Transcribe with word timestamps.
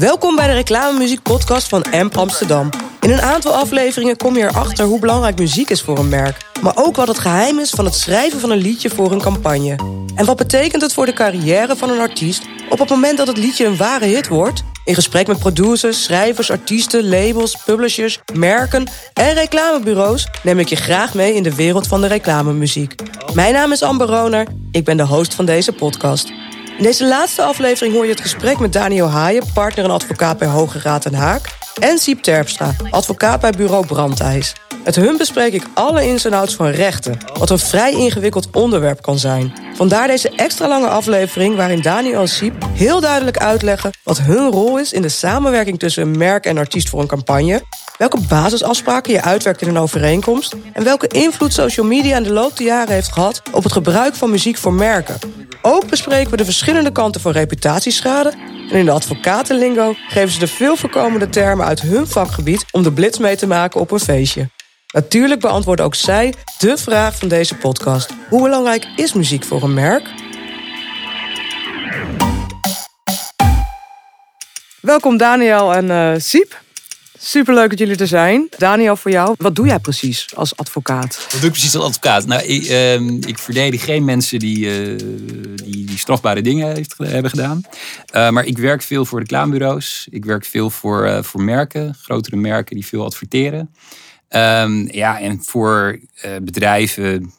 Welkom 0.00 0.36
bij 0.36 0.46
de 0.46 0.52
reclamemuziek 0.52 1.22
podcast 1.22 1.68
van 1.68 1.84
AMP 1.92 2.16
Amsterdam. 2.16 2.68
In 3.00 3.10
een 3.10 3.20
aantal 3.20 3.52
afleveringen 3.52 4.16
kom 4.16 4.36
je 4.36 4.42
erachter 4.42 4.84
hoe 4.84 4.98
belangrijk 5.00 5.38
muziek 5.38 5.70
is 5.70 5.82
voor 5.82 5.98
een 5.98 6.08
merk. 6.08 6.36
Maar 6.62 6.72
ook 6.76 6.96
wat 6.96 7.08
het 7.08 7.18
geheim 7.18 7.58
is 7.58 7.70
van 7.70 7.84
het 7.84 7.94
schrijven 7.94 8.40
van 8.40 8.50
een 8.50 8.58
liedje 8.58 8.90
voor 8.90 9.12
een 9.12 9.20
campagne. 9.20 9.78
En 10.14 10.24
wat 10.24 10.36
betekent 10.36 10.82
het 10.82 10.92
voor 10.92 11.06
de 11.06 11.12
carrière 11.12 11.76
van 11.76 11.90
een 11.90 12.00
artiest 12.00 12.42
op 12.68 12.78
het 12.78 12.88
moment 12.88 13.16
dat 13.16 13.26
het 13.26 13.36
liedje 13.36 13.66
een 13.66 13.76
ware 13.76 14.04
hit 14.04 14.28
wordt? 14.28 14.62
In 14.84 14.94
gesprek 14.94 15.26
met 15.26 15.38
producers, 15.38 16.02
schrijvers, 16.02 16.50
artiesten, 16.50 17.08
labels, 17.08 17.56
publishers, 17.64 18.18
merken 18.32 18.90
en 19.14 19.34
reclamebureaus 19.34 20.26
neem 20.42 20.58
ik 20.58 20.68
je 20.68 20.76
graag 20.76 21.14
mee 21.14 21.34
in 21.34 21.42
de 21.42 21.54
wereld 21.54 21.86
van 21.86 22.00
de 22.00 22.06
reclamemuziek. 22.06 22.94
Mijn 23.34 23.52
naam 23.52 23.72
is 23.72 23.82
Amber 23.82 24.06
Roner, 24.06 24.46
ik 24.70 24.84
ben 24.84 24.96
de 24.96 25.06
host 25.06 25.34
van 25.34 25.44
deze 25.44 25.72
podcast. 25.72 26.32
In 26.80 26.86
deze 26.86 27.06
laatste 27.06 27.42
aflevering 27.42 27.94
hoor 27.94 28.04
je 28.04 28.10
het 28.10 28.20
gesprek 28.20 28.58
met 28.58 28.72
Daniel 28.72 29.08
Haaien, 29.08 29.44
partner 29.54 29.84
en 29.84 29.90
advocaat 29.90 30.38
bij 30.38 30.48
Hoge 30.48 30.78
Raad 30.78 31.04
en 31.04 31.14
Haak. 31.14 31.56
En 31.80 31.98
Siep 31.98 32.22
Terpstra, 32.22 32.74
advocaat 32.90 33.40
bij 33.40 33.50
bureau 33.50 33.86
Brandijs. 33.86 34.52
Met 34.84 34.96
hun 34.96 35.16
bespreek 35.16 35.52
ik 35.52 35.66
alle 35.74 36.06
ins 36.06 36.24
en 36.24 36.32
outs 36.32 36.54
van 36.54 36.66
rechten, 36.66 37.18
wat 37.38 37.50
een 37.50 37.58
vrij 37.58 37.92
ingewikkeld 37.92 38.48
onderwerp 38.50 39.02
kan 39.02 39.18
zijn. 39.18 39.52
Vandaar 39.74 40.06
deze 40.06 40.30
extra 40.30 40.68
lange 40.68 40.88
aflevering 40.88 41.56
waarin 41.56 41.82
Daniel 41.82 42.20
en 42.20 42.28
Siep 42.28 42.54
heel 42.72 43.00
duidelijk 43.00 43.38
uitleggen 43.38 43.90
wat 44.02 44.20
hun 44.20 44.50
rol 44.50 44.78
is 44.78 44.92
in 44.92 45.02
de 45.02 45.08
samenwerking 45.08 45.78
tussen 45.78 46.02
een 46.02 46.18
merk 46.18 46.44
en 46.44 46.58
artiest 46.58 46.88
voor 46.88 47.00
een 47.00 47.06
campagne, 47.06 47.62
welke 48.00 48.20
basisafspraken 48.28 49.12
je 49.12 49.22
uitwerkt 49.22 49.62
in 49.62 49.68
een 49.68 49.78
overeenkomst 49.78 50.56
en 50.72 50.84
welke 50.84 51.06
invloed 51.06 51.52
social 51.52 51.86
media 51.86 52.16
in 52.16 52.22
de 52.22 52.32
loop 52.32 52.56
der 52.56 52.66
jaren 52.66 52.94
heeft 52.94 53.12
gehad 53.12 53.42
op 53.52 53.62
het 53.62 53.72
gebruik 53.72 54.14
van 54.14 54.30
muziek 54.30 54.56
voor 54.56 54.72
merken. 54.72 55.18
Ook 55.62 55.88
bespreken 55.88 56.30
we 56.30 56.36
de 56.36 56.44
verschillende 56.44 56.92
kanten 56.92 57.20
van 57.20 57.32
reputatieschade. 57.32 58.32
En 58.70 58.78
in 58.78 58.84
de 58.84 58.90
advocatenlingo 58.90 59.94
geven 60.08 60.30
ze 60.30 60.38
de 60.38 60.46
veel 60.46 60.76
voorkomende 60.76 61.28
termen 61.28 61.66
uit 61.66 61.80
hun 61.80 62.06
vakgebied 62.06 62.64
om 62.70 62.82
de 62.82 62.92
blitz 62.92 63.18
mee 63.18 63.36
te 63.36 63.46
maken 63.46 63.80
op 63.80 63.90
een 63.90 64.00
feestje. 64.00 64.48
Natuurlijk 64.92 65.40
beantwoorden 65.40 65.84
ook 65.84 65.94
zij 65.94 66.34
de 66.58 66.76
vraag 66.76 67.16
van 67.16 67.28
deze 67.28 67.54
podcast. 67.54 68.10
Hoe 68.28 68.42
belangrijk 68.42 68.86
is 68.96 69.12
muziek 69.12 69.44
voor 69.44 69.62
een 69.62 69.74
merk? 69.74 70.08
Welkom 74.80 75.16
Daniel 75.16 75.74
en 75.74 75.84
uh, 75.84 76.12
Siep. 76.18 76.68
Superleuk 77.22 77.70
dat 77.70 77.78
jullie 77.78 77.96
er 77.96 78.06
zijn. 78.06 78.48
Daniel, 78.58 78.96
voor 78.96 79.10
jou, 79.10 79.34
wat 79.38 79.56
doe 79.56 79.66
jij 79.66 79.78
precies 79.78 80.36
als 80.36 80.56
advocaat? 80.56 81.26
Wat 81.30 81.40
doe 81.40 81.44
ik 81.44 81.50
precies 81.50 81.76
als 81.76 81.84
advocaat? 81.84 82.26
Nou, 82.26 82.42
ik, 82.42 82.62
uh, 82.64 83.00
ik 83.10 83.38
verdedig 83.38 83.84
geen 83.84 84.04
mensen 84.04 84.38
die, 84.38 84.58
uh, 84.58 84.98
die, 85.54 85.84
die, 85.84 85.98
strafbare 85.98 86.42
dingen 86.42 86.74
heeft, 86.74 86.94
hebben 86.98 87.30
gedaan. 87.30 87.60
Uh, 88.14 88.30
maar 88.30 88.44
ik 88.44 88.58
werk 88.58 88.82
veel 88.82 89.04
voor 89.04 89.18
reclamebureaus. 89.18 90.06
Ik 90.10 90.24
werk 90.24 90.44
veel 90.44 90.70
voor, 90.70 91.24
voor 91.24 91.42
merken, 91.42 91.94
grotere 91.94 92.36
merken 92.36 92.74
die 92.74 92.86
veel 92.86 93.04
adverteren. 93.04 93.74
Um, 94.28 94.92
ja, 94.92 95.20
en 95.20 95.42
voor 95.44 96.00
bedrijven 96.42 97.32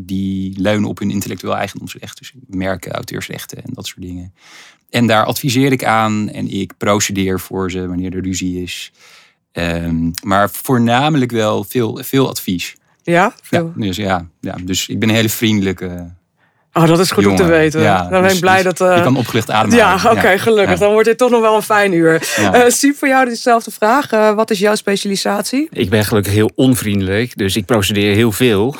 die 0.00 0.60
leunen 0.60 0.88
op 0.88 0.98
hun 0.98 1.10
intellectueel 1.10 1.56
eigendomsrecht. 1.56 2.18
Dus 2.18 2.32
merken, 2.46 2.92
auteursrechten 2.92 3.58
en 3.64 3.70
dat 3.72 3.86
soort 3.86 4.02
dingen. 4.02 4.34
En 4.92 5.06
daar 5.06 5.24
adviseer 5.24 5.72
ik 5.72 5.84
aan 5.84 6.28
en 6.28 6.48
ik 6.48 6.72
procedeer 6.76 7.40
voor 7.40 7.70
ze 7.70 7.86
wanneer 7.86 8.14
er 8.14 8.22
ruzie 8.22 8.62
is. 8.62 8.92
Um, 9.52 10.10
maar 10.24 10.50
voornamelijk 10.50 11.30
wel 11.30 11.64
veel, 11.64 11.98
veel 12.02 12.28
advies. 12.28 12.76
Ja? 13.02 13.34
Veel. 13.42 13.72
Ja, 13.76 13.84
dus 13.86 13.96
ja, 13.96 14.28
ja, 14.40 14.56
dus 14.64 14.88
ik 14.88 14.98
ben 14.98 15.08
een 15.08 15.14
hele 15.14 15.28
vriendelijke 15.28 16.12
Oh, 16.74 16.86
dat 16.86 16.98
is 16.98 17.10
goed 17.10 17.26
om 17.26 17.36
te 17.36 17.44
weten. 17.44 17.80
Ja, 17.80 18.00
dan 18.00 18.10
ben 18.10 18.22
ik 18.22 18.28
dus- 18.28 18.38
blij 18.38 18.62
dus 18.62 18.72
dat... 18.72 18.80
Uh... 18.80 18.96
Je 18.96 19.02
kan 19.02 19.16
opgelicht 19.16 19.50
ademen. 19.50 19.76
Ja, 19.76 19.98
oké, 20.10 20.38
gelukkig. 20.38 20.78
Dan 20.78 20.92
wordt 20.92 21.08
dit 21.08 21.18
toch 21.18 21.30
nog 21.30 21.40
wel 21.40 21.56
een 21.56 21.62
fijn 21.62 21.92
uur. 21.92 22.22
Ja. 22.36 22.66
Uh, 22.66 22.92
voor 22.94 23.08
jou 23.08 23.24
dezelfde 23.24 23.70
vraag. 23.70 24.12
Uh, 24.12 24.34
wat 24.34 24.50
is 24.50 24.58
jouw 24.58 24.74
specialisatie? 24.74 25.68
Ik 25.72 25.90
ben 25.90 26.04
gelukkig 26.04 26.32
heel 26.32 26.50
onvriendelijk, 26.54 27.36
dus 27.36 27.56
ik 27.56 27.64
procedeer 27.64 28.14
heel 28.14 28.32
veel. 28.32 28.74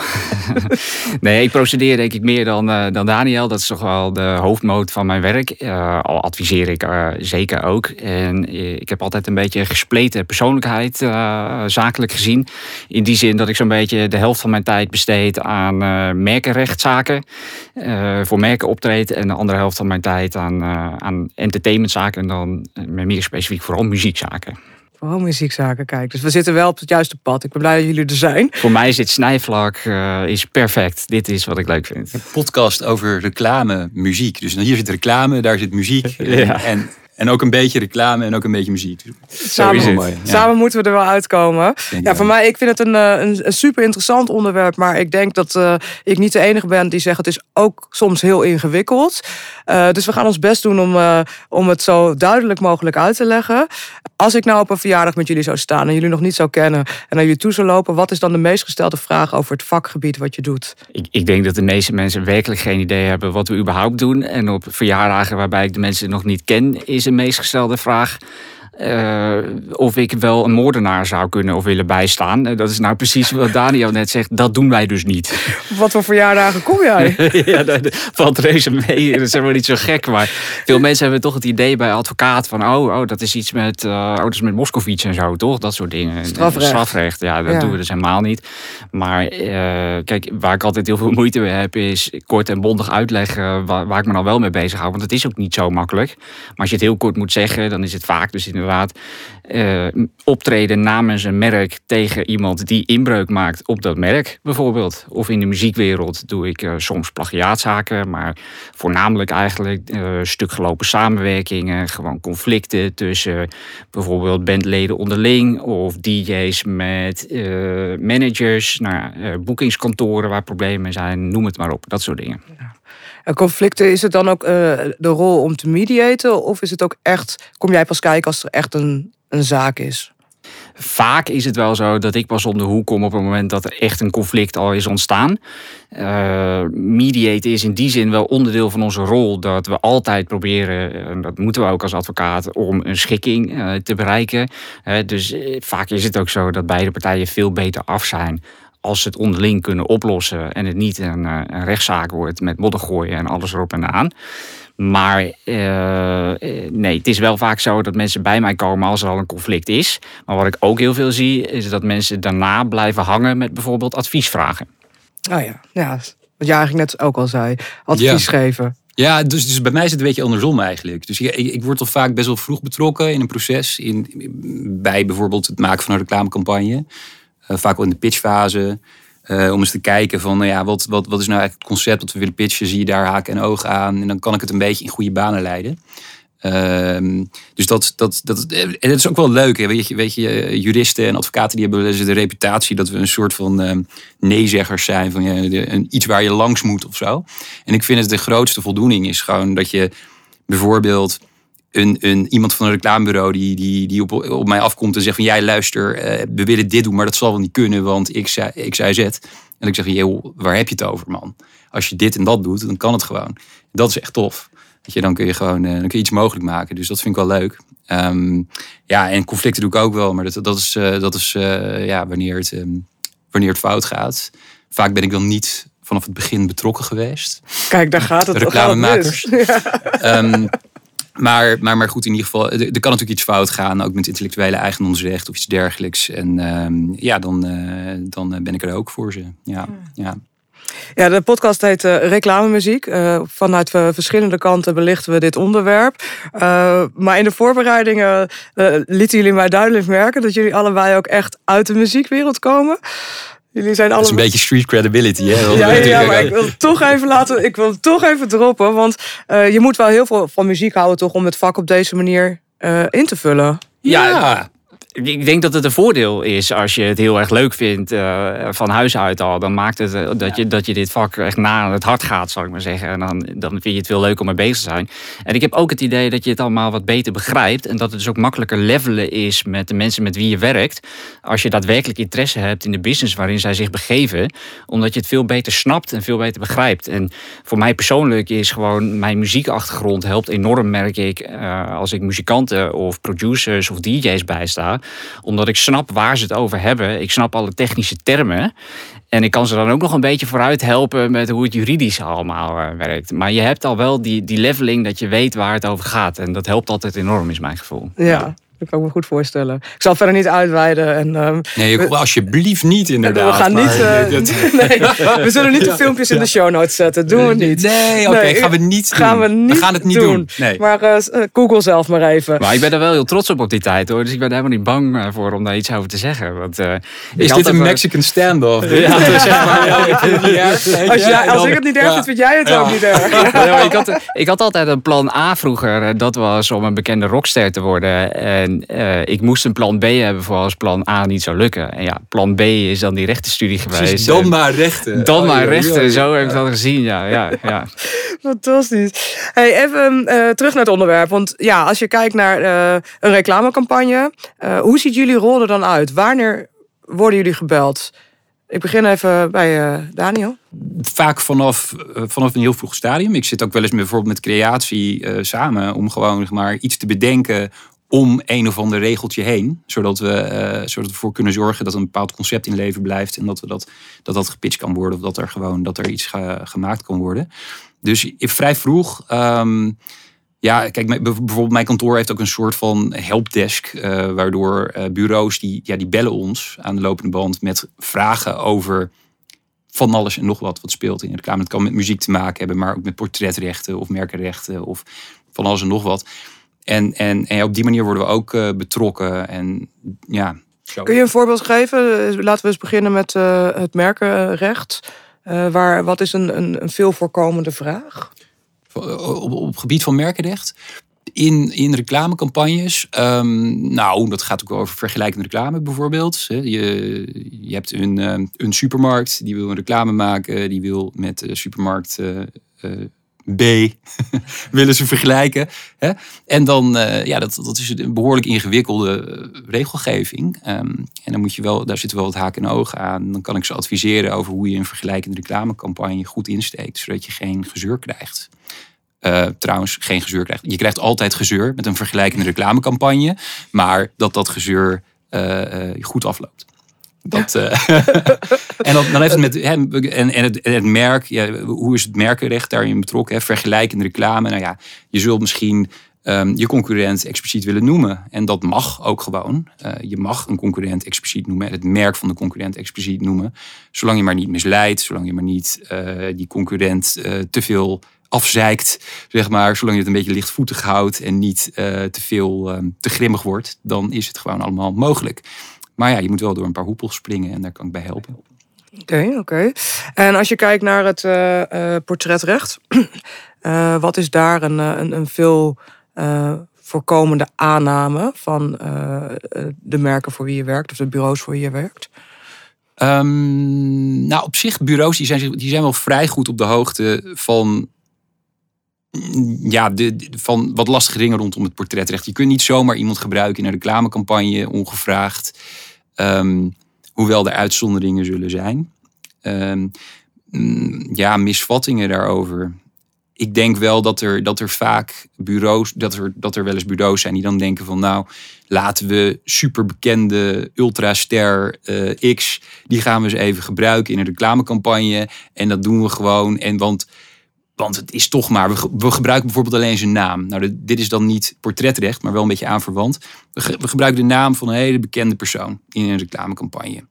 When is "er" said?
28.05-28.17, 40.89-40.95, 128.45-128.51, 133.65-133.77, 159.03-159.09, 232.51-232.61, 232.61-232.81, 238.63-238.75, 322.73-322.79, 324.29-324.35, 355.41-355.47, 375.17-375.29, 375.79-375.89, 507.27-507.33, 514.01-514.23, 514.41-514.49, 515.95-516.13, 516.37-516.45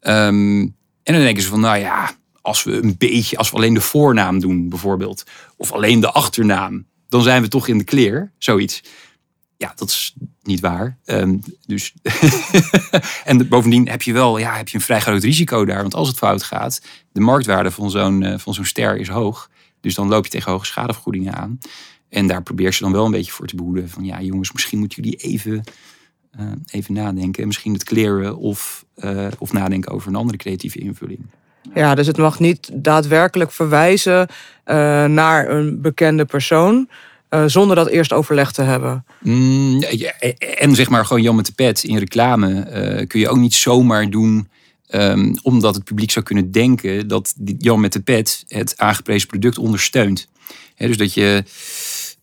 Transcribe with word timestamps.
Um, 0.00 0.60
en 1.02 1.14
dan 1.14 1.20
denken 1.20 1.42
ze 1.42 1.48
van, 1.48 1.60
nou 1.60 1.78
ja, 1.78 2.10
als 2.40 2.62
we 2.62 2.82
een 2.82 2.94
beetje, 2.98 3.36
als 3.36 3.50
we 3.50 3.56
alleen 3.56 3.74
de 3.74 3.80
voornaam 3.80 4.40
doen 4.40 4.68
bijvoorbeeld, 4.68 5.24
of 5.56 5.72
alleen 5.72 6.00
de 6.00 6.10
achternaam, 6.10 6.86
dan 7.08 7.22
zijn 7.22 7.42
we 7.42 7.48
toch 7.48 7.68
in 7.68 7.78
de 7.78 7.84
kleer, 7.84 8.32
zoiets. 8.38 8.82
Ja, 9.56 9.72
dat 9.76 9.88
is 9.88 10.14
niet 10.42 10.60
waar. 10.60 10.98
Um, 11.04 11.42
dus 11.66 11.94
en 13.24 13.48
bovendien 13.48 13.88
heb 13.88 14.02
je 14.02 14.12
wel 14.12 14.38
ja, 14.38 14.56
heb 14.56 14.68
je 14.68 14.76
een 14.76 14.84
vrij 14.84 15.00
groot 15.00 15.22
risico 15.22 15.64
daar. 15.64 15.80
Want 15.80 15.94
als 15.94 16.08
het 16.08 16.16
fout 16.16 16.42
gaat, 16.42 16.82
de 17.12 17.20
marktwaarde 17.20 17.70
van 17.70 17.90
zo'n 17.90 18.22
uh, 18.22 18.34
van 18.38 18.54
zo'n 18.54 18.64
ster 18.64 18.96
is 18.96 19.08
hoog. 19.08 19.50
Dus 19.80 19.94
dan 19.94 20.08
loop 20.08 20.24
je 20.24 20.30
tegen 20.30 20.52
hoge 20.52 20.66
schadevergoedingen 20.66 21.34
aan. 21.34 21.58
En 22.08 22.26
daar 22.26 22.42
probeer 22.42 22.72
ze 22.72 22.82
dan 22.82 22.92
wel 22.92 23.04
een 23.04 23.10
beetje 23.10 23.32
voor 23.32 23.46
te 23.46 23.56
behoeden. 23.56 23.88
Van 23.88 24.04
ja, 24.04 24.20
jongens, 24.20 24.52
misschien 24.52 24.78
moeten 24.78 25.02
jullie 25.02 25.18
even, 25.18 25.64
uh, 26.40 26.46
even 26.70 26.94
nadenken. 26.94 27.46
Misschien 27.46 27.72
het 27.72 27.84
kleren 27.84 28.36
of, 28.36 28.84
uh, 28.96 29.26
of 29.38 29.52
nadenken 29.52 29.92
over 29.92 30.08
een 30.08 30.14
andere 30.14 30.38
creatieve 30.38 30.78
invulling. 30.78 31.20
Ja, 31.74 31.94
dus 31.94 32.06
het 32.06 32.16
mag 32.16 32.38
niet 32.38 32.70
daadwerkelijk 32.72 33.52
verwijzen 33.52 34.28
uh, 34.28 34.34
naar 35.04 35.50
een 35.50 35.80
bekende 35.80 36.24
persoon. 36.24 36.88
zonder 37.46 37.76
dat 37.76 37.88
eerst 37.88 38.12
overleg 38.12 38.52
te 38.52 38.62
hebben. 38.62 39.04
Mm, 39.18 39.80
ja, 39.90 40.12
en 40.58 40.74
zeg 40.74 40.88
maar 40.88 41.06
gewoon 41.06 41.22
Jan 41.22 41.36
met 41.36 41.46
de 41.46 41.52
pet 41.52 41.84
in 41.84 41.98
reclame 41.98 42.64
kun 43.06 43.20
je 43.20 43.28
ook 43.28 43.36
niet 43.36 43.54
zomaar 43.54 44.10
doen 44.10 44.48
Um, 44.94 45.34
omdat 45.42 45.74
het 45.74 45.84
publiek 45.84 46.10
zou 46.10 46.24
kunnen 46.24 46.50
denken 46.50 47.08
dat 47.08 47.34
Jan 47.58 47.80
met 47.80 47.92
de 47.92 48.00
pet 48.00 48.44
het 48.48 48.78
aangeprezen 48.78 49.28
product 49.28 49.58
ondersteunt. 49.58 50.28
dus 50.76 50.96
dat 50.96 51.14
je, 51.14 51.44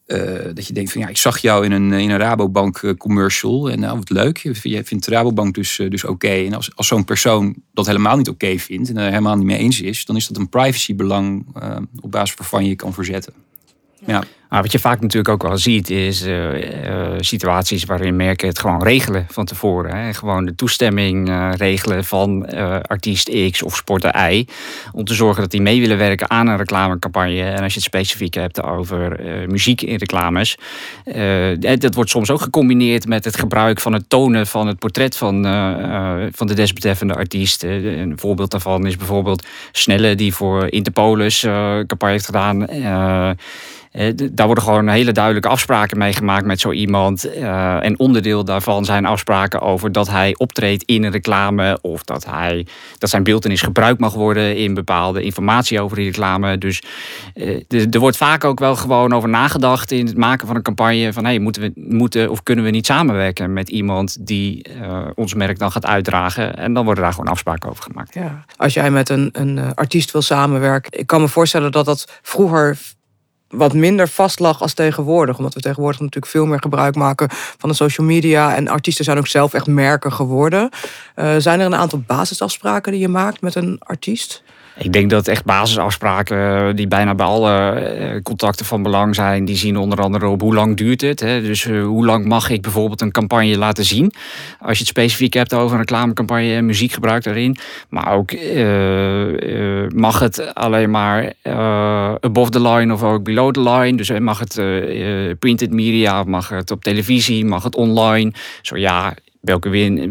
uh, 0.08 0.54
dat 0.54 0.68
je 0.68 0.74
denkt 0.74 0.92
van 0.92 1.02
ja, 1.02 1.08
ik 1.08 1.18
zag 1.18 1.38
jou 1.38 1.66
in 1.66 1.72
een, 1.72 1.94
in 1.94 2.10
een 2.10 2.18
Rabobank 2.18 2.78
eh, 2.78 2.94
commercial 2.94 3.72
en 3.72 3.80
nou 3.80 3.98
wat 3.98 4.10
leuk, 4.10 4.38
je 4.38 4.84
vindt 4.84 5.08
Rabobank 5.08 5.56
dus, 5.56 5.78
uh, 5.78 5.90
dus 5.90 6.04
oké. 6.04 6.28
En 6.28 6.54
als, 6.54 6.76
als 6.76 6.88
zo'n 6.88 7.06
persoon 7.06 7.56
dat 7.74 7.86
helemaal 7.86 8.18
niet 8.18 8.30
oké 8.30 8.58
vindt 8.58 8.90
en 8.90 8.98
er 8.98 9.10
helemaal 9.10 9.36
niet 9.36 9.46
mee 9.46 9.58
eens 9.58 9.82
is, 9.82 10.06
dan 10.06 10.16
is 10.16 10.28
dat 10.28 10.38
een 10.38 10.50
privacybelang 10.50 11.46
uh, 11.62 11.78
op 12.00 12.12
basis 12.12 12.36
waarvan 12.36 12.66
je 12.66 12.76
kan 12.76 12.94
verzetten. 12.94 13.34
Ja. 14.08 14.24
Maar 14.50 14.62
wat 14.62 14.72
je 14.72 14.80
vaak 14.80 15.02
natuurlijk 15.02 15.30
ook 15.34 15.50
wel 15.50 15.58
ziet, 15.58 15.90
is 15.90 16.26
uh, 16.26 16.54
uh, 16.54 17.08
situaties 17.20 17.84
waarin 17.84 18.16
merken 18.16 18.48
het 18.48 18.60
gewoon 18.60 18.84
regelen 18.84 19.26
van 19.30 19.46
tevoren. 19.46 19.96
Hè. 19.96 20.14
Gewoon 20.14 20.46
de 20.46 20.56
toestemming 20.56 21.30
uh, 21.30 21.50
regelen 21.56 22.04
van 22.04 22.50
artiest 22.82 23.50
X 23.52 23.64
of 23.64 23.76
sporter 23.76 24.32
Y. 24.32 24.48
Om 24.92 25.04
te 25.04 25.14
zorgen 25.14 25.42
dat 25.42 25.52
die 25.52 25.62
mee 25.62 25.80
willen 25.80 25.98
werken 25.98 26.30
aan 26.30 26.48
een 26.48 26.58
reclamecampagne. 26.58 27.44
En 27.44 27.64
als 27.64 27.74
je 27.74 27.80
het 27.80 27.88
specifiek 27.88 28.34
hebt 28.34 28.64
over 28.64 29.20
muziek 29.50 29.82
in 29.82 29.98
reclames. 29.98 30.58
dat 31.80 31.96
wordt 31.96 32.10
soms 32.10 32.32
ook 32.32 32.42
gecombineerd 32.42 33.08
met 33.08 33.26
het 33.26 33.38
gebruik 33.38 33.80
van 33.80 33.94
het 33.94 34.10
tonen 34.10 34.48
van 34.48 34.68
het 34.68 34.80
portret 34.80 35.18
van, 35.18 35.44
van 36.34 36.48
de 36.48 36.54
desbetreffende 36.54 37.16
artiest. 37.16 37.64
een 37.64 38.14
voorbeeld 38.16 38.52
daarvan 38.52 38.86
is 38.86 38.98
bijvoorbeeld 38.98 39.46
Snelle, 39.72 40.16
die 40.16 40.34
voor 40.34 40.72
Interpolis 40.72 41.40
campagne 41.88 42.12
heeft 42.12 42.26
gedaan 42.26 42.68
eh, 42.68 43.30
daar 44.32 44.46
worden 44.46 44.64
gewoon 44.64 44.88
hele 44.88 45.12
duidelijke 45.12 45.50
afspraken 45.50 45.98
mee 45.98 46.14
gemaakt 46.14 46.46
met 46.46 46.60
zo 46.60 46.72
iemand. 46.72 47.36
Uh, 47.36 47.84
en 47.84 48.00
onderdeel 48.00 48.44
daarvan 48.44 48.86
zijn 48.86 49.06
afspraken 49.06 49.62
over 49.62 49.92
dat 49.92 50.10
hij 50.10 50.36
optreedt 50.38 50.84
in 50.84 51.04
een 51.04 51.12
reclame. 51.12 51.80
Of 51.82 52.04
dat, 52.04 52.26
hij, 52.26 52.68
dat 52.98 53.10
zijn 53.10 53.24
beeldenis 53.24 53.62
gebruikt 53.62 54.00
mag 54.00 54.14
worden 54.14 54.58
in 54.58 54.74
bepaalde 54.74 55.22
informatie 55.22 55.82
over 55.82 55.96
die 55.98 56.06
reclame. 56.06 56.58
Dus 56.58 56.84
uh, 57.36 57.94
er 57.94 58.00
wordt 58.00 58.18
vaak 58.18 58.44
ook 58.44 58.60
wel 58.60 58.76
gewoon 58.76 59.14
over 59.14 59.30
nagedacht 59.30 59.92
in 59.92 60.06
het 60.06 60.18
maken 60.18 60.48
van 60.48 60.56
een 60.56 60.62
campagne. 60.62 61.14
Van 61.14 61.26
hey, 61.26 61.40
moeten 61.40 61.62
we 61.62 61.72
moeten 61.76 62.30
of 62.30 62.44
kunnen 62.44 62.66
we 62.66 62.72
niet 62.72 62.86
samenwerken 62.86 63.54
met 63.54 63.70
iemand 63.70 64.28
die 64.28 64.66
ons 65.16 65.34
merk 65.34 65.60
dan 65.60 65.72
gaat 65.72 65.86
uitdragen. 65.86 66.58
En 66.58 66.74
dan 66.74 66.86
worden 66.86 67.04
daar 67.04 67.14
gewoon 67.14 67.32
afspraken 67.32 67.70
over 67.70 67.84
gemaakt. 67.84 68.14
Ja. 68.14 68.46
Als 68.56 68.74
jij 68.74 68.92
met 68.92 69.10
een, 69.10 69.30
een 69.32 69.76
artiest 69.76 70.12
wil 70.12 70.22
samenwerken. 70.22 71.00
Ik 71.00 71.08
kan 71.08 71.22
me 71.22 71.28
voorstellen 71.28 71.72
dat 71.72 71.86
dat 71.86 72.20
vroeger 72.22 72.78
wat 73.50 73.74
minder 73.74 74.08
vast 74.08 74.40
lag 74.40 74.62
als 74.62 74.74
tegenwoordig. 74.74 75.38
Omdat 75.38 75.54
we 75.54 75.62
tegenwoordig 75.62 76.00
natuurlijk 76.00 76.32
veel 76.32 76.46
meer 76.46 76.62
gebruik 76.62 76.96
maken 76.96 77.28
van 77.32 77.70
de 77.70 77.76
social 77.76 78.08
media. 78.08 78.56
En 78.56 78.68
artiesten 78.68 79.06
zijn 79.06 79.18
ook 79.18 79.28
zelf 79.28 79.54
echt 79.54 79.68
merken 79.68 80.14
geworden. 80.14 80.70
Uh, 81.16 81.36
zijn 81.38 81.60
er 81.60 81.66
een 81.66 81.76
aantal 81.76 82.04
basisafspraken 82.08 82.92
die 82.92 83.02
je 83.02 83.08
maakt 83.08 83.42
met 83.42 83.56
een 83.56 83.80
artiest? 83.80 84.44
Ik 84.80 84.94
denk 84.94 85.10
dat 85.10 85.28
echt 85.28 85.46
basisafspraken 85.46 86.68
eh, 86.68 86.76
die 86.76 86.88
bijna 86.88 87.16
bij 87.16 87.26
alle 87.26 87.70
eh, 87.70 88.22
contacten 88.22 88.66
van 88.66 88.84
belang 88.84 89.16
zijn, 89.16 89.46
die 89.46 89.56
zien 89.56 89.78
onder 89.78 90.02
andere 90.02 90.28
op 90.28 90.42
hoe 90.42 90.54
lang 90.54 90.78
duurt 90.78 91.02
het. 91.02 91.20
Hè? 91.20 91.42
Dus 91.42 91.66
uh, 91.66 91.86
hoe 91.86 92.06
lang 92.06 92.26
mag 92.26 92.50
ik 92.50 92.62
bijvoorbeeld 92.62 93.02
een 93.02 93.12
campagne 93.12 93.58
laten 93.58 93.86
zien? 93.86 94.14
Als 94.60 94.72
je 94.72 94.80
het 94.80 94.88
specifiek 94.88 95.34
hebt 95.34 95.54
over 95.54 95.72
een 95.72 95.80
reclamecampagne 95.80 96.54
en 96.54 96.66
muziekgebruik 96.66 97.24
daarin. 97.24 97.58
Maar 97.90 98.14
ook 98.14 98.32
uh, 98.32 99.88
mag 99.96 100.20
het 100.20 100.54
alleen 100.54 100.92
maar 100.92 101.34
above 102.20 102.50
the 102.50 102.62
line 102.62 102.94
of 102.94 103.04
ook 103.04 103.24
below 103.24 103.52
the 103.52 103.70
line. 103.70 103.98
Dus 103.98 104.20
mag 104.20 104.40
het 104.40 104.54
printed 105.40 105.72
media, 105.72 106.24
mag 106.24 106.50
het 106.50 106.72
op 106.72 106.84
televisie, 106.84 107.46
mag 107.46 107.64
het 107.64 107.76
online. 107.76 108.34
Zo 108.62 108.78
ja, 108.78 109.14
welke, 109.42 109.70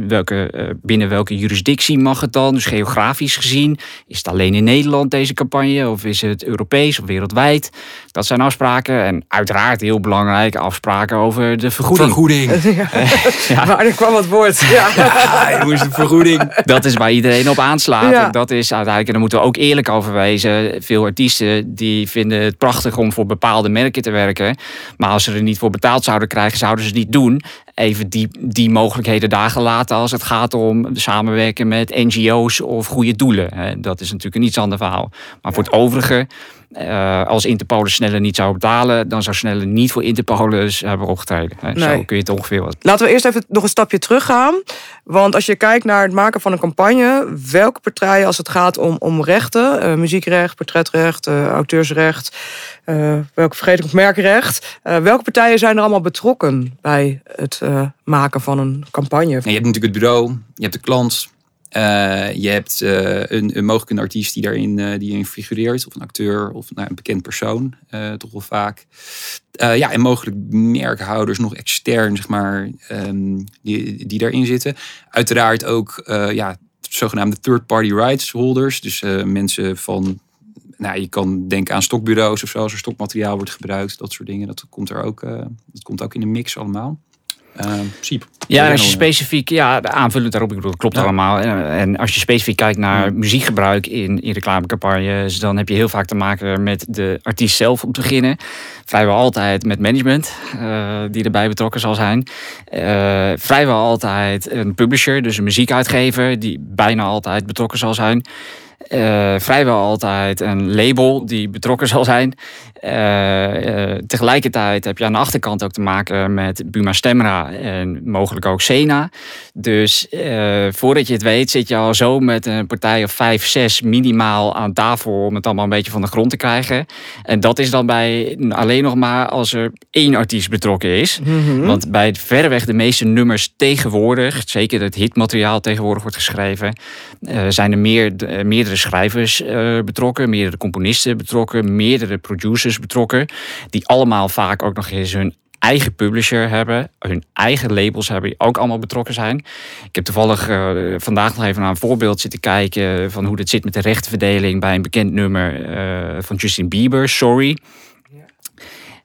welke, 0.09 0.53
uh, 0.55 0.71
binnen 0.83 1.09
welke 1.09 1.37
jurisdictie 1.37 1.99
mag 1.99 2.21
het 2.21 2.33
dan? 2.33 2.55
Dus 2.55 2.67
geografisch 2.67 3.37
gezien, 3.37 3.79
is 4.07 4.17
het 4.17 4.29
alleen 4.29 4.55
in 4.55 4.65
Nederland 4.65 5.11
deze 5.11 5.35
campagne 5.35 5.89
of 5.89 6.05
is 6.05 6.21
het 6.21 6.45
Europees 6.45 7.01
of 7.01 7.07
wereldwijd? 7.07 7.71
Dat 8.11 8.27
zijn 8.27 8.41
afspraken 8.41 9.05
en 9.05 9.25
uiteraard 9.29 9.81
heel 9.81 10.01
belangrijke 10.01 10.59
afspraken 10.59 11.17
over 11.17 11.57
de 11.57 11.71
vergoeding. 11.71 12.09
Vergoeding. 12.09 12.53
ja. 13.49 13.65
Maar 13.65 13.87
er 13.87 13.93
kwam 13.93 14.15
het 14.15 14.29
woord. 14.29 14.61
Ja, 14.61 14.89
ja 14.97 15.65
moest 15.65 15.83
de 15.83 15.91
vergoeding. 15.91 16.55
Dat 16.65 16.85
is 16.85 16.95
waar 16.95 17.13
iedereen 17.13 17.51
op 17.51 17.59
aanslaat. 17.59 18.11
Ja. 18.11 18.31
Dat 18.31 18.51
is 18.51 18.73
uiteindelijk, 18.73 19.07
en 19.07 19.13
daar 19.13 19.21
moeten 19.21 19.39
we 19.39 19.45
ook 19.45 19.57
eerlijk 19.57 19.89
over 19.89 20.13
wezen. 20.13 20.83
Veel 20.83 21.05
artiesten 21.05 21.75
die 21.75 22.09
vinden 22.09 22.41
het 22.41 22.59
prachtig 22.59 22.97
om 22.97 23.13
voor 23.13 23.27
bepaalde 23.27 23.69
merken 23.69 24.03
te 24.03 24.11
werken. 24.11 24.57
Maar 24.97 25.11
als 25.11 25.25
ze 25.25 25.33
er 25.33 25.43
niet 25.43 25.59
voor 25.59 25.71
betaald 25.71 26.05
zouden 26.05 26.29
krijgen, 26.29 26.59
zouden 26.59 26.85
ze 26.85 26.91
het 26.91 26.99
niet 26.99 27.13
doen 27.13 27.43
even 27.77 28.09
die, 28.09 28.29
die 28.41 28.71
mogelijkheden 28.71 29.31
daar 29.31 29.51
gelaten 29.51 29.97
als 29.97 30.11
het 30.11 30.23
gaat 30.23 30.55
om 30.55 30.89
samenwerken 30.93 31.69
met 31.69 31.95
NGO's 31.95 32.61
of 32.61 32.87
goede 32.87 33.17
doelen. 33.17 33.81
Dat 33.81 34.01
is 34.01 34.09
natuurlijk 34.09 34.37
een 34.37 34.43
iets 34.43 34.59
ander 34.59 34.79
verhaal. 34.79 35.11
Maar 35.43 35.53
voor 35.53 35.63
het 35.63 35.73
overige, 35.73 36.27
uh, 36.81 37.27
als 37.27 37.45
Interpolis 37.45 37.95
sneller 37.95 38.21
niet 38.21 38.37
zou 38.37 38.53
betalen, 38.53 39.09
dan 39.09 39.23
zou 39.23 39.37
sneller 39.37 39.67
niet 39.67 39.93
voor 39.93 40.05
Interpolis 40.05 40.81
hebben 40.81 41.07
opgetreden. 41.07 41.57
Nee. 41.63 41.75
Zo 41.79 42.03
kun 42.05 42.17
je 42.17 42.23
het 42.23 42.29
ongeveer 42.29 42.63
wat. 42.63 42.77
Laten 42.81 43.07
we 43.07 43.13
eerst 43.13 43.25
even 43.25 43.45
nog 43.49 43.63
een 43.63 43.69
stapje 43.69 43.99
teruggaan. 43.99 44.55
Want 45.05 45.35
als 45.35 45.47
je 45.47 45.57
kijkt 45.57 45.85
naar 45.85 46.03
het 46.03 46.13
maken 46.13 46.41
van 46.41 46.53
een 46.53 46.59
campagne, 46.59 47.37
welke 47.51 47.81
partijen 47.81 48.27
als 48.27 48.39
het 48.39 48.49
gaat 48.49 48.79
om, 48.79 48.97
om 48.99 49.25
rechten, 49.25 49.83
uh, 49.83 49.95
muziekrecht, 49.95 50.57
portretrecht, 50.57 51.27
uh, 51.27 51.47
auteursrecht, 51.47 52.37
welke 53.35 53.57
vergeet 53.57 53.85
ik 53.85 53.93
merkrecht, 53.93 54.79
welke 54.83 55.23
partijen 55.23 55.59
zijn 55.59 55.75
er 55.75 55.81
allemaal 55.81 56.01
betrokken 56.01 56.79
bij 56.81 57.21
het 57.37 57.61
maken 58.05 58.41
van 58.41 58.59
een 58.59 58.85
campagne? 58.91 59.29
je 59.29 59.35
hebt 59.35 59.45
natuurlijk 59.45 59.85
het 59.85 59.93
bureau, 59.93 60.29
je 60.55 60.63
hebt 60.63 60.73
de 60.73 60.81
klant, 60.81 61.29
je 62.35 62.49
hebt 62.49 62.81
een, 62.81 63.59
een 63.59 63.65
mogelijk 63.65 63.91
een 63.91 63.99
artiest 63.99 64.35
die 64.35 64.43
daarin 64.43 64.99
die 64.99 65.13
in 65.13 65.27
figureert, 65.27 65.87
of 65.87 65.95
een 65.95 66.03
acteur 66.03 66.51
of 66.51 66.75
nou, 66.75 66.89
een 66.89 66.95
bekend 66.95 67.23
persoon, 67.23 67.75
toch 68.17 68.31
wel 68.31 68.41
vaak. 68.41 68.87
ja, 69.53 69.93
en 69.93 70.01
mogelijk 70.01 70.37
merkhouders 70.51 71.39
nog 71.39 71.55
extern, 71.55 72.17
zeg 72.17 72.29
maar, 72.29 72.71
um, 72.91 73.45
die, 73.63 74.07
die 74.07 74.19
daarin 74.19 74.47
zitten. 74.47 74.77
Uiteraard 75.11 75.65
ook 75.65 76.03
ja, 76.33 76.57
zogenaamde 76.81 77.41
third-party 77.41 77.93
rights 77.93 78.31
holders. 78.31 78.81
Dus 78.81 79.01
mensen 79.25 79.77
van 79.77 80.21
nou, 80.77 81.01
je 81.01 81.09
kan 81.09 81.49
denken 81.49 81.75
aan 81.75 81.83
stokbureaus 81.83 82.43
of 82.43 82.49
zo, 82.49 82.59
als 82.59 82.73
er 82.73 82.79
stokmateriaal 82.79 83.37
wordt 83.37 83.51
gebruikt, 83.51 83.99
dat 83.99 84.13
soort 84.13 84.29
dingen. 84.29 84.47
Dat 84.47 84.65
komt 84.69 84.91
er 84.91 85.03
ook, 85.03 85.21
dat 85.67 85.83
komt 85.83 86.03
ook 86.03 86.15
in 86.15 86.21
de 86.21 86.27
mix 86.27 86.57
allemaal. 86.57 87.01
Siep. 88.01 88.27
Ja, 88.49 88.71
als 88.71 88.83
je 88.83 88.91
specifiek, 88.91 89.49
ja, 89.49 89.83
aanvullend 89.83 90.33
daarop, 90.33 90.51
ik 90.51 90.57
bedoel, 90.57 90.71
dat 90.71 90.81
klopt 90.81 90.99
allemaal. 90.99 91.41
En 91.71 91.97
als 91.97 92.15
je 92.15 92.21
specifiek 92.21 92.57
kijkt 92.57 92.79
naar 92.79 93.15
muziekgebruik 93.15 93.87
in, 93.87 94.21
in 94.21 94.33
reclamecampagnes, 94.33 95.39
dan 95.39 95.57
heb 95.57 95.69
je 95.69 95.75
heel 95.75 95.89
vaak 95.89 96.07
te 96.07 96.15
maken 96.15 96.63
met 96.63 96.87
de 96.89 97.19
artiest 97.23 97.57
zelf 97.57 97.85
om 97.85 97.93
te 97.93 98.01
beginnen. 98.01 98.37
Vrijwel 98.85 99.15
altijd 99.15 99.65
met 99.65 99.81
management, 99.81 100.33
uh, 100.61 101.03
die 101.11 101.25
erbij 101.25 101.49
betrokken 101.49 101.81
zal 101.81 101.95
zijn. 101.95 102.27
Uh, 102.75 102.81
vrijwel 103.37 103.77
altijd 103.77 104.51
een 104.51 104.75
publisher, 104.75 105.23
dus 105.23 105.39
een 105.39 105.45
muziekuitgever, 105.45 106.39
die 106.39 106.59
bijna 106.61 107.03
altijd 107.03 107.47
betrokken 107.47 107.79
zal 107.79 107.95
zijn. 107.95 108.25
Uh, 108.89 109.35
vrijwel 109.39 109.79
altijd 109.79 110.41
een 110.41 110.75
label 110.75 111.27
die 111.27 111.49
betrokken 111.49 111.89
zal 111.89 112.05
zijn. 112.05 112.35
Uh, 112.85 113.93
uh, 113.93 113.99
tegelijkertijd 114.07 114.85
heb 114.85 114.99
je 114.99 115.05
aan 115.05 115.13
de 115.13 115.19
achterkant 115.19 115.65
ook 115.65 115.71
te 115.71 115.81
maken 115.81 116.35
met 116.35 116.63
Buma 116.71 116.93
Stemra 116.93 117.53
en 117.53 118.11
mogelijk 118.11 118.47
ook 118.47 118.61
Sena. 118.61 119.11
Dus 119.55 120.07
voordat 120.71 121.07
je 121.07 121.13
het 121.13 121.23
weet 121.23 121.51
zit 121.51 121.69
je 121.69 121.77
al 121.77 121.95
zo 121.95 122.21
met 122.21 122.47
een 122.47 122.67
partij 122.67 123.05
of 123.05 123.13
vijf, 123.13 123.47
zes 123.47 123.81
minimaal 123.81 124.57
aan 124.57 124.73
tafel 124.73 125.25
om 125.25 125.35
het 125.35 125.47
allemaal 125.47 125.65
een 125.65 125.71
beetje 125.71 125.91
van 125.91 126.01
de 126.01 126.07
grond 126.07 126.31
te 126.31 126.37
krijgen. 126.37 126.87
En 127.23 127.41
dat 127.41 127.59
is 127.59 127.71
dan 127.71 127.87
bij 127.87 128.39
alleen 128.49 128.83
nog 128.83 128.95
maar 128.95 129.29
als 129.29 129.53
er 129.53 129.73
één 129.91 130.15
artiest 130.15 130.51
betrokken 130.51 130.99
is. 131.01 131.21
Mhm. 131.25 131.61
Want 131.61 131.91
bij 131.91 132.15
verreweg 132.15 132.65
de 132.65 132.73
meeste 132.73 133.05
nummers 133.05 133.55
tegenwoordig, 133.57 134.43
zeker 134.47 134.81
het 134.83 134.95
hitmateriaal 134.95 135.61
tegenwoordig 135.61 136.03
wordt 136.03 136.17
geschreven, 136.17 136.79
zijn 137.49 137.73
er 137.73 137.79
meer, 137.79 138.13
meerdere 138.67 138.89
schrijvers 138.89 139.43
uh, 139.43 139.83
betrokken, 139.83 140.31
meerdere 140.31 140.57
componisten 140.57 141.17
betrokken, 141.17 141.77
meerdere 141.77 142.19
producers 142.19 142.79
betrokken, 142.79 143.27
die 143.71 143.87
allemaal 143.87 144.29
vaak 144.29 144.63
ook 144.63 144.77
nog 144.77 144.91
eens 144.91 145.13
hun 145.13 145.35
eigen 145.59 145.95
publisher 145.95 146.49
hebben, 146.49 146.91
hun 146.99 147.25
eigen 147.33 147.73
labels 147.73 148.09
hebben, 148.09 148.31
die 148.31 148.41
ook 148.41 148.59
allemaal 148.59 148.79
betrokken 148.79 149.15
zijn. 149.15 149.39
Ik 149.85 149.95
heb 149.95 150.05
toevallig 150.05 150.49
uh, 150.49 150.95
vandaag 150.99 151.37
nog 151.37 151.45
even 151.45 151.61
naar 151.61 151.71
een 151.71 151.77
voorbeeld 151.77 152.21
zitten 152.21 152.41
kijken 152.41 153.11
van 153.11 153.25
hoe 153.25 153.37
dit 153.37 153.49
zit 153.49 153.65
met 153.65 153.75
de 153.75 153.81
rechtenverdeling 153.81 154.61
bij 154.61 154.75
een 154.75 154.83
bekend 154.83 155.13
nummer 155.13 155.71
uh, 155.71 156.23
van 156.23 156.37
Justin 156.37 156.69
Bieber, 156.69 157.09
Sorry. 157.09 157.59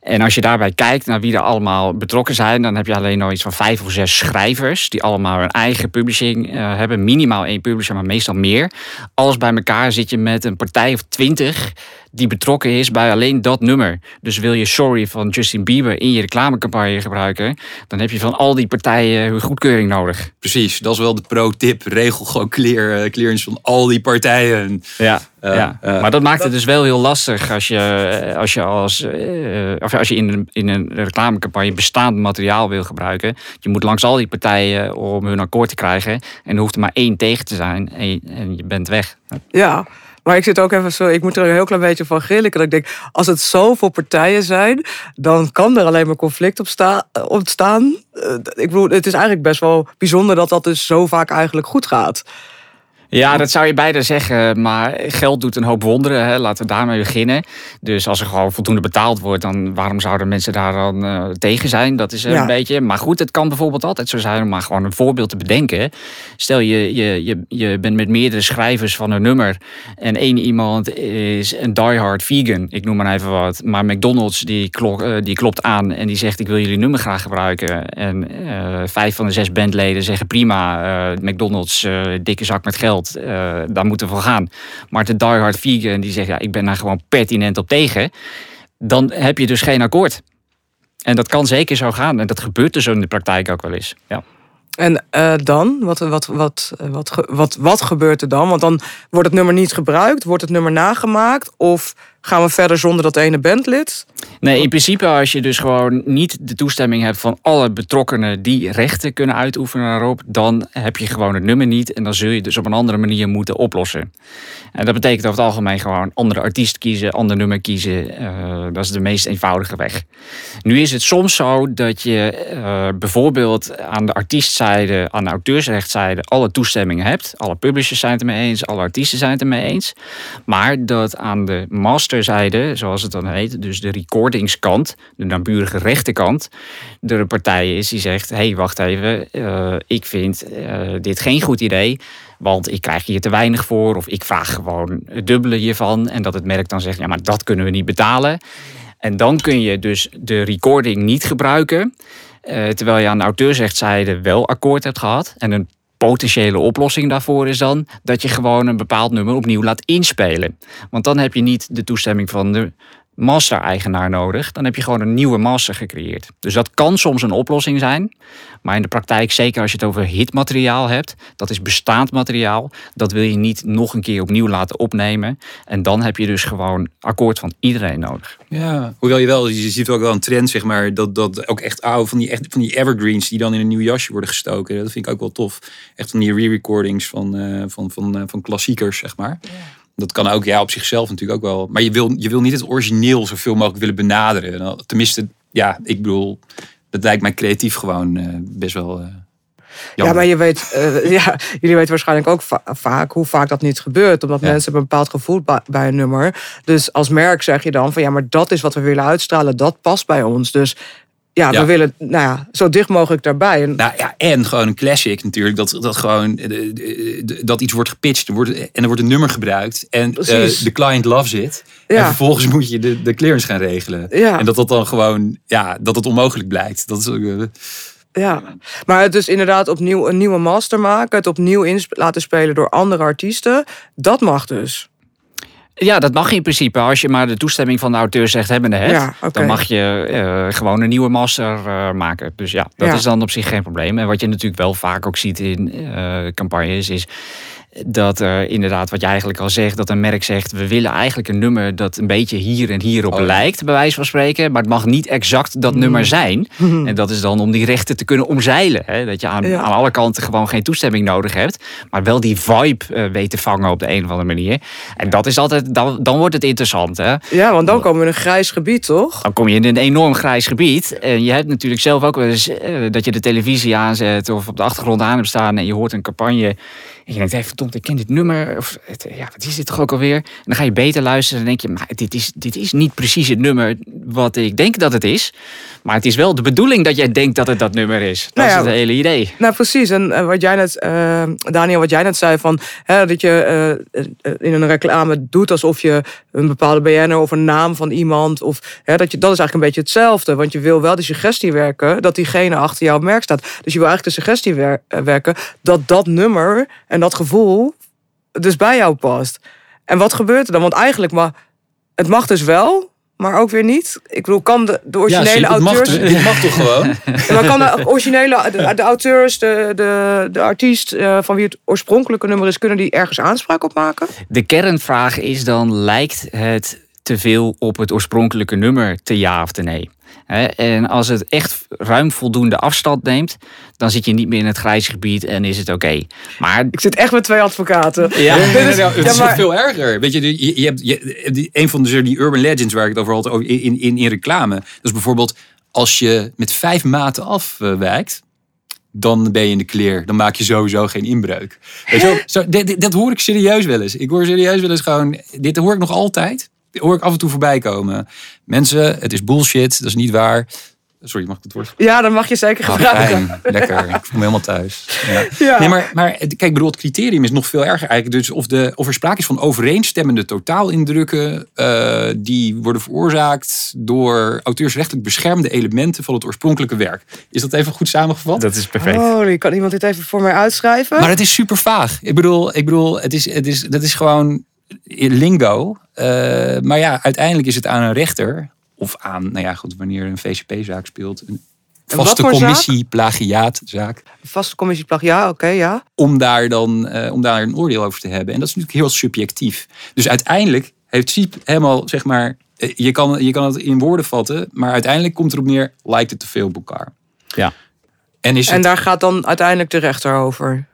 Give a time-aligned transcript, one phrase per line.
[0.02, 3.18] En als je daarbij kijkt naar wie er allemaal betrokken zijn, dan heb je alleen
[3.18, 7.04] nog iets van vijf of zes schrijvers die allemaal hun eigen publishing uh, hebben.
[7.04, 8.72] Minimaal één publisher, maar meestal meer.
[9.14, 11.74] Alles bij elkaar zit je met een partij of twintig
[12.12, 14.00] die betrokken is bij alleen dat nummer.
[14.22, 18.36] Dus wil je Sorry van Justin Bieber in je reclamecampagne gebruiken, dan heb je van
[18.36, 20.32] al die partijen hun goedkeuring nodig.
[20.40, 21.82] Precies, dat is wel de pro-tip.
[21.84, 24.84] Regel gewoon clear, uh, clearance van al die partijen.
[24.98, 25.80] Ja, uh, ja.
[25.84, 29.06] Uh, maar dat maakt het dus wel heel lastig als je, als je, als,
[29.80, 33.36] of als je in, een, in een reclamecampagne bestaand materiaal wil gebruiken.
[33.60, 36.22] Je moet langs al die partijen om hun akkoord te krijgen.
[36.44, 39.18] En er hoeft er maar één tegen te zijn en, en je bent weg.
[39.50, 39.88] Ja,
[40.24, 42.52] maar ik zit ook even zo, ik moet er een heel klein beetje van grillen.
[42.52, 46.68] Dat ik denk, als het zoveel partijen zijn, dan kan er alleen maar conflict op
[46.68, 47.96] sta, ontstaan.
[48.12, 51.68] Eh, ik bedoel, het is eigenlijk best wel bijzonder dat dat dus zo vaak eigenlijk
[51.68, 52.24] goed gaat.
[53.14, 54.62] Ja, dat zou je beide zeggen.
[54.62, 56.26] Maar geld doet een hoop wonderen.
[56.26, 56.38] Hè.
[56.38, 57.44] Laten we daarmee beginnen.
[57.82, 61.70] Dus als er gewoon voldoende betaald wordt, dan waarom zouden mensen daar dan uh, tegen
[61.70, 61.96] zijn?
[61.96, 62.82] Dat is een beetje.
[62.82, 65.92] Maar goed, het kan bijvoorbeeld altijd zo zijn om maar gewoon een voorbeeld te bedenken.
[66.36, 69.58] Stel je, je, je, je bent met meerdere schrijvers van een nummer.
[69.96, 72.66] En één iemand is een diehard vegan.
[72.70, 73.62] Ik noem maar even wat.
[73.64, 77.00] Maar McDonald's die, klok, uh, die klopt aan en die zegt: Ik wil jullie nummer
[77.00, 77.90] graag gebruiken.
[77.90, 81.88] En uh, vijf van de zes bandleden zeggen: Prima, McDonald's,
[82.22, 83.01] dikke zak met geld.
[83.18, 83.24] Uh,
[83.68, 84.50] daar moeten we voor gaan.
[84.90, 88.12] Maar de diehard vegan die zegt, ja, ik ben daar gewoon pertinent op tegen.
[88.78, 90.22] Dan heb je dus geen akkoord.
[91.04, 92.20] En dat kan zeker zo gaan.
[92.20, 93.96] En dat gebeurt dus in de praktijk ook wel eens.
[94.08, 94.24] Ja.
[94.78, 95.78] En uh, dan?
[95.80, 98.50] Wat, wat, wat, wat, wat, wat gebeurt er dan?
[98.50, 102.78] Want dan wordt het nummer niet gebruikt, wordt het nummer nagemaakt of gaan we verder
[102.78, 104.06] zonder dat ene bandlid?
[104.40, 108.72] Nee, in principe als je dus gewoon niet de toestemming hebt van alle betrokkenen die
[108.72, 112.42] rechten kunnen uitoefenen daarop, dan heb je gewoon het nummer niet en dan zul je
[112.42, 114.14] dus op een andere manier moeten oplossen.
[114.72, 118.22] En dat betekent over het algemeen gewoon andere artiest kiezen, ander nummer kiezen.
[118.22, 120.04] Uh, dat is de meest eenvoudige weg.
[120.62, 126.22] Nu is het soms zo dat je uh, bijvoorbeeld aan de artiestzijde, aan de auteursrechtszijde
[126.22, 127.34] alle toestemmingen hebt.
[127.38, 129.94] Alle publishers zijn het ermee eens, alle artiesten zijn het ermee eens.
[130.46, 135.78] Maar dat aan de master masterzijde, zoals het dan heet, dus de recordingskant, de naburige
[135.78, 136.50] rechterkant,
[137.02, 141.20] er een partij is die zegt: hé, hey, wacht even, uh, ik vind uh, dit
[141.20, 142.00] geen goed idee.
[142.40, 143.96] Want ik krijg hier te weinig voor.
[143.96, 146.10] Of ik vraag gewoon het dubbele hiervan.
[146.10, 148.38] En dat het merk dan zegt: ja, maar dat kunnen we niet betalen.
[148.98, 151.96] En dan kun je dus de recording niet gebruiken.
[152.44, 155.36] Uh, terwijl je aan de auteursrechtszijde wel akkoord hebt gehad.
[155.38, 155.70] En een
[156.08, 160.58] potentiële oplossing daarvoor is dan dat je gewoon een bepaald nummer opnieuw laat inspelen.
[160.90, 162.72] Want dan heb je niet de toestemming van de
[163.22, 164.52] master-eigenaar nodig.
[164.52, 166.28] Dan heb je gewoon een nieuwe master gecreëerd.
[166.40, 168.16] Dus dat kan soms een oplossing zijn.
[168.62, 172.72] Maar in de praktijk, zeker als je het over hitmateriaal hebt, dat is bestaand materiaal.
[172.94, 175.40] Dat wil je niet nog een keer opnieuw laten opnemen.
[175.66, 178.38] En dan heb je dus gewoon akkoord van iedereen nodig.
[178.48, 181.60] Ja, hoewel je wel, je ziet ook wel een trend, zeg maar, dat, dat ook
[181.60, 184.30] echt oude, van die, echt, van die evergreens die dan in een nieuw jasje worden
[184.30, 184.78] gestoken.
[184.78, 185.60] Dat vind ik ook wel tof.
[185.96, 189.40] Echt van die re-recordings van, uh, van, van, uh, van klassiekers, zeg maar.
[189.42, 189.50] Ja.
[189.96, 191.68] Dat kan ook ja, op zichzelf natuurlijk ook wel.
[191.72, 194.78] Maar je wil, je wil niet het origineel zoveel mogelijk willen benaderen.
[194.86, 196.40] Tenminste, ja, ik bedoel,
[196.90, 199.00] dat lijkt mij creatief gewoon uh, best wel.
[199.02, 199.06] Uh,
[199.96, 203.62] Ja, maar je weet, eh, ja, jullie weten waarschijnlijk ook va- vaak hoe vaak dat
[203.62, 204.24] niet gebeurt.
[204.24, 204.46] Omdat Ja.
[204.48, 206.36] mensen hebben een bepaald gevoel bij een nummer.
[206.64, 209.58] Dus als merk zeg je dan van ja, maar dat is wat we willen uitstralen.
[209.58, 210.52] Dat past bij ons.
[210.52, 210.76] Dus
[211.34, 211.60] ja, Ja.
[211.60, 213.64] we willen nou ja, zo dicht mogelijk daarbij.
[213.64, 215.56] En, Nou ja, en gewoon een classic natuurlijk.
[215.56, 219.88] Dat, dat gewoon eh, dat iets wordt gepitcht wordt, en er wordt een nummer gebruikt.
[219.90, 221.64] En eh, de client loves it.
[221.88, 224.08] En vervolgens moet je de, de clearance gaan regelen.
[224.10, 224.40] Ja.
[224.40, 226.88] En dat dat dan gewoon, ja, dat het onmogelijk blijkt.
[226.88, 227.42] Dat is ook, eh,
[228.12, 228.44] ja.
[228.86, 231.18] Maar het dus inderdaad opnieuw een nieuwe master maken.
[231.18, 233.64] Het opnieuw laten spelen door andere artiesten.
[233.96, 234.91] Dat mag dus.
[235.84, 236.80] Ja, dat mag in principe.
[236.80, 237.98] Als je maar de toestemming van de
[238.78, 239.32] hebt, Ja, oké.
[239.32, 242.34] dan mag je eh, gewoon een nieuwe master eh, maken.
[242.36, 242.94] Dus ja, dat Ja.
[242.94, 243.98] is dan op zich geen probleem.
[243.98, 247.08] En wat je natuurlijk wel vaak ook ziet in eh, campagnes is
[247.86, 251.28] dat er inderdaad, wat je eigenlijk al zegt, dat een merk zegt: we willen eigenlijk
[251.28, 253.26] een nummer dat een beetje hier en hierop Oh ja.
[253.26, 254.52] lijkt, bij wijze van spreken.
[254.52, 256.48] Maar het mag niet exact dat nummer zijn.
[256.92, 258.82] En dat is dan om die rechten te kunnen omzeilen.
[258.86, 259.06] Hè?
[259.06, 259.62] Dat je aan, Ja.
[259.62, 263.38] aan alle kanten gewoon geen toestemming nodig hebt, maar wel die vibe eh, weet te
[263.38, 264.62] vangen op de een of andere manier.
[264.96, 266.98] En dat is altijd, dan, dan wordt het interessant.
[266.98, 267.16] Hè?
[267.30, 269.22] Ja, want dan komen we in een grijs gebied, toch?
[269.22, 271.00] Dan kom je in een enorm grijs gebied.
[271.00, 274.48] En je hebt natuurlijk zelf ook wel eens eh, dat je de televisie aanzet of
[274.48, 276.56] op de achtergrond aan hebt staan en je hoort een campagne.
[277.06, 278.58] En je denkt, hey, verdomd, ik ken dit nummer.
[278.58, 280.16] Of, het, ja, wat is dit toch ook alweer?
[280.16, 282.94] En dan ga je beter luisteren en denk je, maar dit is, dit is niet
[282.94, 285.34] precies het nummer wat ik denk dat het is.
[285.84, 288.24] Maar het is wel de bedoeling dat jij denkt dat het dat nummer is.
[288.24, 289.34] Dat Nou ja, is het hele idee.
[289.38, 289.90] Nou, precies.
[289.90, 293.72] En wat jij net, eh, Daniel, wat jij net zei van hè, dat je eh,
[293.72, 298.42] eh, in een reclame doet alsof je een bepaalde BN'er of een naam van iemand
[298.42, 301.02] of hè, dat je dat is eigenlijk een beetje hetzelfde, want je wil wel de
[301.02, 303.42] suggestie werken dat diegene achter jouw merk staat.
[303.42, 307.74] Dus je wil eigenlijk de suggestie wer- werken dat dat nummer en dat gevoel
[308.32, 309.40] dus bij jou past.
[309.86, 310.62] En wat gebeurt er dan?
[310.62, 311.32] Want eigenlijk, maar
[311.96, 312.90] het mag dus wel.
[313.18, 314.00] Maar ook weer niet.
[314.08, 315.90] Ik bedoel, kan de, de ja, originele mag, auteurs.
[315.90, 316.88] toch- dit mag toch gewoon?
[317.28, 321.46] Ja, maar kan de originele, de, de auteurs, de, de, de artiest eh, van wie
[321.46, 324.08] het oorspronkelijke nummer is, kunnen die ergens aanspraak op maken?
[324.28, 329.52] De kernvraag is dan, lijkt het te veel op het oorspronkelijke nummer te ja of
[329.52, 329.90] te nee?
[330.26, 333.38] Hè, En als het echt ruim voldoende afstand neemt,
[333.78, 336.02] dan zit je niet meer in het grijze gebied en is het oké.
[336.40, 338.22] Maar Ik zit echt met twee advocaten.
[338.22, 340.00] ja, Nee, nee, nee, is- nee, het ja, is maar- nog veel erger.
[340.00, 342.90] Weet je, je, je hebt je, die, een van de, die urban legends waar ik
[342.90, 344.56] het over had over in, in, in reclame.
[344.56, 345.36] Dat is bijvoorbeeld
[345.72, 348.22] als je met vijf maten afwijkt.
[348.94, 350.06] Dan ben je in de kleer.
[350.06, 351.60] Dan maak je sowieso geen inbreuk.
[351.92, 352.18] Weet je wel?
[352.26, 353.96] Zo, dit, dit- dat hoor ik serieus wel eens.
[353.96, 355.20] Ik hoor serieus wel eens gewoon.
[355.40, 356.50] Dit hoor ik nog altijd.
[356.72, 358.08] Hoor ik af en toe voorbij komen.
[358.44, 359.80] Mensen, het is bullshit.
[359.80, 360.48] Dat is niet waar.
[361.04, 363.28] Sorry, mag ik het woord Ja, dan mag je zeker Ah, gebruiken.
[363.28, 363.80] fijn, lekker.
[363.90, 365.02] Ik voel me helemaal thuis.
[365.08, 365.26] Ja.
[365.40, 365.60] Ja.
[365.60, 368.22] Nee, maar, maar kijk, ik bedoel, het criterium is nog veel erger eigenlijk.
[368.26, 371.48] Dus of, de, of er sprake is van overeenstemmende totaalindrukken...
[371.54, 377.04] eh, die worden veroorzaakt door auteursrechtelijk beschermde elementen van het oorspronkelijke werk.
[377.32, 378.42] Is dat even goed samengevat?
[378.42, 378.96] dat is perfect.
[378.98, 381.00] Holy, kan iemand dit even voor mij uitschrijven?
[381.00, 382.00] Maar het is super vaag.
[382.02, 384.44] Ik bedoel, ik bedoel het is, het is, dat is gewoon
[384.84, 385.76] lingo.
[385.94, 388.50] Eh, maar ja, uiteindelijk is het aan een rechter...
[388.76, 391.24] of aan, nou ja, goed, wanneer een VCP-zaak speelt...
[391.28, 391.42] een
[391.86, 392.32] vaste zaak?
[392.32, 394.04] commissie plagiaatzaak...
[394.24, 395.84] Vaste commissie plag, ja, oké, ja.
[395.96, 398.34] om daar dan eh, om daar een oordeel over te hebben.
[398.34, 399.68] En dat is natuurlijk heel subjectief.
[399.94, 404.06] Dus uiteindelijk heeft Siep helemaal, zeg maar, eh, je kan, je kan het in woorden
[404.06, 406.94] vatten, maar uiteindelijk komt erop neer, lijkt het te veel op elkaar.
[407.28, 407.54] Ja.
[408.22, 410.68] En is En het, daar gaat dan uiteindelijk de rechter over.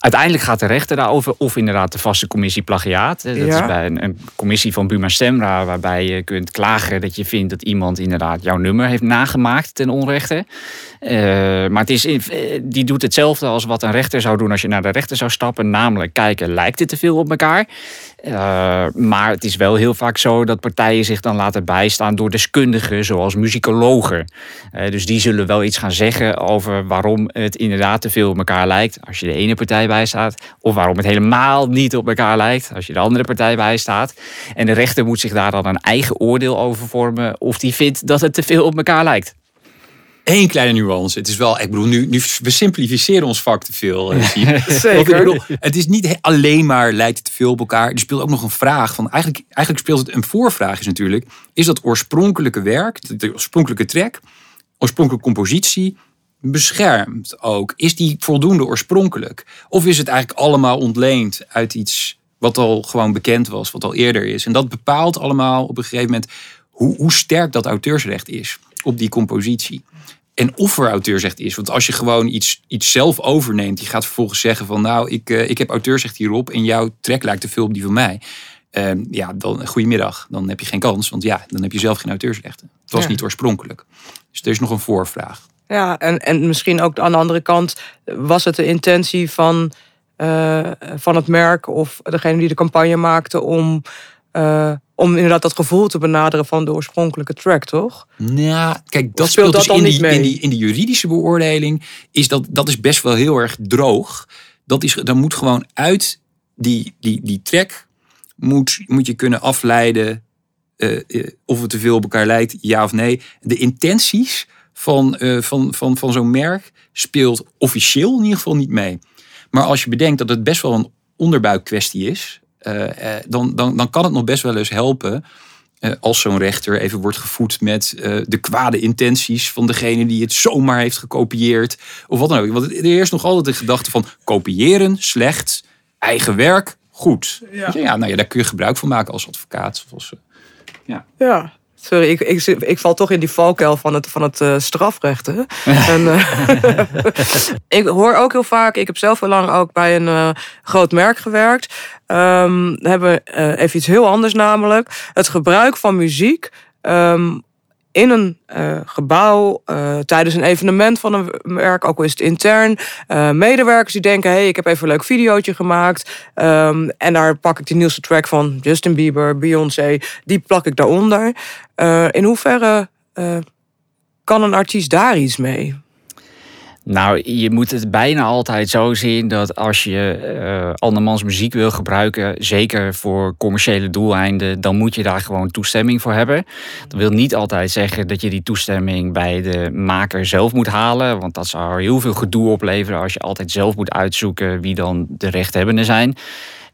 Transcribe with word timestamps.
Uiteindelijk 0.00 0.42
gaat 0.42 0.60
de 0.60 0.66
rechter 0.66 0.96
daarover, 0.96 1.34
of 1.38 1.56
inderdaad 1.56 1.92
de 1.92 1.98
vaste 1.98 2.26
commissie 2.26 2.62
plagiaat. 2.62 3.22
Dat 3.22 3.36
Ja. 3.36 3.60
is 3.60 3.66
bij 3.66 3.86
een, 3.86 4.04
een 4.04 4.18
commissie 4.36 4.72
van 4.72 4.86
Buma 4.86 5.08
Stemra, 5.08 5.64
waarbij 5.64 6.06
je 6.06 6.22
kunt 6.22 6.50
klagen 6.50 7.00
dat 7.00 7.16
je 7.16 7.24
vindt 7.24 7.50
dat 7.50 7.62
iemand 7.62 7.98
inderdaad 7.98 8.42
jouw 8.42 8.56
nummer 8.56 8.86
heeft 8.86 9.02
nagemaakt 9.02 9.74
ten 9.74 9.88
onrechte. 9.88 10.44
Eh, 11.00 11.12
maar 11.68 11.80
het 11.80 11.90
is, 11.90 12.04
eh, 12.06 12.18
die 12.62 12.84
doet 12.84 13.02
hetzelfde 13.02 13.46
als 13.46 13.64
wat 13.64 13.82
een 13.82 13.90
rechter 13.90 14.20
zou 14.20 14.36
doen 14.36 14.50
als 14.50 14.62
je 14.62 14.68
naar 14.68 14.82
de 14.82 14.88
rechter 14.90 15.16
zou 15.16 15.30
stappen. 15.30 15.70
Namelijk 15.70 16.12
kijken, 16.12 16.54
lijkt 16.54 16.78
het 16.78 16.88
te 16.88 16.96
veel 16.96 17.16
op 17.16 17.30
elkaar? 17.30 17.66
Eh, 18.22 18.86
maar 18.94 19.30
het 19.30 19.44
is 19.44 19.56
wel 19.56 19.74
heel 19.74 19.94
vaak 19.94 20.18
zo 20.18 20.44
dat 20.44 20.60
partijen 20.60 21.04
zich 21.04 21.20
dan 21.20 21.36
laten 21.36 21.64
bijstaan 21.64 22.14
door 22.14 22.30
deskundigen, 22.30 23.04
zoals 23.04 23.34
muzikologen. 23.34 24.32
Eh, 24.72 24.90
dus 24.90 25.06
die 25.06 25.20
zullen 25.20 25.46
wel 25.46 25.64
iets 25.64 25.78
gaan 25.78 25.92
zeggen 25.92 26.38
over 26.38 26.86
waarom 26.86 27.28
het 27.32 27.56
inderdaad 27.56 28.00
te 28.00 28.10
veel 28.10 28.30
op 28.30 28.38
elkaar 28.38 28.66
lijkt 28.66 28.98
als 29.06 29.20
je 29.20 29.26
de 29.26 29.32
ene 29.32 29.54
partij 29.54 29.86
bijstaat. 29.86 30.34
Of 30.60 30.74
waarom 30.74 30.96
het 30.96 31.06
helemaal 31.06 31.66
niet 31.66 31.96
op 31.96 32.08
elkaar 32.08 32.36
lijkt 32.36 32.70
als 32.74 32.86
je 32.86 32.92
de 32.92 32.98
andere 32.98 33.24
partij 33.24 33.56
bijstaat. 33.56 34.14
En 34.54 34.66
de 34.66 34.72
rechter 34.72 35.04
moet 35.04 35.20
zich 35.20 35.32
daar 35.32 35.50
dan 35.50 35.66
een 35.66 35.76
eigen 35.76 36.20
oordeel 36.20 36.58
over 36.58 36.88
vormen 36.88 37.40
of 37.40 37.58
die 37.58 37.74
vindt 37.74 38.06
dat 38.06 38.20
het 38.20 38.34
te 38.34 38.42
veel 38.42 38.64
op 38.64 38.76
elkaar 38.76 39.04
lijkt. 39.04 39.34
Één 40.24 40.48
kleine 40.48 40.72
nuance. 40.80 41.18
Het 41.18 41.28
is 41.28 41.36
wel, 41.36 41.60
ik 41.60 41.70
bedoel, 41.70 41.86
nu, 41.86 42.06
nu 42.06 42.22
we 42.42 42.50
simplificeren 42.50 43.26
ons 43.26 43.42
vak 43.42 43.64
te 43.64 43.72
veel. 43.72 44.12
eh, 44.12 44.24
Zeker. 44.68 45.18
bedoel, 45.18 45.38
het 45.48 45.76
is 45.76 45.86
niet 45.86 46.18
alleen 46.20 46.66
maar 46.66 46.92
lijkt 46.92 47.16
het 47.18 47.26
te 47.26 47.32
veel 47.32 47.50
op 47.50 47.58
elkaar. 47.58 47.90
Er 47.90 47.98
speelt 47.98 48.22
ook 48.22 48.30
nog 48.30 48.42
een 48.42 48.50
vraag 48.50 48.94
van. 48.94 49.10
Eigenlijk, 49.10 49.44
eigenlijk 49.48 49.86
speelt 49.86 50.06
het 50.06 50.14
een 50.16 50.24
voorvraag 50.24 50.80
is 50.80 50.86
natuurlijk. 50.86 51.26
Is 51.52 51.66
dat 51.66 51.84
oorspronkelijke 51.84 52.62
werk, 52.62 53.08
de- 53.08 53.16
de 53.16 53.32
oorspronkelijke 53.32 53.84
track, 53.84 54.20
oorspronkelijke 54.78 55.26
compositie, 55.26 55.96
beschermd 56.40 57.42
ook? 57.42 57.72
Is 57.76 57.96
die 57.96 58.16
voldoende 58.18 58.64
oorspronkelijk? 58.64 59.46
Of 59.68 59.86
is 59.86 59.98
het 59.98 60.08
eigenlijk 60.08 60.38
allemaal 60.38 60.78
ontleend 60.78 61.40
uit 61.48 61.74
iets 61.74 62.18
wat 62.38 62.58
al 62.58 62.82
gewoon 62.82 63.12
bekend 63.12 63.48
was, 63.48 63.70
wat 63.70 63.84
al 63.84 63.94
eerder 63.94 64.26
is? 64.26 64.46
En 64.46 64.52
dat 64.52 64.68
bepaalt 64.68 65.18
allemaal 65.18 65.64
op 65.66 65.76
een 65.76 65.82
gegeven 65.82 66.04
moment 66.04 66.26
hoe, 66.70 66.96
hoe 66.96 67.12
sterk 67.12 67.52
dat 67.52 67.66
auteursrecht 67.66 68.28
is 68.28 68.58
op 68.82 68.98
die 68.98 69.08
compositie. 69.08 69.84
En 70.34 70.56
of 70.56 70.78
er 70.78 70.88
auteursrecht 70.90 71.40
is. 71.40 71.54
Want 71.54 71.70
als 71.70 71.86
je 71.86 71.92
gewoon 71.92 72.26
iets, 72.26 72.62
iets 72.68 72.92
zelf 72.92 73.20
overneemt, 73.20 73.78
die 73.78 73.86
gaat 73.88 74.04
vervolgens 74.04 74.40
zeggen 74.40 74.66
van 74.66 74.82
nou, 74.82 75.10
ik, 75.10 75.30
eh, 75.30 75.50
ik 75.50 75.58
heb 75.58 75.70
auteursrecht 75.70 76.16
hierop 76.16 76.50
en 76.50 76.64
jouw 76.64 76.88
track 77.00 77.22
lijkt 77.22 77.40
te 77.40 77.48
veel 77.48 77.64
op 77.64 77.74
die 77.74 77.82
van 77.82 77.92
mij. 77.92 78.20
Ehm, 78.70 79.04
ja, 79.10 79.32
dan 79.32 79.66
goedemiddag. 79.66 80.26
Dan 80.30 80.48
heb 80.48 80.60
je 80.60 80.66
geen 80.66 80.80
kans, 80.80 81.08
want 81.08 81.22
ja, 81.22 81.44
dan 81.46 81.62
heb 81.62 81.72
je 81.72 81.78
zelf 81.78 81.98
geen 81.98 82.10
auteursrechten. 82.10 82.70
Het 82.82 82.90
was 82.92 83.02
Ja. 83.02 83.08
niet 83.08 83.22
oorspronkelijk. 83.22 83.84
Dus 84.30 84.40
er 84.40 84.48
is 84.50 84.60
nog 84.60 84.70
een 84.70 84.78
voorvraag. 84.78 85.46
Ja, 85.68 85.98
en, 85.98 86.18
en 86.18 86.46
misschien 86.46 86.80
ook 86.80 86.98
aan 86.98 87.12
de 87.12 87.18
andere 87.18 87.40
kant 87.40 87.76
was 88.04 88.44
het 88.44 88.56
de 88.56 88.64
intentie 88.64 89.30
van, 89.30 89.72
eh, 90.16 90.70
van 90.96 91.16
het 91.16 91.26
merk 91.26 91.66
of 91.68 92.00
degene 92.02 92.38
die 92.38 92.48
de 92.48 92.54
campagne 92.54 92.96
maakte 92.96 93.40
om, 93.40 93.82
eh, 94.30 94.72
om 94.94 95.14
inderdaad 95.14 95.42
dat 95.42 95.54
gevoel 95.54 95.88
te 95.88 95.98
benaderen 95.98 96.46
van 96.46 96.64
de 96.64 96.72
oorspronkelijke 96.72 97.34
track, 97.34 97.64
toch? 97.64 98.06
Nou, 98.16 98.76
kijk, 98.88 99.16
dat 99.16 99.30
speelt 99.30 99.52
dus 99.52 99.66
in 99.66 99.82
die, 99.82 100.06
in, 100.06 100.22
die, 100.22 100.40
in 100.40 100.50
die 100.50 100.58
juridische 100.58 101.06
beoordeling. 101.06 101.82
Is 102.10 102.28
dat, 102.28 102.46
dat 102.50 102.68
is 102.68 102.80
best 102.80 103.02
wel 103.02 103.14
heel 103.14 103.36
erg 103.36 103.56
droog. 103.60 104.28
Dat 104.64 104.84
is, 104.84 104.94
dan 104.94 105.18
moet 105.18 105.34
gewoon 105.34 105.66
uit 105.74 106.20
die, 106.56 106.94
die, 107.00 107.20
die 107.22 107.42
track 107.42 107.86
moet, 108.36 108.82
moet 108.86 109.06
je 109.06 109.14
kunnen 109.14 109.40
afleiden 109.40 110.24
eh, 110.76 110.96
eh, 111.06 111.28
of 111.44 111.60
het 111.60 111.70
te 111.70 111.78
veel 111.78 111.96
op 111.96 112.02
elkaar 112.02 112.26
lijkt, 112.26 112.56
ja 112.60 112.84
of 112.84 112.92
nee. 112.92 113.20
De 113.40 113.56
intenties 113.56 114.48
van, 114.72 115.16
van, 115.40 115.74
van, 115.74 115.96
van 115.96 116.12
zo'n 116.12 116.30
merk 116.30 116.72
speelt 116.92 117.44
officieel 117.58 118.16
in 118.16 118.22
ieder 118.22 118.36
geval 118.36 118.56
niet 118.56 118.70
mee. 118.70 118.98
Maar 119.50 119.64
als 119.64 119.84
je 119.84 119.90
bedenkt 119.90 120.18
dat 120.18 120.28
het 120.28 120.44
best 120.44 120.62
wel 120.62 120.72
een 120.72 120.92
onderbuikkwestie 121.16 122.10
is, 122.10 122.39
dan, 123.28 123.54
dan, 123.54 123.76
dan 123.76 123.90
kan 123.90 124.04
het 124.04 124.12
nog 124.12 124.24
best 124.24 124.42
wel 124.42 124.56
eens 124.56 124.68
helpen 124.68 125.24
eh, 125.80 125.92
als 126.00 126.20
zo'n 126.20 126.38
rechter 126.38 126.80
even 126.80 126.98
wordt 127.00 127.16
gevoed 127.16 127.60
met 127.60 127.94
eh, 127.98 128.16
de 128.26 128.36
kwade 128.36 128.78
intenties 128.78 129.52
van 129.52 129.66
degene 129.66 130.06
die 130.06 130.22
het 130.22 130.32
zomaar 130.32 130.78
heeft 130.78 130.98
gekopieerd. 130.98 131.78
Of 132.06 132.18
wat 132.18 132.28
dan 132.28 132.38
ook. 132.38 132.52
Want 132.52 132.76
er 132.76 133.00
is 133.00 133.10
nog 133.10 133.24
altijd 133.24 133.44
de 133.44 133.52
gedachte 133.52 133.90
van 133.90 134.04
kopiëren, 134.24 134.96
slecht, 134.98 135.64
eigen 135.98 136.36
werk, 136.36 136.76
goed. 136.90 137.40
Ja. 137.52 137.70
ja, 137.74 137.96
nou 137.96 138.10
ja, 138.10 138.16
daar 138.16 138.26
kun 138.26 138.40
je 138.40 138.46
gebruik 138.46 138.76
van 138.76 138.88
maken 138.88 139.12
als 139.12 139.28
advocaat. 139.28 139.82
Of 139.86 139.92
als, 139.92 140.12
eh, 140.12 140.96
Ja. 141.18 141.52
Sorry, 141.82 142.10
ik, 142.10 142.20
ik, 142.60 142.78
val 142.78 142.94
toch 142.94 143.10
in 143.10 143.20
die 143.20 143.30
valkuil 143.30 143.76
van 143.76 143.94
het, 143.94 144.06
van 144.06 144.22
het 144.22 144.40
eh, 144.40 144.54
strafrecht. 144.58 145.26
Hè? 145.26 145.42
En, 145.94 146.08
eh, 146.08 146.78
ik 147.78 147.86
hoor 147.86 148.14
ook 148.14 148.32
heel 148.32 148.42
vaak, 148.42 148.76
ik 148.76 148.86
heb 148.86 148.96
zelf 148.96 149.20
heel 149.20 149.28
lang 149.28 149.50
ook 149.50 149.72
bij 149.72 149.96
een 149.96 150.08
eh, 150.08 150.30
groot 150.62 150.92
merk 150.92 151.18
gewerkt. 151.18 151.74
Ehm, 152.06 152.74
we 152.74 152.88
hebben 152.88 153.22
even 153.56 153.76
iets 153.76 153.86
heel 153.86 154.06
anders 154.06 154.34
namelijk. 154.34 155.10
Het 155.12 155.28
gebruik 155.28 155.76
van 155.76 155.96
muziek 155.96 156.48
ehm, 156.80 157.38
in 157.92 158.10
een 158.10 158.38
eh, 158.46 158.80
gebouw, 158.84 159.62
eh, 159.64 159.98
tijdens 159.98 160.34
een 160.34 160.42
evenement 160.42 160.98
van 160.98 161.14
een 161.14 161.34
merk, 161.42 161.84
ook 161.84 161.98
al 161.98 162.04
is 162.04 162.10
het 162.10 162.20
intern. 162.20 162.78
eh, 163.06 163.30
medewerkers 163.30 163.92
die 163.92 164.02
denken, 164.02 164.30
hey, 164.30 164.48
ik 164.48 164.56
heb 164.56 164.66
even 164.66 164.82
een 164.82 164.88
leuk 164.88 165.04
videootje 165.04 165.54
gemaakt. 165.54 166.30
ehm, 166.34 166.88
en 166.98 167.12
daar 167.12 167.36
pak 167.36 167.58
ik 167.58 167.66
de 167.66 167.74
nieuwste 167.74 168.00
track 168.00 168.28
van 168.28 168.58
Justin 168.60 168.94
Bieber, 168.94 169.38
Beyoncé. 169.38 169.98
Die 170.24 170.38
plak 170.38 170.66
ik 170.66 170.76
daaronder. 170.76 171.32
In 172.10 172.24
hoeverre 172.24 172.88
kan 174.24 174.42
een 174.42 174.54
artiest 174.54 174.90
daar 174.90 175.16
iets 175.16 175.36
mee? 175.36 175.80
Nou, 176.84 177.32
je 177.32 177.50
moet 177.50 177.70
het 177.70 177.90
bijna 177.90 178.22
altijd 178.22 178.68
zo 178.68 178.94
zien 178.94 179.28
dat 179.28 179.54
als 179.54 179.84
je 179.84 180.18
eh 180.20 180.72
andermans 180.74 181.22
muziek 181.22 181.52
wil 181.52 181.70
gebruiken, 181.70 182.34
zeker 182.38 182.94
voor 182.94 183.34
commerciële 183.36 183.90
doeleinden, 183.90 184.60
dan 184.60 184.76
moet 184.76 184.94
je 184.94 185.02
daar 185.02 185.20
gewoon 185.20 185.50
toestemming 185.50 186.02
voor 186.02 186.12
hebben. 186.12 186.44
Dat 186.88 186.98
wil 186.98 187.10
niet 187.10 187.34
altijd 187.34 187.70
zeggen 187.70 188.06
dat 188.06 188.20
je 188.20 188.30
die 188.30 188.42
toestemming 188.42 189.12
bij 189.12 189.42
de 189.42 189.70
maker 189.72 190.26
zelf 190.26 190.52
moet 190.52 190.66
halen, 190.66 191.18
want 191.18 191.34
dat 191.34 191.46
zou 191.46 191.82
heel 191.82 192.00
veel 192.00 192.14
gedoe 192.14 192.50
opleveren 192.50 193.00
als 193.00 193.12
je 193.12 193.18
altijd 193.18 193.50
zelf 193.50 193.76
moet 193.76 193.92
uitzoeken 193.92 194.60
wie 194.60 194.74
dan 194.74 195.06
de 195.08 195.28
rechthebbenden 195.28 195.84
zijn. 195.84 196.14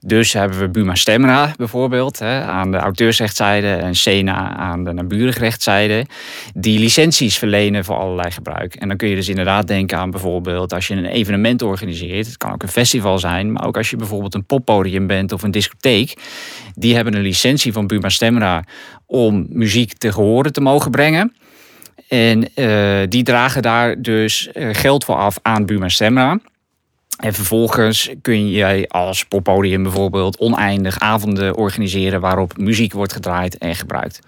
Dus 0.01 0.33
hebben 0.33 0.59
we 0.59 0.69
Buma 0.69 0.95
Stemra 0.95 1.53
bijvoorbeeld 1.57 2.19
hè, 2.19 2.43
aan 2.43 2.71
de 2.71 2.77
auteursrechtszijde 2.77 3.69
en 3.69 3.95
Sena 3.95 4.57
aan 4.57 4.85
de 4.85 4.93
naburige 4.93 5.39
rechtszijde. 5.39 6.07
Die 6.55 6.79
licenties 6.79 7.39
verlenen 7.39 7.85
voor 7.85 7.97
allerlei 7.97 8.31
gebruik. 8.31 8.75
En 8.75 8.89
dan 8.89 8.97
kun 8.97 9.09
je 9.09 9.15
dus 9.15 9.29
inderdaad 9.29 9.67
denken 9.67 9.99
aan 9.99 10.11
bijvoorbeeld 10.11 10.73
als 10.73 10.87
je 10.87 10.95
een 10.95 11.05
evenement 11.05 11.63
organiseert. 11.63 12.27
Het 12.27 12.37
kan 12.37 12.53
ook 12.53 12.63
een 12.63 12.69
festival 12.69 13.19
zijn, 13.19 13.53
maar 13.53 13.67
ook 13.67 13.77
als 13.77 13.91
je 13.91 13.97
bijvoorbeeld 13.97 14.35
een 14.35 14.47
poppodium 14.47 15.07
bent 15.07 15.33
of 15.33 15.43
een 15.43 15.51
discotheek. 15.51 16.15
Die 16.75 16.95
hebben 16.95 17.15
een 17.15 17.23
licentie 17.23 17.73
van 17.73 17.87
Buma 17.87 18.09
Stemra 18.09 18.65
om 19.07 19.47
muziek 19.49 19.93
te 19.93 20.13
gehoren 20.13 20.53
te 20.53 20.61
mogen 20.61 20.91
brengen. 20.91 21.35
En 22.09 22.55
eh, 22.55 23.03
die 23.09 23.23
dragen 23.23 23.63
daar 23.63 24.03
dus 24.03 24.53
eh, 24.53 24.69
geld 24.73 25.05
voor 25.05 25.17
af 25.17 25.39
aan 25.43 25.67
Buma 25.67 25.89
Stemra. 25.89 26.39
En 27.17 27.33
vervolgens 27.33 28.11
kun 28.23 28.51
jij 28.51 28.89
als 28.89 29.25
poppodium 29.25 29.83
bijvoorbeeld 29.83 30.39
oneindig 30.39 30.99
avonden 30.99 31.57
organiseren 31.57 32.21
waarop 32.21 32.57
muziek 32.57 32.93
wordt 32.93 33.13
gedraaid 33.13 33.59
en 33.59 33.75
gebruikt. 33.75 34.21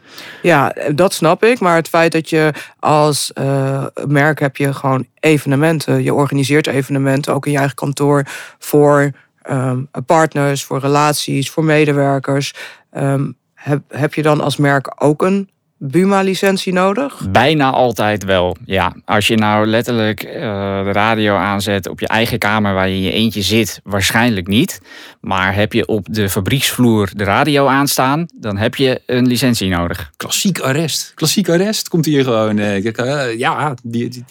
Ja, 0.43 0.75
dat 0.95 1.13
snap 1.13 1.45
ik. 1.45 1.61
Maar 1.61 1.77
het 1.77 1.89
feit 1.89 2.13
dat 2.13 2.31
je 2.31 2.53
als 2.79 3.33
eh, 3.33 3.85
merk 4.07 4.41
heb 4.41 4.57
je 4.57 4.75
gewoon 4.75 5.07
evenementen. 5.21 6.03
Je 6.03 6.15
organiseert 6.15 6.67
evenementen, 6.67 7.35
ook 7.35 7.47
in 7.47 7.53
je 7.53 7.59
eigen 7.59 7.77
kantoor, 7.77 8.23
voor 8.59 9.11
ehm, 9.43 9.83
partners, 10.07 10.65
voor 10.65 10.81
relaties, 10.81 11.51
voor 11.51 11.65
medewerkers. 11.65 12.55
Ehm, 12.91 13.31
heb, 13.55 13.83
heb 13.89 14.15
je 14.15 14.23
dan 14.23 14.41
als 14.41 14.57
merk 14.57 14.93
ook 14.99 15.23
een 15.23 15.51
Buma-licentie 15.81 16.73
nodig? 16.73 17.27
Bijna 17.31 17.71
altijd 17.71 18.25
wel, 18.25 18.57
ja. 18.65 18.97
Als 19.05 19.27
je 19.27 19.37
nou 19.37 19.67
letterlijk 19.67 20.23
eh, 20.23 20.41
de 20.85 20.93
radio 20.93 21.37
aanzet 21.37 21.89
op 21.89 22.01
je 22.01 22.09
eigen 22.09 22.39
kamer 22.39 22.75
waar 22.75 22.89
je 22.89 22.95
in 22.95 23.03
je 23.03 23.13
eentje 23.13 23.43
zit, 23.43 23.81
waarschijnlijk 23.85 24.47
niet. 24.47 24.81
Maar 25.21 25.55
heb 25.55 25.73
je 25.73 25.87
op 25.87 26.07
de 26.11 26.29
fabrieksvloer 26.31 27.11
de 27.15 27.25
radio 27.25 27.67
aanstaan, 27.67 28.27
dan 28.35 28.57
heb 28.57 28.75
je 28.75 29.01
een 29.07 29.27
licentie 29.27 29.69
nodig. 29.69 30.11
klassiek 30.17 30.59
arrest. 30.61 31.13
Klassiek 31.15 31.49
arrest 31.49 31.89
komt 31.89 32.05
hier 32.05 32.25
gewoon. 32.25 32.59
eh, 32.59 33.39
ja, 33.39 33.75
die, 33.83 34.09
die- 34.09 34.25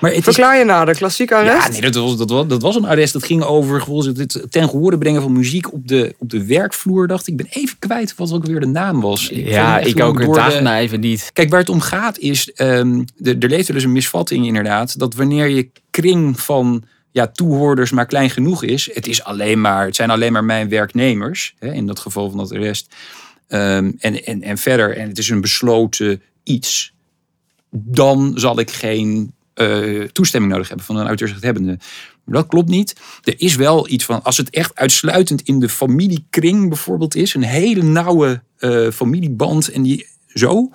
maar 0.00 0.10
het 0.10 0.18
is 0.18 0.24
Verklaar 0.24 0.58
je 0.58 0.64
nader, 0.64 0.96
klassiek 0.96 1.32
arrest? 1.32 1.66
Ja, 1.66 1.72
nee, 1.72 1.80
dat 1.80 1.94
was, 1.94 2.16
dat, 2.16 2.30
was, 2.30 2.46
dat 2.46 2.62
was 2.62 2.76
een 2.76 2.84
arrest. 2.84 3.12
Dat 3.12 3.24
ging 3.24 3.42
over 3.42 3.84
het, 4.18 4.46
ten 4.50 4.68
gehoorde 4.68 4.98
brengen 4.98 5.22
van 5.22 5.32
muziek 5.32 5.72
op 5.72 5.88
de, 5.88 6.14
op 6.18 6.30
de 6.30 6.46
werkvloer. 6.46 7.06
Dacht 7.06 7.26
ik. 7.26 7.32
Ik 7.32 7.36
ben 7.36 7.62
even 7.62 7.78
kwijt 7.78 8.14
wat 8.14 8.32
ook 8.32 8.46
weer 8.46 8.60
de 8.60 8.66
naam 8.66 9.00
was. 9.00 9.28
Ik 9.28 9.48
ja, 9.48 9.78
ik 9.78 10.00
ook. 10.00 10.18
Het 10.18 10.28
de- 10.28 10.34
daagt 10.34 10.82
even 10.82 11.00
niet. 11.00 11.30
Kijk, 11.32 11.50
waar 11.50 11.60
het 11.60 11.68
om 11.68 11.80
gaat 11.80 12.18
is, 12.18 12.52
ehm, 12.52 13.02
de- 13.16 13.36
er 13.38 13.48
leeft 13.48 13.66
wel 13.66 13.76
eens 13.76 13.84
een 13.84 13.92
misvatting 13.92 14.46
inderdaad, 14.46 14.98
dat 14.98 15.14
wanneer 15.14 15.48
je 15.48 15.68
kring 15.90 16.40
van 16.40 16.84
ja, 17.10 17.26
toehoorders 17.26 17.90
maar 17.90 18.06
klein 18.06 18.30
genoeg 18.30 18.62
is, 18.64 18.90
het, 18.94 19.06
is 19.06 19.24
alleen 19.24 19.60
maar, 19.60 19.86
het 19.86 19.96
zijn 19.96 20.10
alleen 20.10 20.32
maar 20.32 20.44
mijn 20.44 20.68
werknemers, 20.68 21.54
hè, 21.58 21.72
in 21.72 21.86
dat 21.86 21.98
geval 21.98 22.28
van 22.28 22.38
dat 22.38 22.52
arrest, 22.52 22.94
ehm, 23.48 23.92
en, 23.98 24.24
en, 24.24 24.42
en 24.42 24.58
verder, 24.58 24.96
en 24.96 25.08
het 25.08 25.18
is 25.18 25.28
een 25.28 25.40
besloten 25.40 26.22
iets, 26.42 26.92
dan 27.70 28.32
zal 28.34 28.58
ik 28.58 28.70
geen 28.70 29.33
eh, 29.54 30.02
toestemming 30.02 30.52
nodig 30.52 30.68
hebben 30.68 30.86
van 30.86 30.96
een 30.96 31.06
auteursrechthebbende. 31.06 31.78
Maar 32.24 32.36
dat 32.36 32.46
klopt 32.46 32.68
niet. 32.68 32.96
Er 33.22 33.34
is 33.36 33.54
wel 33.54 33.88
iets 33.88 34.04
van, 34.04 34.22
als 34.22 34.36
het 34.36 34.50
echt 34.50 34.74
uitsluitend 34.74 35.42
in 35.42 35.60
de 35.60 35.68
familiekring 35.68 36.68
bijvoorbeeld 36.68 37.14
is, 37.14 37.34
een 37.34 37.42
hele 37.42 37.82
nauwe 37.82 38.42
eh, 38.56 38.90
familieband 38.90 39.68
en 39.68 39.82
die 39.82 40.06
zo, 40.26 40.70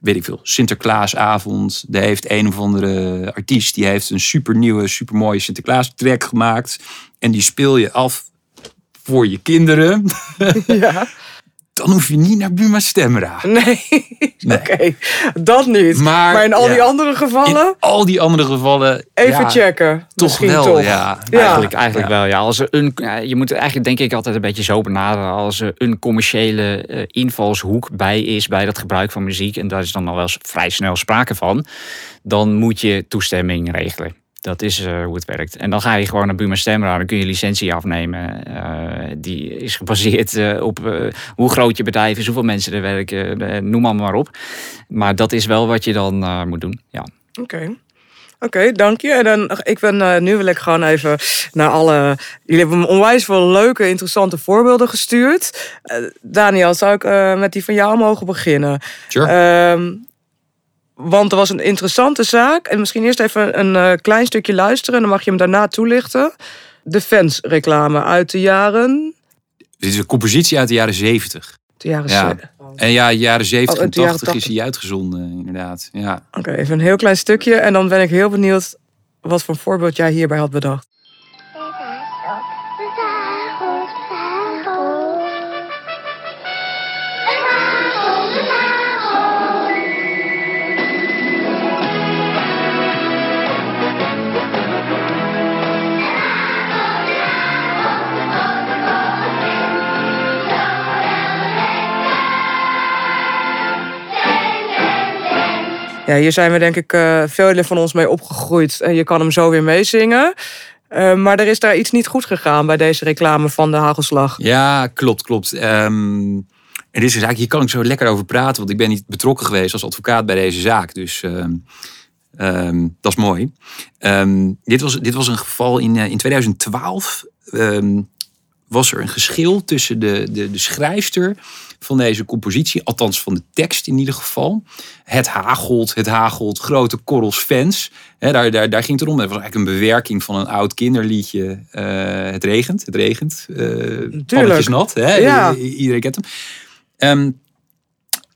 weet 0.00 0.16
ik 0.16 0.24
veel, 0.24 0.40
Sinterklaasavond. 0.42 1.84
Daar 1.88 2.02
heeft 2.02 2.30
een 2.30 2.46
of 2.46 2.58
andere 2.58 3.34
artiest, 3.34 3.74
die 3.74 3.86
heeft 3.86 4.10
een 4.10 4.20
super 4.20 4.56
nieuwe, 4.56 4.88
super 4.88 5.16
mooie 5.16 5.38
Sinterklaas 5.38 5.92
track 5.94 6.24
gemaakt. 6.24 6.78
En 7.18 7.30
die 7.30 7.42
speel 7.42 7.76
je 7.76 7.92
af 7.92 8.30
voor 9.02 9.26
je 9.26 9.38
kinderen. 9.38 10.04
Ja. 10.66 11.06
Dan 11.72 11.90
hoef 11.90 12.08
je 12.08 12.16
niet 12.16 12.38
naar 12.38 12.52
Buma 12.52 12.80
Stemra. 12.80 13.38
Nee, 13.42 13.82
Nee. 14.38 14.58
oké. 14.58 14.94
Dat 15.34 15.66
niet. 15.66 15.98
Maar, 15.98 16.32
Maar, 16.32 16.44
in 16.44 16.52
al 16.52 16.66
ja. 16.66 16.72
die 16.72 16.82
andere 16.82 17.14
gevallen, 17.14 17.66
In 17.66 17.74
al 17.78 18.04
die 18.04 18.20
andere 18.20 18.44
gevallen. 18.44 19.04
even 19.14 19.40
ja, 19.40 19.50
checken. 19.50 19.98
Toch 20.14 20.28
Misschien 20.28 20.48
wel, 20.48 20.64
toch. 20.64 20.82
ja. 20.82 21.18
Ja. 21.30 21.38
Eigenlijk, 21.40 21.72
eigenlijk 21.72 22.08
wel, 22.08 22.24
ja. 22.24 22.38
Als 22.38 22.58
er 22.58 22.66
een, 22.70 22.92
ja, 22.94 23.16
je 23.16 23.36
moet 23.36 23.48
het 23.48 23.58
eigenlijk 23.58 23.86
denk 23.86 23.98
ik 24.10 24.12
altijd 24.16 24.34
een 24.34 24.40
beetje 24.40 24.62
zo 24.62 24.80
benaderen. 24.80 25.30
Als 25.30 25.60
er 25.60 25.72
een 25.76 25.98
commerciële 25.98 26.76
eh, 26.86 27.02
invalshoek 27.06 27.88
bij 27.92 28.20
is 28.22 28.48
bij 28.48 28.64
dat 28.64 28.78
gebruik 28.78 29.10
van 29.12 29.24
muziek... 29.24 29.56
en 29.56 29.68
daar 29.68 29.80
is 29.82 29.92
dan 29.92 30.08
al 30.08 30.14
wel 30.14 30.22
eens 30.22 30.38
vrij 30.42 30.68
snel 30.70 30.96
sprake 30.96 31.34
van... 31.34 31.64
dan 32.22 32.54
moet 32.54 32.80
je 32.80 33.04
toestemming 33.08 33.72
regelen. 33.76 34.14
Dat 34.42 34.62
is 34.62 34.84
eh, 34.84 35.04
hoe 35.04 35.14
het 35.14 35.24
werkt. 35.24 35.56
En 35.56 35.70
dan 35.70 35.80
ga 35.80 35.94
je 35.94 36.06
gewoon 36.06 36.26
naar 36.26 36.34
Buma 36.34 36.54
Stemra, 36.54 36.96
dan 36.96 37.06
kun 37.06 37.16
je 37.16 37.24
licentie 37.26 37.74
afnemen. 37.74 38.44
Eh, 38.44 39.10
die 39.18 39.56
is 39.56 39.76
gebaseerd 39.76 40.34
eh, 40.34 40.62
op 40.62 40.86
eh, 40.86 41.12
hoe 41.34 41.50
groot 41.50 41.76
je 41.76 41.82
bedrijf 41.82 42.18
is, 42.18 42.24
hoeveel 42.24 42.42
mensen 42.42 42.72
er 42.72 42.80
werken, 42.82 43.40
eh, 43.40 43.60
noem 43.60 43.82
maar 43.82 43.94
maar 43.94 44.14
op. 44.14 44.28
Maar 44.88 45.16
dat 45.16 45.32
is 45.32 45.46
wel 45.46 45.66
wat 45.66 45.84
je 45.84 45.92
dan 45.92 46.22
eh, 46.22 46.44
moet 46.44 46.60
doen, 46.60 46.80
ja. 46.90 47.06
Oké. 47.40 47.74
Oké, 48.40 48.72
dank 48.72 49.00
je. 49.00 49.12
En 49.12 49.24
dan, 49.24 49.50
ik 49.62 49.78
ben, 49.78 50.00
eh, 50.00 50.20
nu 50.20 50.36
wil 50.36 50.46
ik 50.46 50.58
gewoon 50.58 50.82
even 50.82 51.18
naar 51.52 51.68
alle... 51.68 52.16
Jullie 52.44 52.60
hebben 52.60 52.78
me 52.80 52.86
onwijs 52.86 53.24
veel 53.24 53.46
leuke, 53.48 53.88
interessante 53.88 54.38
voorbeelden 54.38 54.88
gestuurd. 54.88 55.72
Eh, 55.82 55.96
Daniel, 56.20 56.74
zou 56.74 56.94
ik 56.94 57.04
eh, 57.04 57.38
met 57.38 57.52
die 57.52 57.64
van 57.64 57.74
jou 57.74 57.98
mogen 57.98 58.26
beginnen? 58.26 58.80
Sure. 59.08 60.00
Want 60.94 61.32
er 61.32 61.38
was 61.38 61.50
een 61.50 61.60
interessante 61.60 62.22
zaak. 62.22 62.66
En 62.66 62.78
misschien 62.78 63.04
eerst 63.04 63.20
even 63.20 63.58
een 63.58 63.76
eh, 63.76 63.92
klein 64.00 64.26
stukje 64.26 64.54
luisteren. 64.54 64.94
En 64.94 65.00
dan 65.00 65.10
mag 65.10 65.22
je 65.22 65.30
hem 65.30 65.38
daarna 65.38 65.68
toelichten. 65.68 66.32
De 66.84 67.00
fans-reclame 67.00 68.02
uit 68.02 68.30
de 68.30 68.40
jaren... 68.40 69.14
Dit 69.78 69.90
is 69.90 69.98
een 69.98 70.06
compositie 70.06 70.58
uit 70.58 70.68
de 70.68 70.74
jaren 70.74 70.94
zeventig. 70.94 71.58
De 71.76 71.88
jaren 71.88 72.10
Ja. 72.10 72.36
En 72.76 72.90
ja, 72.90 73.12
jaren 73.12 73.46
70 73.46 73.74
Oh, 73.74 73.80
en 73.80 73.84
uit 73.84 73.94
de 73.94 74.00
jaren 74.00 74.18
80 74.18 74.34
is 74.34 74.42
80. 74.42 74.56
hij 74.56 74.64
uitgezonden, 74.64 75.20
inderdaad. 75.38 75.88
Ja. 75.92 76.26
Oké, 76.32 76.54
even 76.54 76.74
een 76.74 76.84
heel 76.84 76.96
klein 76.96 77.16
stukje. 77.16 77.54
En 77.54 77.72
dan 77.72 77.88
ben 77.88 78.00
ik 78.00 78.10
heel 78.10 78.28
benieuwd 78.28 78.76
wat 79.20 79.42
voor 79.42 79.56
voorbeeld 79.56 79.96
jij 79.96 80.10
hierbij 80.12 80.38
had 80.38 80.50
bedacht. 80.50 80.86
Ja, 106.12 106.18
hier 106.18 106.32
zijn 106.32 106.52
we 106.52 106.58
denk 106.58 106.76
ik 106.76 106.92
eh 106.92 107.22
velen 107.26 107.64
van 107.64 107.78
ons 107.78 107.92
mee 107.92 108.08
opgegroeid. 108.08 108.80
En 108.80 108.94
je 108.94 109.04
kan 109.04 109.20
hem 109.20 109.30
zo 109.30 109.50
weer 109.50 109.62
meezingen. 109.62 110.34
Eh, 110.88 111.14
maar 111.14 111.38
er 111.38 111.46
is 111.46 111.58
daar 111.58 111.76
iets 111.76 111.90
niet 111.90 112.06
goed 112.06 112.24
gegaan 112.24 112.66
bij 112.66 112.76
deze 112.76 113.04
reclame 113.04 113.48
van 113.48 113.70
de 113.70 113.76
hagelslag. 113.76 114.34
Ja, 114.38 114.86
klopt, 114.86 115.22
klopt. 115.22 115.52
Ehm, 115.52 116.34
en 116.90 117.00
dit 117.00 117.02
is 117.02 117.14
een 117.14 117.20
zaak, 117.20 117.36
hier 117.36 117.46
kan 117.46 117.62
ik 117.62 117.68
zo 117.68 117.84
lekker 117.84 118.08
over 118.08 118.24
praten, 118.24 118.56
want 118.56 118.70
ik 118.70 118.76
ben 118.76 118.88
niet 118.88 119.04
betrokken 119.06 119.46
geweest 119.46 119.72
als 119.72 119.84
advocaat 119.84 120.26
bij 120.26 120.34
deze 120.34 120.60
zaak. 120.60 120.94
Dus 120.94 121.22
ehm, 121.22 121.52
ehm, 122.36 122.88
dat 123.00 123.12
is 123.12 123.18
mooi. 123.18 123.52
Ehm, 123.98 124.52
dit, 124.64 124.80
was, 124.80 125.00
dit 125.00 125.14
was 125.14 125.28
een 125.28 125.38
geval 125.38 125.78
in, 125.78 125.96
eh, 125.96 126.10
in 126.10 126.18
2012. 126.18 127.24
ehm, 127.50 128.00
was 128.72 128.92
er 128.92 129.00
een 129.00 129.08
geschil 129.08 129.64
tussen 129.64 129.98
de, 129.98 130.26
de, 130.30 130.50
de 130.50 130.58
schrijfster 130.58 131.36
van 131.78 131.98
deze 131.98 132.24
compositie, 132.24 132.82
althans 132.84 133.22
van 133.22 133.34
de 133.34 133.42
tekst 133.52 133.86
in 133.86 133.98
ieder 133.98 134.14
geval. 134.14 134.62
Het 135.04 135.28
hagelt, 135.28 135.94
het 135.94 136.06
hagelt, 136.06 136.58
grote 136.58 136.96
korrels 136.96 137.38
fans. 137.38 137.90
Daar, 138.18 138.50
daar, 138.50 138.70
daar 138.70 138.84
ging 138.84 138.98
het 138.98 139.08
erom. 139.08 139.18
Dat 139.18 139.28
was 139.28 139.38
eigenlijk 139.38 139.68
een 139.68 139.78
bewerking 139.78 140.22
van 140.22 140.36
een 140.36 140.46
oud 140.46 140.74
kinderliedje. 140.74 141.62
eh, 141.70 142.30
het 142.30 142.44
regent, 142.44 142.86
het 142.86 142.94
regent. 142.94 143.46
Uh, 143.48 144.20
pannetjes 144.26 144.68
nat. 144.68 144.94
Hè? 144.94 145.14
Ja. 145.16 145.54
Iedereen 145.54 146.00
kent 146.00 146.14
hem. 146.14 146.24
Ehm, 146.96 147.30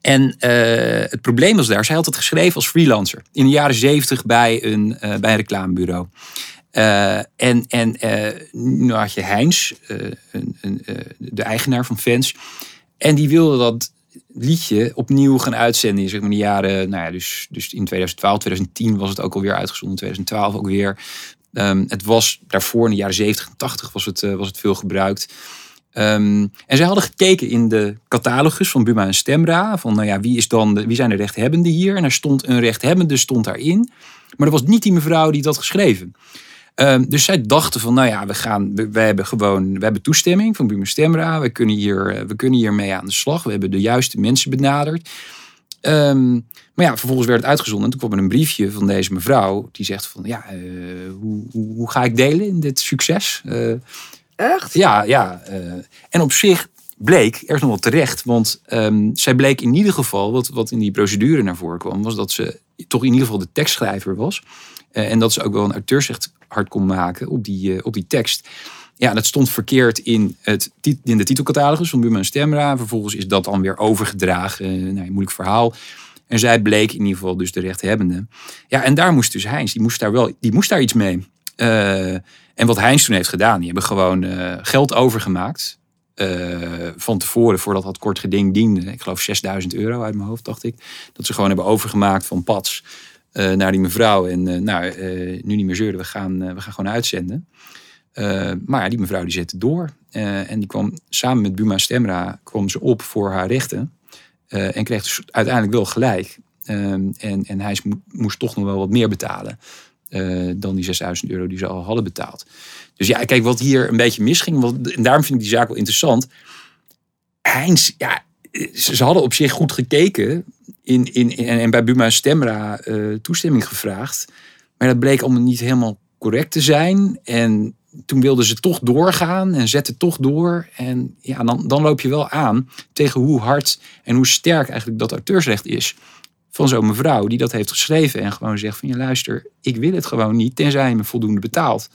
en 0.00 0.34
eh, 0.38 1.10
het 1.10 1.20
probleem 1.20 1.56
was 1.56 1.66
daar, 1.66 1.84
zij 1.84 1.94
had 1.94 2.06
het 2.06 2.16
geschreven 2.16 2.54
als 2.54 2.68
freelancer. 2.68 3.22
In 3.32 3.44
de 3.44 3.50
jaren 3.50 3.74
zeventig 3.74 4.24
bij 4.24 4.64
een, 4.64 4.98
eh, 4.98 5.16
bij 5.16 5.30
een 5.30 5.36
reclambureau. 5.36 6.06
Eh, 6.76 7.18
en 7.36 7.64
en 7.68 7.96
eh, 7.96 8.40
nu 8.52 8.92
had 8.92 9.12
je 9.12 9.22
Heinz, 9.22 9.72
eh, 9.86 9.96
een, 10.30 10.56
een, 10.60 10.82
de 11.18 11.42
eigenaar 11.42 11.86
van 11.86 11.98
Fans. 11.98 12.34
En 12.98 13.14
die 13.14 13.28
wilde 13.28 13.58
dat 13.58 13.92
liedje 14.34 14.92
opnieuw 14.94 15.38
gaan 15.38 15.54
uitzenden 15.54 16.04
in 16.04 16.08
zeg 16.10 16.20
maar, 16.20 16.30
de 16.30 16.36
jaren. 16.36 16.88
Nou 16.88 17.04
ja, 17.04 17.10
dus, 17.10 17.46
dus 17.50 17.64
in 17.64 17.84
2012, 17.84 18.38
2010 18.38 18.96
was 18.96 19.08
het 19.08 19.20
ook 19.20 19.34
alweer 19.34 19.54
uitgezonden. 19.54 19.96
2012 19.96 20.54
ook 20.54 20.66
weer. 20.66 20.98
Ehm, 21.52 21.84
het 21.88 22.04
was 22.04 22.40
daarvoor 22.46 22.84
in 22.84 22.90
de 22.90 22.96
jaren 22.96 23.14
70 23.14 23.46
en 23.46 23.56
80 23.56 23.92
was 23.92 24.04
het, 24.04 24.20
was 24.20 24.46
het 24.46 24.58
veel 24.58 24.74
gebruikt. 24.74 25.34
Ehm, 25.92 26.46
en 26.66 26.76
zij 26.76 26.86
hadden 26.86 27.04
gekeken 27.04 27.48
in 27.48 27.68
de 27.68 27.96
catalogus 28.08 28.70
van 28.70 28.84
Buma 28.84 29.06
en 29.06 29.14
Stemra. 29.14 29.78
Van 29.78 29.94
nou 29.94 30.06
ja, 30.06 30.20
wie, 30.20 30.36
is 30.36 30.48
dan 30.48 30.74
de, 30.74 30.86
wie 30.86 30.96
zijn 30.96 31.10
de 31.10 31.16
rechthebbenden 31.16 31.72
hier? 31.72 31.96
En 31.96 32.04
er 32.04 32.12
stond 32.12 32.48
een 32.48 32.60
rechthebbende 32.60 33.16
stond 33.16 33.44
daarin. 33.44 33.90
Maar 34.36 34.50
dat 34.50 34.60
was 34.60 34.68
niet 34.68 34.82
die 34.82 34.92
mevrouw 34.92 35.30
die 35.30 35.42
dat 35.42 35.58
geschreven. 35.58 36.14
Ehm, 36.76 37.04
dus 37.08 37.24
zij 37.24 37.42
dachten 37.42 37.80
van, 37.80 37.94
nou 37.94 38.08
ja, 38.08 38.26
we, 38.26 38.34
gaan, 38.34 38.74
we, 38.74 38.88
we 38.90 39.00
hebben 39.00 39.26
gewoon 39.26 39.74
we 39.78 39.84
hebben 39.84 40.02
toestemming 40.02 40.56
van 40.56 40.66
Buma 40.66 40.84
Stemra. 40.84 41.40
We 41.40 41.50
kunnen, 41.50 41.74
hier, 41.74 42.06
eh, 42.06 42.26
we 42.26 42.36
kunnen 42.36 42.58
hier 42.58 42.72
mee 42.72 42.94
aan 42.94 43.04
de 43.04 43.12
slag. 43.12 43.42
We 43.42 43.50
hebben 43.50 43.70
de 43.70 43.80
juiste 43.80 44.20
mensen 44.20 44.50
benaderd. 44.50 45.08
Ehm, 45.80 46.32
maar 46.74 46.84
ja, 46.84 46.96
vervolgens 46.96 47.26
werd 47.26 47.40
het 47.40 47.48
uitgezonden. 47.48 47.84
En 47.84 47.90
toen 47.90 48.00
kwam 48.00 48.12
er 48.12 48.24
een 48.24 48.28
briefje 48.28 48.70
van 48.70 48.86
deze 48.86 49.12
mevrouw. 49.12 49.68
Die 49.72 49.84
zegt 49.84 50.06
van, 50.06 50.22
ja, 50.24 50.44
eh, 50.44 50.58
hoe, 51.20 51.44
hoe, 51.50 51.74
hoe 51.74 51.90
ga 51.90 52.04
ik 52.04 52.16
delen 52.16 52.46
in 52.46 52.60
dit 52.60 52.78
succes? 52.78 53.42
Eh, 53.44 53.72
Echt? 54.36 54.74
ja, 54.74 55.02
ja. 55.02 55.42
en 56.10 56.20
op 56.20 56.32
zich 56.32 56.68
bleek, 56.96 57.42
er 57.46 57.54
is 57.54 57.60
nog 57.60 57.70
wel 57.70 57.78
terecht, 57.78 58.24
want 58.24 58.60
ehm, 58.66 59.10
zij 59.14 59.34
bleek 59.34 59.60
in 59.60 59.74
ieder 59.74 59.92
geval, 59.92 60.32
wat, 60.32 60.48
wat 60.48 60.70
in 60.70 60.78
die 60.78 60.90
procedure 60.90 61.42
naar 61.42 61.56
voren 61.56 61.78
kwam, 61.78 62.02
was 62.02 62.14
dat 62.14 62.30
ze 62.30 62.60
toch 62.88 63.00
in 63.00 63.12
ieder 63.12 63.24
geval 63.24 63.40
de 63.40 63.52
tekstschrijver 63.52 64.16
was. 64.16 64.42
Eh, 64.96 65.10
en 65.10 65.18
dat 65.18 65.32
ze 65.32 65.42
ook 65.42 65.52
wel 65.52 65.64
een 65.64 65.72
auteursrecht 65.72 66.32
hard 66.48 66.68
kon 66.68 66.86
maken 66.86 67.28
op 67.28 67.44
die, 67.44 67.76
eh, 67.76 67.80
op 67.82 67.92
die 67.92 68.06
tekst. 68.06 68.48
Ja, 68.96 69.14
dat 69.14 69.26
stond 69.26 69.50
verkeerd 69.50 69.98
in, 69.98 70.36
het, 70.40 70.70
in 71.04 71.18
de 71.18 71.24
titelcatalogus 71.24 71.90
van 71.90 72.00
Buma 72.00 72.18
en 72.18 72.24
Stemra. 72.24 72.76
Vervolgens 72.76 73.14
is 73.14 73.28
dat 73.28 73.44
dan 73.44 73.60
weer 73.60 73.78
overgedragen. 73.78 74.94
Nou, 74.94 75.06
een 75.06 75.12
moeilijk 75.12 75.34
verhaal. 75.34 75.74
En 76.26 76.38
zij 76.38 76.62
bleek 76.62 76.92
in 76.92 76.98
ieder 76.98 77.14
geval 77.14 77.36
dus 77.36 77.52
de 77.52 77.60
rechthebbende. 77.60 78.26
Ja, 78.68 78.82
en 78.82 78.94
daar 78.94 79.12
moest 79.12 79.32
dus 79.32 79.44
Heinz, 79.44 79.72
die 79.72 79.82
moest 79.82 80.00
daar 80.00 80.12
wel, 80.12 80.32
die 80.40 80.52
moest 80.52 80.68
daar 80.68 80.80
iets 80.80 80.92
mee. 80.92 81.26
En 82.54 82.66
wat 82.66 82.78
Heinz 82.78 83.04
toen 83.04 83.14
heeft 83.14 83.28
gedaan, 83.28 83.56
die 83.56 83.66
hebben 83.66 83.84
gewoon 83.84 84.24
geld 84.62 84.94
overgemaakt. 84.94 85.78
van 86.96 87.18
tevoren, 87.18 87.58
voordat 87.58 87.82
dat 87.82 87.98
kort 87.98 88.18
geding 88.18 88.54
diende. 88.54 88.92
Ik 88.92 89.02
geloof 89.02 89.20
6000 89.20 89.74
euro 89.74 90.02
uit 90.02 90.14
mijn 90.14 90.28
hoofd, 90.28 90.44
dacht 90.44 90.62
ik. 90.64 90.74
Dat 91.12 91.26
ze 91.26 91.32
gewoon 91.32 91.48
hebben 91.48 91.66
overgemaakt 91.66 92.26
van 92.26 92.44
Pats 92.44 92.82
eh, 93.36 93.52
naar 93.52 93.70
die 93.70 93.80
mevrouw. 93.80 94.26
En 94.26 94.48
eh, 94.48 94.60
nou, 94.60 94.84
eh, 94.86 95.42
nu 95.42 95.56
niet 95.56 95.64
meer 95.66 95.76
zeuren, 95.76 95.98
we 95.98 96.04
gaan, 96.04 96.54
we 96.54 96.60
gaan 96.60 96.72
gewoon 96.72 96.92
uitzenden. 96.92 97.48
Maar 98.64 98.90
die 98.90 98.98
mevrouw 98.98 99.22
die 99.22 99.32
zette 99.32 99.58
door. 99.58 99.90
En 100.10 100.58
die 100.58 100.66
kwam 100.66 100.92
samen 101.08 101.42
met 101.42 101.54
Buma 101.54 101.78
Stemra 101.78 102.40
kwam 102.42 102.68
ze 102.68 102.80
op 102.80 103.02
voor 103.02 103.30
haar 103.32 103.46
rechten. 103.46 103.92
En 104.48 104.84
kreeg 104.84 105.02
dus 105.02 105.20
uiteindelijk 105.30 105.74
wel 105.74 105.84
gelijk. 105.84 106.38
En, 106.64 107.14
en 107.46 107.60
hij 107.60 107.78
mo- 107.84 108.00
moest 108.06 108.38
toch 108.38 108.56
nog 108.56 108.64
wel 108.64 108.78
wat 108.78 108.90
meer 108.90 109.08
betalen. 109.08 109.58
dan 110.56 110.74
die 110.74 110.84
6000 110.84 111.30
euro 111.30 111.46
die 111.46 111.58
ze 111.58 111.66
al 111.66 111.84
hadden 111.84 112.04
betaald. 112.04 112.46
Dus 112.94 113.06
ja, 113.06 113.24
kijk, 113.24 113.42
wat 113.42 113.58
hier 113.58 113.88
een 113.88 113.96
beetje 113.96 114.22
misging. 114.22 114.60
Want, 114.60 114.92
en 114.92 115.02
daarom 115.02 115.22
vind 115.22 115.34
ik 115.34 115.40
die 115.40 115.56
zaak 115.56 115.68
wel 115.68 115.76
interessant. 115.76 116.26
Heinz, 117.40 117.90
ja, 117.98 118.24
ze, 118.74 118.96
ze 118.96 119.04
hadden 119.04 119.22
op 119.22 119.34
zich 119.34 119.52
goed 119.52 119.72
gekeken. 119.72 120.44
In, 120.86 121.14
in, 121.14 121.36
en, 121.36 121.58
en 121.60 121.70
bij 121.70 121.84
Buma 121.84 122.04
en 122.04 122.12
Stemra 122.12 122.78
eh, 122.78 123.12
toestemming 123.22 123.68
gevraagd. 123.68 124.32
Maar 124.78 124.88
dat 124.88 124.98
bleek 124.98 125.22
allemaal 125.22 125.42
niet 125.42 125.60
helemaal 125.60 125.98
correct 126.18 126.50
te 126.50 126.60
zijn. 126.60 127.18
En 127.24 127.76
toen 128.06 128.20
wilden 128.20 128.44
ze 128.44 128.54
toch 128.54 128.78
doorgaan 128.78 129.54
en 129.54 129.68
zetten 129.68 129.96
toch 129.96 130.16
door. 130.16 130.68
En 130.76 131.16
ja, 131.20 131.42
dan, 131.44 131.64
dan 131.68 131.82
loop 131.82 132.00
je 132.00 132.08
wel 132.08 132.28
aan 132.28 132.68
tegen 132.92 133.20
hoe 133.20 133.40
hard 133.40 133.80
en 134.02 134.16
hoe 134.16 134.26
sterk 134.26 134.68
eigenlijk 134.68 134.98
dat 134.98 135.12
auteursrecht 135.12 135.66
is. 135.66 135.96
Van 136.50 136.68
zo'n 136.68 136.86
mevrouw 136.86 137.26
die 137.26 137.38
dat 137.38 137.52
heeft 137.52 137.70
geschreven 137.70 138.20
en 138.20 138.32
gewoon 138.32 138.58
zegt 138.58 138.78
van... 138.78 138.88
ja 138.88 138.96
luister, 138.96 139.46
ik 139.60 139.76
wil 139.76 139.92
het 139.92 140.06
gewoon 140.06 140.36
niet, 140.36 140.56
tenzij 140.56 140.88
je 140.88 140.94
me 140.96 141.04
voldoende 141.04 141.40
betaalt. 141.40 141.88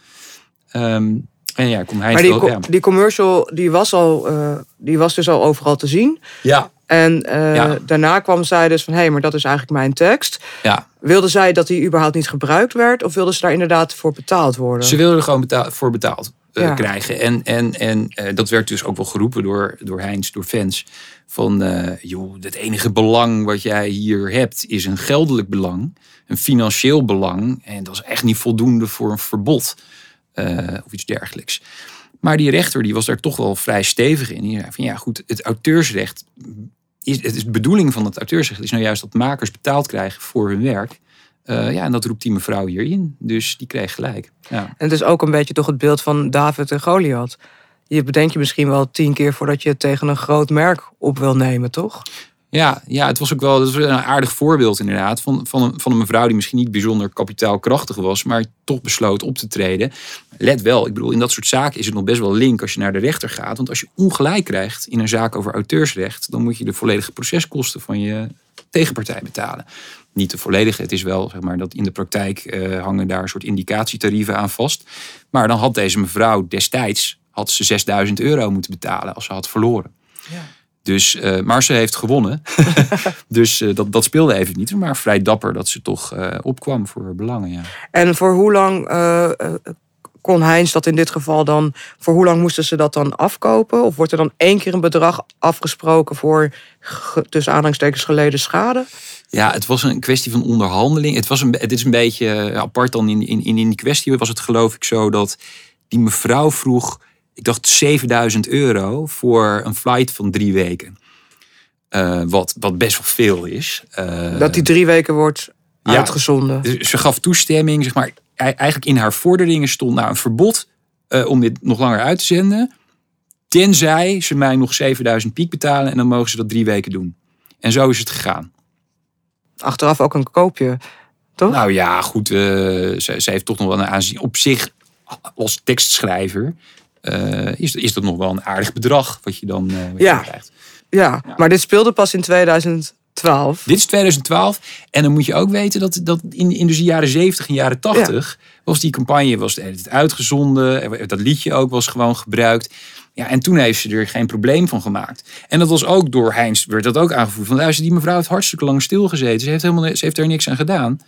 Ehm, 0.72 1.16
en 1.56 1.68
ja, 1.68 1.84
kon 1.84 2.02
hij 2.02 2.14
Maar 2.14 2.22
die, 2.22 2.32
wel- 2.32 2.48
ja. 2.48 2.60
die 2.70 2.80
commercial 2.80 3.50
die 3.54 3.72
was, 3.72 3.94
al, 3.94 4.28
eh, 4.28 4.58
die 4.78 4.98
was 4.98 5.16
dus 5.16 5.30
al 5.30 5.44
overal 5.44 5.76
te 5.76 5.88
zien. 5.88 6.20
ja, 6.44 6.72
En 6.92 7.22
eh, 7.24 7.56
Ja. 7.56 7.78
daarna 7.86 8.20
kwam 8.20 8.44
zij 8.44 8.68
dus 8.68 8.84
van... 8.84 8.94
hé, 8.94 9.10
maar 9.10 9.22
dat 9.22 9.34
is 9.34 9.44
eigenlijk 9.44 9.78
mijn 9.78 9.94
tekst. 9.94 10.40
ja, 10.64 10.88
Wilde 11.00 11.28
zij 11.28 11.54
dat 11.54 11.68
die 11.68 11.86
überhaupt 11.86 12.16
niet 12.16 12.30
gebruikt 12.30 12.74
werd? 12.74 13.04
Of 13.04 13.14
wilde 13.14 13.34
ze 13.34 13.42
daar 13.42 13.52
inderdaad 13.52 13.94
voor 13.96 14.12
betaald 14.12 14.56
worden? 14.56 14.88
Ze 14.88 14.96
wilden 14.96 15.18
er 15.18 15.24
gewoon 15.24 15.72
voor 15.72 15.92
betaald 15.92 16.32
eh, 16.54 16.64
Ja. 16.64 16.74
krijgen. 16.74 17.20
En, 17.20 17.44
en, 17.44 17.74
en 17.74 18.08
eh, 18.08 18.36
dat 18.36 18.50
werd 18.50 18.68
dus 18.68 18.84
ook 18.84 18.96
wel 18.96 19.06
geroepen 19.06 19.44
door, 19.44 19.78
door 19.80 20.00
Heinz, 20.02 20.30
door 20.32 20.44
fans. 20.44 20.86
Van, 21.28 21.64
joh, 22.02 22.36
het 22.40 22.56
enige 22.56 22.92
belang 22.92 23.46
wat 23.46 23.62
jij 23.62 23.88
hier 23.88 24.32
hebt 24.32 24.66
is 24.68 24.86
een 24.86 24.98
geldelijk 24.98 25.50
belang. 25.50 25.98
Een 26.28 26.38
financieel 26.38 27.06
belang. 27.06 27.62
En 27.66 27.84
dat 27.84 27.94
is 27.94 28.02
echt 28.02 28.24
niet 28.24 28.38
voldoende 28.38 28.88
voor 28.88 29.12
een 29.12 29.18
verbod. 29.18 29.76
of 30.86 30.92
iets 30.92 31.06
dergelijks. 31.06 31.62
Maar 32.20 32.38
die 32.38 32.50
rechter 32.50 32.84
die 32.84 32.94
was 32.94 33.06
daar 33.06 33.20
toch 33.20 33.38
wel 33.38 33.56
vrij 33.56 33.84
stevig 33.84 34.32
in. 34.32 34.42
Die 34.42 34.60
zei 34.60 34.72
van, 34.72 34.84
ja 34.84 34.96
goed, 34.96 35.24
het 35.28 35.42
auteursrecht... 35.42 36.24
Is, 37.04 37.22
het 37.22 37.36
is 37.36 37.44
de 37.44 37.52
bedoeling 37.52 37.94
van 37.94 38.06
het 38.06 38.18
auteursrecht 38.18 38.64
is 38.64 38.72
nou 38.72 38.84
juist 38.84 39.02
dat 39.02 39.14
makers 39.14 39.52
betaald 39.52 39.88
krijgen 39.88 40.22
voor 40.22 40.50
hun 40.50 40.62
werk. 40.62 41.00
Eh, 41.44 41.74
ja, 41.74 41.84
en 41.84 41.92
dat 41.92 42.06
roept 42.06 42.22
die 42.22 42.32
mevrouw 42.32 42.66
hierin. 42.66 43.16
Dus 43.20 43.58
die 43.58 43.68
kreeg 43.68 43.94
gelijk. 43.94 44.32
Ja. 44.50 44.66
En 44.66 44.76
het 44.78 44.92
is 44.92 45.04
ook 45.04 45.22
een 45.22 45.32
beetje 45.32 45.54
toch 45.54 45.66
het 45.66 45.78
beeld 45.78 46.02
van 46.02 46.30
David 46.30 46.72
en 46.72 46.82
Goliath. 46.82 47.38
Je 47.88 48.04
bedenkt 48.04 48.34
je 48.34 48.40
misschien 48.40 48.68
wel 48.68 48.92
tien 48.92 49.14
keer 49.14 49.34
voordat 49.34 49.64
je 49.64 49.70
het 49.70 49.80
tegen 49.80 50.08
een 50.08 50.18
groot 50.18 50.49
merk 50.49 50.89
op 50.97 51.20
wil 51.20 51.36
nemen, 51.36 51.72
toch? 51.72 52.02
Ja, 52.52 52.82
ja, 52.88 53.08
het 53.08 53.20
was 53.20 53.34
ook 53.34 53.41
wel 53.41 53.76
een 53.76 53.89
aardig 53.89 54.32
voorbeeld 54.32 54.80
inderdaad. 54.80 55.22
Van, 55.22 55.47
van, 55.47 55.62
een, 55.62 55.80
van 55.80 55.91
een 55.91 55.97
mevrouw 55.97 56.26
die 56.26 56.36
misschien 56.36 56.58
niet 56.58 56.72
bijzonder 56.72 57.10
kapitaalkrachtig 57.10 57.95
was, 57.95 58.24
maar 58.24 58.45
toch 58.64 58.82
besloot 58.82 59.24
op 59.24 59.38
te 59.38 59.47
treden. 59.47 59.91
Let 60.38 60.62
wel, 60.62 60.88
ik 60.88 60.93
bedoel, 60.93 61.12
in 61.12 61.20
dat 61.20 61.32
soort 61.32 61.47
zaken 61.47 61.80
is 61.80 61.86
het 61.86 61.95
nog 61.95 62.04
best 62.04 62.20
wel 62.20 62.34
link 62.34 62.62
als 62.62 62.74
je 62.74 62.80
naar 62.80 62.93
de 62.93 62.99
rechter 62.99 63.30
gaat. 63.30 63.58
Want 63.58 63.70
als 63.70 63.80
je 63.80 63.88
ongelijk 63.95 64.43
krijgt 64.43 64.88
in 64.88 64.99
een 64.99 65.08
zaak 65.08 65.36
over 65.36 65.54
auteursrecht, 65.54 66.32
dan 66.32 66.43
moet 66.43 66.58
je 66.58 66.66
de 66.66 66.74
volledige 66.74 67.12
proceskosten 67.12 67.82
van 67.82 67.99
je 67.99 68.28
tegenpartij 68.70 69.20
betalen. 69.24 69.66
Niet 70.14 70.32
de 70.32 70.38
volledige, 70.38 70.82
het 70.82 70.91
is 70.91 71.04
wel 71.04 71.30
zeg 71.30 71.41
maar 71.41 71.58
dat 71.58 71.74
in 71.74 71.84
de 71.84 71.91
praktijk 71.91 72.39
eh, 72.39 72.84
hangen 72.84 73.08
daar 73.08 73.22
een 73.22 73.30
soort 73.30 73.43
indicatietarieven 73.43 74.38
aan 74.38 74.49
vast. 74.49 74.84
Maar 75.30 75.47
dan 75.47 75.58
had 75.58 75.74
deze 75.74 75.99
mevrouw 75.99 76.47
destijds 76.47 77.20
had 77.30 77.49
ze 77.49 77.64
6000 77.64 78.20
euro 78.20 78.52
moeten 78.52 78.72
betalen 78.72 79.14
als 79.14 79.26
ze 79.26 79.34
had 79.34 79.49
verloren. 79.49 79.91
Dus, 80.84 81.16
uh, 81.16 81.40
maar 81.40 81.64
ze 81.64 81.74
heeft 81.74 81.96
gewonnen. 81.96 82.44
dus 83.28 83.62
uh, 83.62 83.76
dat, 83.76 83.92
dat 83.92 84.04
speelde 84.04 84.34
even 84.34 84.58
niet. 84.58 84.76
Maar 84.76 84.98
vrij 84.98 85.22
dapper 85.22 85.54
dat 85.54 85.68
ze 85.68 85.82
toch 85.82 86.14
uh, 86.14 86.38
opkwam 86.42 86.88
voor 86.88 87.16
belangen. 87.16 87.52
Ja. 87.52 87.62
En 87.92 88.16
voor 88.16 88.34
hoe 88.34 88.52
lang 88.52 88.88
kon 90.22 90.42
Heinz 90.42 90.72
dat 90.72 90.86
in 90.86 90.96
dit 90.96 91.10
geval 91.10 91.44
dan... 91.44 91.74
Voor 92.00 92.14
hoe 92.14 92.26
lang 92.26 92.42
moesten 92.42 92.64
ze 92.64 92.76
dat 92.76 92.94
dan 92.94 93.16
afkopen? 93.16 93.84
Of 93.84 93.96
wordt 93.96 94.12
er 94.12 94.18
dan 94.18 94.32
één 94.38 94.60
keer 94.60 94.74
een 94.74 94.82
bedrag 94.82 95.26
afgesproken 95.40 96.16
voor 96.16 96.54
tussen 97.30 97.52
aanhalingstekens 97.52 98.04
geleden 98.04 98.40
schade? 98.40 98.86
Ja, 99.30 99.52
het 99.52 99.66
was 99.66 99.84
een 99.84 100.00
kwestie 100.00 100.32
van 100.32 100.44
onderhandeling. 100.44 101.16
Het, 101.16 101.28
was 101.28 101.42
een, 101.42 101.56
het 101.60 101.72
is 101.72 101.84
een 101.84 101.92
beetje 101.92 102.54
apart 102.56 102.92
dan 102.92 103.10
in, 103.10 103.28
in, 103.28 103.44
in 103.44 103.56
die 103.56 103.76
kwestie. 103.76 104.18
Was 104.18 104.30
het 104.30 104.40
geloof 104.40 104.76
ik 104.76 104.84
zo 104.84 105.10
dat 105.10 105.38
die 105.88 106.00
mevrouw 106.00 106.52
vroeg 106.52 107.00
ik 107.34 107.44
dacht 107.44 107.68
7000 107.68 108.48
euro 108.48 109.06
voor 109.06 109.62
een 109.66 109.76
flight 109.76 110.12
van 110.12 110.32
drie 110.32 110.54
weken. 110.54 110.98
Uh, 111.90 112.22
wat, 112.26 112.56
wat 112.60 112.78
best 112.78 112.98
wel 112.98 113.06
veel 113.06 113.46
is. 113.46 113.84
Uh, 114.00 114.40
dat 114.40 114.54
die 114.54 114.64
drie 114.64 114.86
weken 114.86 115.14
wordt 115.14 115.50
ja, 115.84 115.96
uitgezonden. 115.96 116.62
Dus 116.62 116.90
ze 116.90 116.98
gaf 116.98 117.20
toestemming, 117.20 117.84
zeg 117.84 117.94
maar. 117.94 118.14
Eigenlijk 118.36 118.86
in 118.86 118.98
haar 118.98 119.14
vorderingen 119.14 119.68
stond 119.68 119.96
nou 119.96 120.10
een 120.10 120.16
verbod 120.16 120.68
uh, 121.10 121.26
om 121.26 121.40
dit 121.40 121.58
nog 121.62 121.80
langer 121.80 122.00
uit 122.00 122.18
te 122.20 122.26
zenden. 122.26 122.74
Tenzij 123.48 124.22
ze 124.22 124.36
mij 124.36 124.56
nog 124.56 124.74
7000 124.74 125.34
piek 125.34 125.50
betalen 125.50 125.92
en 125.92 125.98
dan 125.98 126.08
mogen 126.08 126.30
ze 126.30 126.38
dat 126.38 126.50
drie 126.50 126.66
weken 126.66 126.92
doen. 126.92 127.16
En 127.60 127.72
zo 127.72 127.90
is 127.90 128.00
het 128.00 128.10
gegaan. 128.10 128.52
Achteraf 129.58 130.02
ook 130.02 130.14
een 130.14 130.32
koopje, 130.32 130.78
toch? 131.36 131.52
Nou 131.52 131.72
ja, 131.72 132.02
goed. 132.02 132.28
ze, 132.28 133.16
ze 133.18 133.32
heeft 133.32 133.46
toch 133.46 133.58
nog 133.58 133.68
wel 133.68 133.80
een 133.80 133.86
aanzien. 133.86 134.20
Op 134.20 134.38
zich, 134.38 134.70
als 135.36 135.62
tekstschrijver, 135.64 136.56
uh, 137.02 137.60
is, 137.60 137.76
is 137.76 137.93
dat 137.93 138.04
nog 138.04 138.18
wel 138.18 138.30
een 138.30 138.43
aardig 138.43 138.74
bedrag 138.74 139.20
wat 139.24 139.38
je 139.38 139.45
dan 139.45 139.72
wat 139.91 140.02
ja. 140.02 140.18
Je 140.18 140.24
krijgt. 140.24 140.52
Ja. 140.89 141.22
ja, 141.26 141.36
maar 141.38 141.49
dit 141.49 141.62
speelde 141.62 141.91
pas 141.91 142.14
in 142.14 142.22
2012. 142.22 143.64
Dit 143.64 143.78
is 143.78 143.86
2012. 143.86 144.60
En 144.89 145.04
dan 145.04 145.12
moet 145.12 145.26
je 145.26 145.34
ook 145.34 145.49
weten 145.49 145.80
dat, 145.80 145.99
dat 146.04 146.20
in, 146.30 146.52
in 146.52 146.68
dus 146.68 146.78
de 146.78 146.84
jaren 146.84 147.08
70 147.08 147.47
en 147.47 147.54
jaren 147.54 147.80
80 147.80 148.39
was 148.64 148.80
die 148.80 148.91
campagne 148.91 149.38
was 149.38 149.56
het 149.56 149.89
uitgezonden. 149.89 151.08
Dat 151.08 151.20
liedje 151.20 151.54
ook 151.54 151.70
was 151.70 151.88
gewoon 151.88 152.16
gebruikt. 152.16 152.74
Ja, 153.14 153.28
en 153.28 153.39
toen 153.39 153.58
heeft 153.58 153.80
ze 153.80 153.89
er 153.89 154.08
geen 154.08 154.28
probleem 154.28 154.68
van 154.68 154.82
gemaakt. 154.82 155.30
En 155.47 155.60
dat 155.60 155.68
was 155.68 155.86
ook 155.86 156.12
door 156.12 156.34
Heinz, 156.34 156.66
werd 156.66 156.84
dat 156.84 156.97
ook 156.97 157.14
aangevoerd. 157.14 157.47
Van 157.47 157.56
luister, 157.56 157.84
die 157.84 157.93
mevrouw 157.93 158.16
heeft 158.16 158.28
hartstikke 158.28 158.66
lang 158.66 158.82
stilgezeten. 158.82 159.39
Ze 159.39 159.49
heeft, 159.49 159.62
helemaal, 159.62 159.95
ze 159.95 160.06
heeft 160.06 160.18
er 160.18 160.28
niks 160.28 160.49
aan 160.49 160.56
gedaan. 160.56 160.99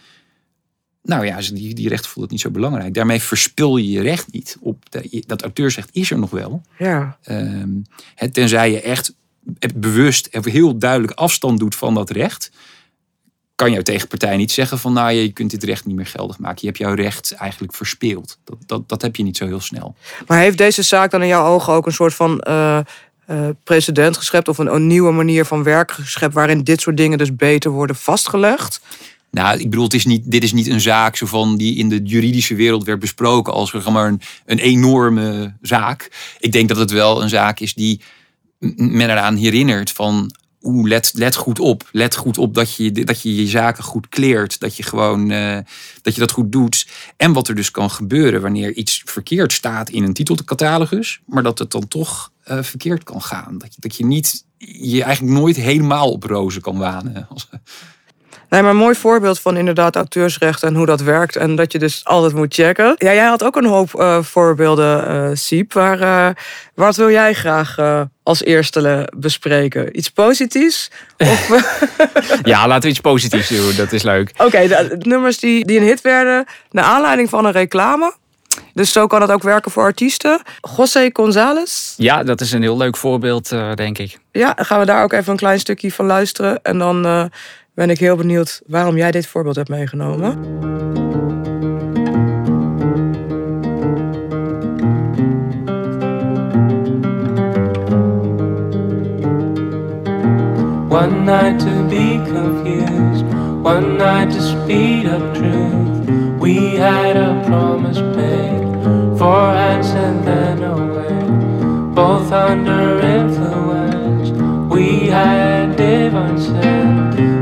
Nou 1.04 1.26
ja, 1.26 1.40
die, 1.54 1.74
die 1.74 1.90
rechten 1.90 2.10
voelt 2.10 2.24
het 2.24 2.32
niet 2.32 2.42
zo 2.42 2.50
belangrijk. 2.50 2.94
Daarmee 2.94 3.22
verspil 3.22 3.78
je 3.78 3.90
je 3.90 4.02
recht 4.02 4.32
niet. 4.32 4.58
Op 4.60 4.92
de, 4.92 5.24
dat 5.28 5.42
auteursrecht 5.42 5.90
is 5.92 6.12
er 6.12 6.20
nog 6.20 6.30
wel. 6.30 6.62
Ja. 6.78 7.18
Um, 7.30 7.86
tenzij 8.32 8.72
je 8.72 8.82
echt 8.82 9.14
bewust 9.76 10.26
en 10.26 10.50
heel 10.50 10.78
duidelijk 10.78 11.12
afstand 11.12 11.60
doet 11.60 11.76
van 11.76 11.94
dat 11.94 12.10
recht. 12.10 12.52
Kan 13.56 13.72
jouw 13.72 13.82
tegenpartij 13.82 14.38
niet 14.38 14.52
zeggen 14.52 14.80
van 14.80 14.94
nou 14.94 15.12
je 15.12 15.32
kunt 15.32 15.52
dit 15.52 15.64
recht 15.64 15.86
niet 15.86 15.96
meer 15.96 16.06
geldig 16.06 16.40
maken. 16.40 16.58
Je 16.60 16.68
hebt 16.68 16.78
jouw 16.78 16.94
recht 16.94 17.32
eigenlijk 17.32 17.74
verspeeld. 17.74 18.40
Dat, 18.44 18.58
dat, 18.66 18.90
dat 18.90 19.02
heb 19.02 19.16
je 19.16 19.24
niet 19.24 19.38
zo 19.38 19.46
heel 19.46 19.62
snel. 19.62 19.96
Maar 20.28 20.40
heeft 20.40 20.58
deze 20.58 20.82
zaak 20.82 21.12
dan 21.12 21.22
in 21.22 21.28
jouw 21.28 21.46
ogen 21.46 21.74
ook 21.74 21.86
een 21.86 21.94
soort 21.94 22.14
van 22.14 22.44
uh, 22.48 22.80
uh, 23.30 23.50
precedent 23.64 24.18
geschept 24.18 24.48
of 24.48 24.58
een, 24.58 24.74
een 24.74 24.88
nieuwe 24.88 25.12
manier 25.12 25.46
van 25.46 25.64
werken 25.64 25.96
geschept 25.96 26.34
waarin 26.34 26.64
dit 26.64 26.82
soort 26.82 26.98
dingen 26.98 27.18
dus 27.18 27.36
beter 27.36 27.72
worden 27.72 27.96
vastgelegd? 27.96 28.82
Nou, 29.34 29.60
ik 29.60 29.70
bedoel, 29.70 29.84
het 29.84 29.94
is 29.94 30.06
niet, 30.06 30.32
dit 30.32 30.44
is 30.44 30.54
niet 30.54 30.68
een 30.68 30.82
zaak 30.82 31.16
zo 31.16 31.26
van 31.26 31.58
die 31.58 31.76
in 31.76 31.90
de 31.90 32.02
juridische 32.04 32.56
wereld 32.56 32.84
werd 32.84 33.00
besproken 33.00 33.54
als 33.54 33.72
maar 33.72 34.08
een, 34.08 34.22
een 34.46 34.60
enorme 34.60 35.54
zaak. 35.62 36.12
Ik 36.40 36.52
denk 36.52 36.68
dat 36.68 36.78
het 36.78 36.92
wel 36.92 37.22
een 37.22 37.30
zaak 37.30 37.60
is 37.60 37.74
die 37.74 38.02
men 38.76 39.10
eraan 39.10 39.36
herinnert 39.36 39.92
van 39.92 40.36
oeh, 40.62 40.88
let, 40.88 41.12
let 41.16 41.36
goed 41.36 41.60
op. 41.60 41.90
Let 41.92 42.16
goed 42.16 42.38
op 42.38 42.54
dat 42.54 42.76
je, 42.76 42.92
dat 42.92 43.22
je 43.22 43.36
je 43.36 43.48
zaken 43.48 43.84
goed 43.84 44.10
kleert. 44.10 44.60
Dat 44.60 44.78
je 44.78 44.84
gewoon 44.84 45.32
uh, 45.32 45.58
dat 46.02 46.14
je 46.14 46.20
dat 46.20 46.32
goed 46.32 46.52
doet. 46.52 46.88
En 47.18 47.34
wat 47.34 47.48
er 47.48 47.56
dus 47.56 47.72
kan 47.72 47.92
gebeuren 47.92 48.42
wanneer 48.42 48.74
iets 48.74 49.02
verkeerd 49.06 49.54
staat 49.54 49.90
in 49.90 50.04
een 50.04 50.14
titelcatalogus, 50.14 51.20
maar 51.26 51.44
dat 51.44 51.60
het 51.60 51.72
dan 51.72 51.88
toch 51.88 52.32
uh, 52.48 52.64
verkeerd 52.64 53.04
kan 53.04 53.22
gaan. 53.22 53.58
Dat 53.58 53.74
je, 53.74 53.82
dat 53.82 53.96
je 53.96 54.06
niet 54.06 54.46
je 54.58 55.04
eigenlijk 55.04 55.38
nooit 55.38 55.56
helemaal 55.56 56.12
op 56.12 56.24
rozen 56.24 56.62
kan 56.62 56.78
wanen. 56.78 57.28
Nee, 58.54 58.62
maar 58.62 58.72
een 58.72 58.78
mooi 58.78 58.96
voorbeeld 58.96 59.40
van 59.40 59.58
inderdaad 59.58 59.96
auteursrecht 59.96 60.64
en 60.64 60.76
hoe 60.76 60.86
dat 60.86 61.02
werkt. 61.02 61.36
En 61.36 61.56
dat 61.56 61.72
je 61.72 61.80
dus 61.80 62.02
altijd 62.04 62.34
moet 62.34 62.54
checken. 62.54 62.96
Ja, 62.98 63.14
jij 63.14 63.26
had 63.26 63.44
ook 63.44 63.56
een 63.56 63.66
hoop 63.66 63.94
uh, 63.96 64.22
voorbeelden, 64.22 65.14
uh, 65.14 65.30
Siep. 65.34 65.74
Waar, 65.74 66.02
uh, 66.02 66.30
wat 66.76 66.96
wil 66.96 67.10
jij 67.10 67.34
graag 67.34 67.76
als 68.24 68.44
eerste 68.44 69.10
bespreken? 69.18 69.98
Iets 69.98 70.10
positiefs? 70.10 70.92
Of... 71.18 71.50
ja, 72.44 72.68
laten 72.68 72.84
we 72.84 72.90
iets 72.90 73.00
positiefs 73.00 73.50
doen. 73.50 73.76
Dat 73.76 73.92
is 73.92 74.04
leuk. 74.04 74.32
Oké, 74.34 74.44
okay, 74.44 74.90
nummers 75.00 75.38
die, 75.38 75.66
die 75.66 75.80
een 75.80 75.86
hit 75.86 76.02
werden... 76.02 76.46
naar 76.72 76.86
aanleiding 76.86 77.30
van 77.30 77.46
een 77.46 77.52
reclame... 77.52 78.14
Dus 78.74 78.92
zo 78.92 79.08
kan 79.08 79.22
het 79.22 79.32
ook 79.32 79.44
werken 79.44 79.72
voor 79.72 79.84
artiesten. 79.84 80.42
José 80.78 81.10
González. 81.14 81.94
Ja, 81.98 82.24
dat 82.24 82.42
is 82.42 82.52
een 82.52 82.62
heel 82.62 82.78
leuk 82.78 82.98
voorbeeld, 82.98 83.50
denk 83.76 83.98
ik. 83.98 84.20
Ja, 84.32 84.54
gaan 84.58 84.80
we 84.80 84.86
daar 84.86 85.04
ook 85.04 85.14
even 85.14 85.32
een 85.32 85.38
klein 85.38 85.60
stukje 85.60 85.92
van 85.92 86.06
luisteren. 86.06 86.60
En 86.64 86.78
dan 86.78 87.30
ben 87.74 87.90
ik 87.90 88.00
heel 88.00 88.16
benieuwd 88.16 88.62
waarom 88.68 88.98
jij 88.98 89.12
dit 89.12 89.28
voorbeeld 89.28 89.56
hebt 89.56 89.70
meegenomen. 89.70 90.62
One 100.90 101.24
night 101.24 101.60
to 101.60 101.88
be 101.88 102.22
confused, 102.26 103.26
one 103.64 103.98
night 103.98 104.32
to 104.32 104.42
speed 104.42 105.06
up 105.06 105.34
truth. 105.34 106.10
We 106.40 106.78
had 106.78 107.16
a 107.16 107.42
promise 107.46 108.02
made, 108.02 109.18
four 109.18 109.54
hands 109.54 109.94
and 109.94 110.24
then 110.24 110.64
away, 110.64 111.94
both 111.94 112.32
under 112.32 113.00
influence. 113.00 114.32
We 114.70 115.10
had 115.10 115.76
divine 115.76 116.40
sense. 116.40 117.33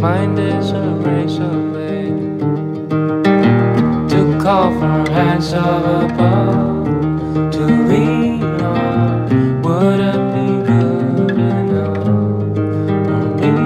Mind 0.00 0.38
is 0.38 0.70
a 0.70 0.94
razor 1.02 1.50
blade 1.70 2.38
to 4.08 4.38
call 4.40 4.70
for 4.78 5.10
hands 5.10 5.52
of 5.52 5.84
above 6.04 7.50
to 7.50 7.64
lean 7.88 8.42
on. 8.62 9.62
Would 9.62 10.00
it 10.00 10.20
be 10.34 10.46
good 10.70 11.30
enough 11.30 12.04
for 12.04 13.22
me? 13.40 13.56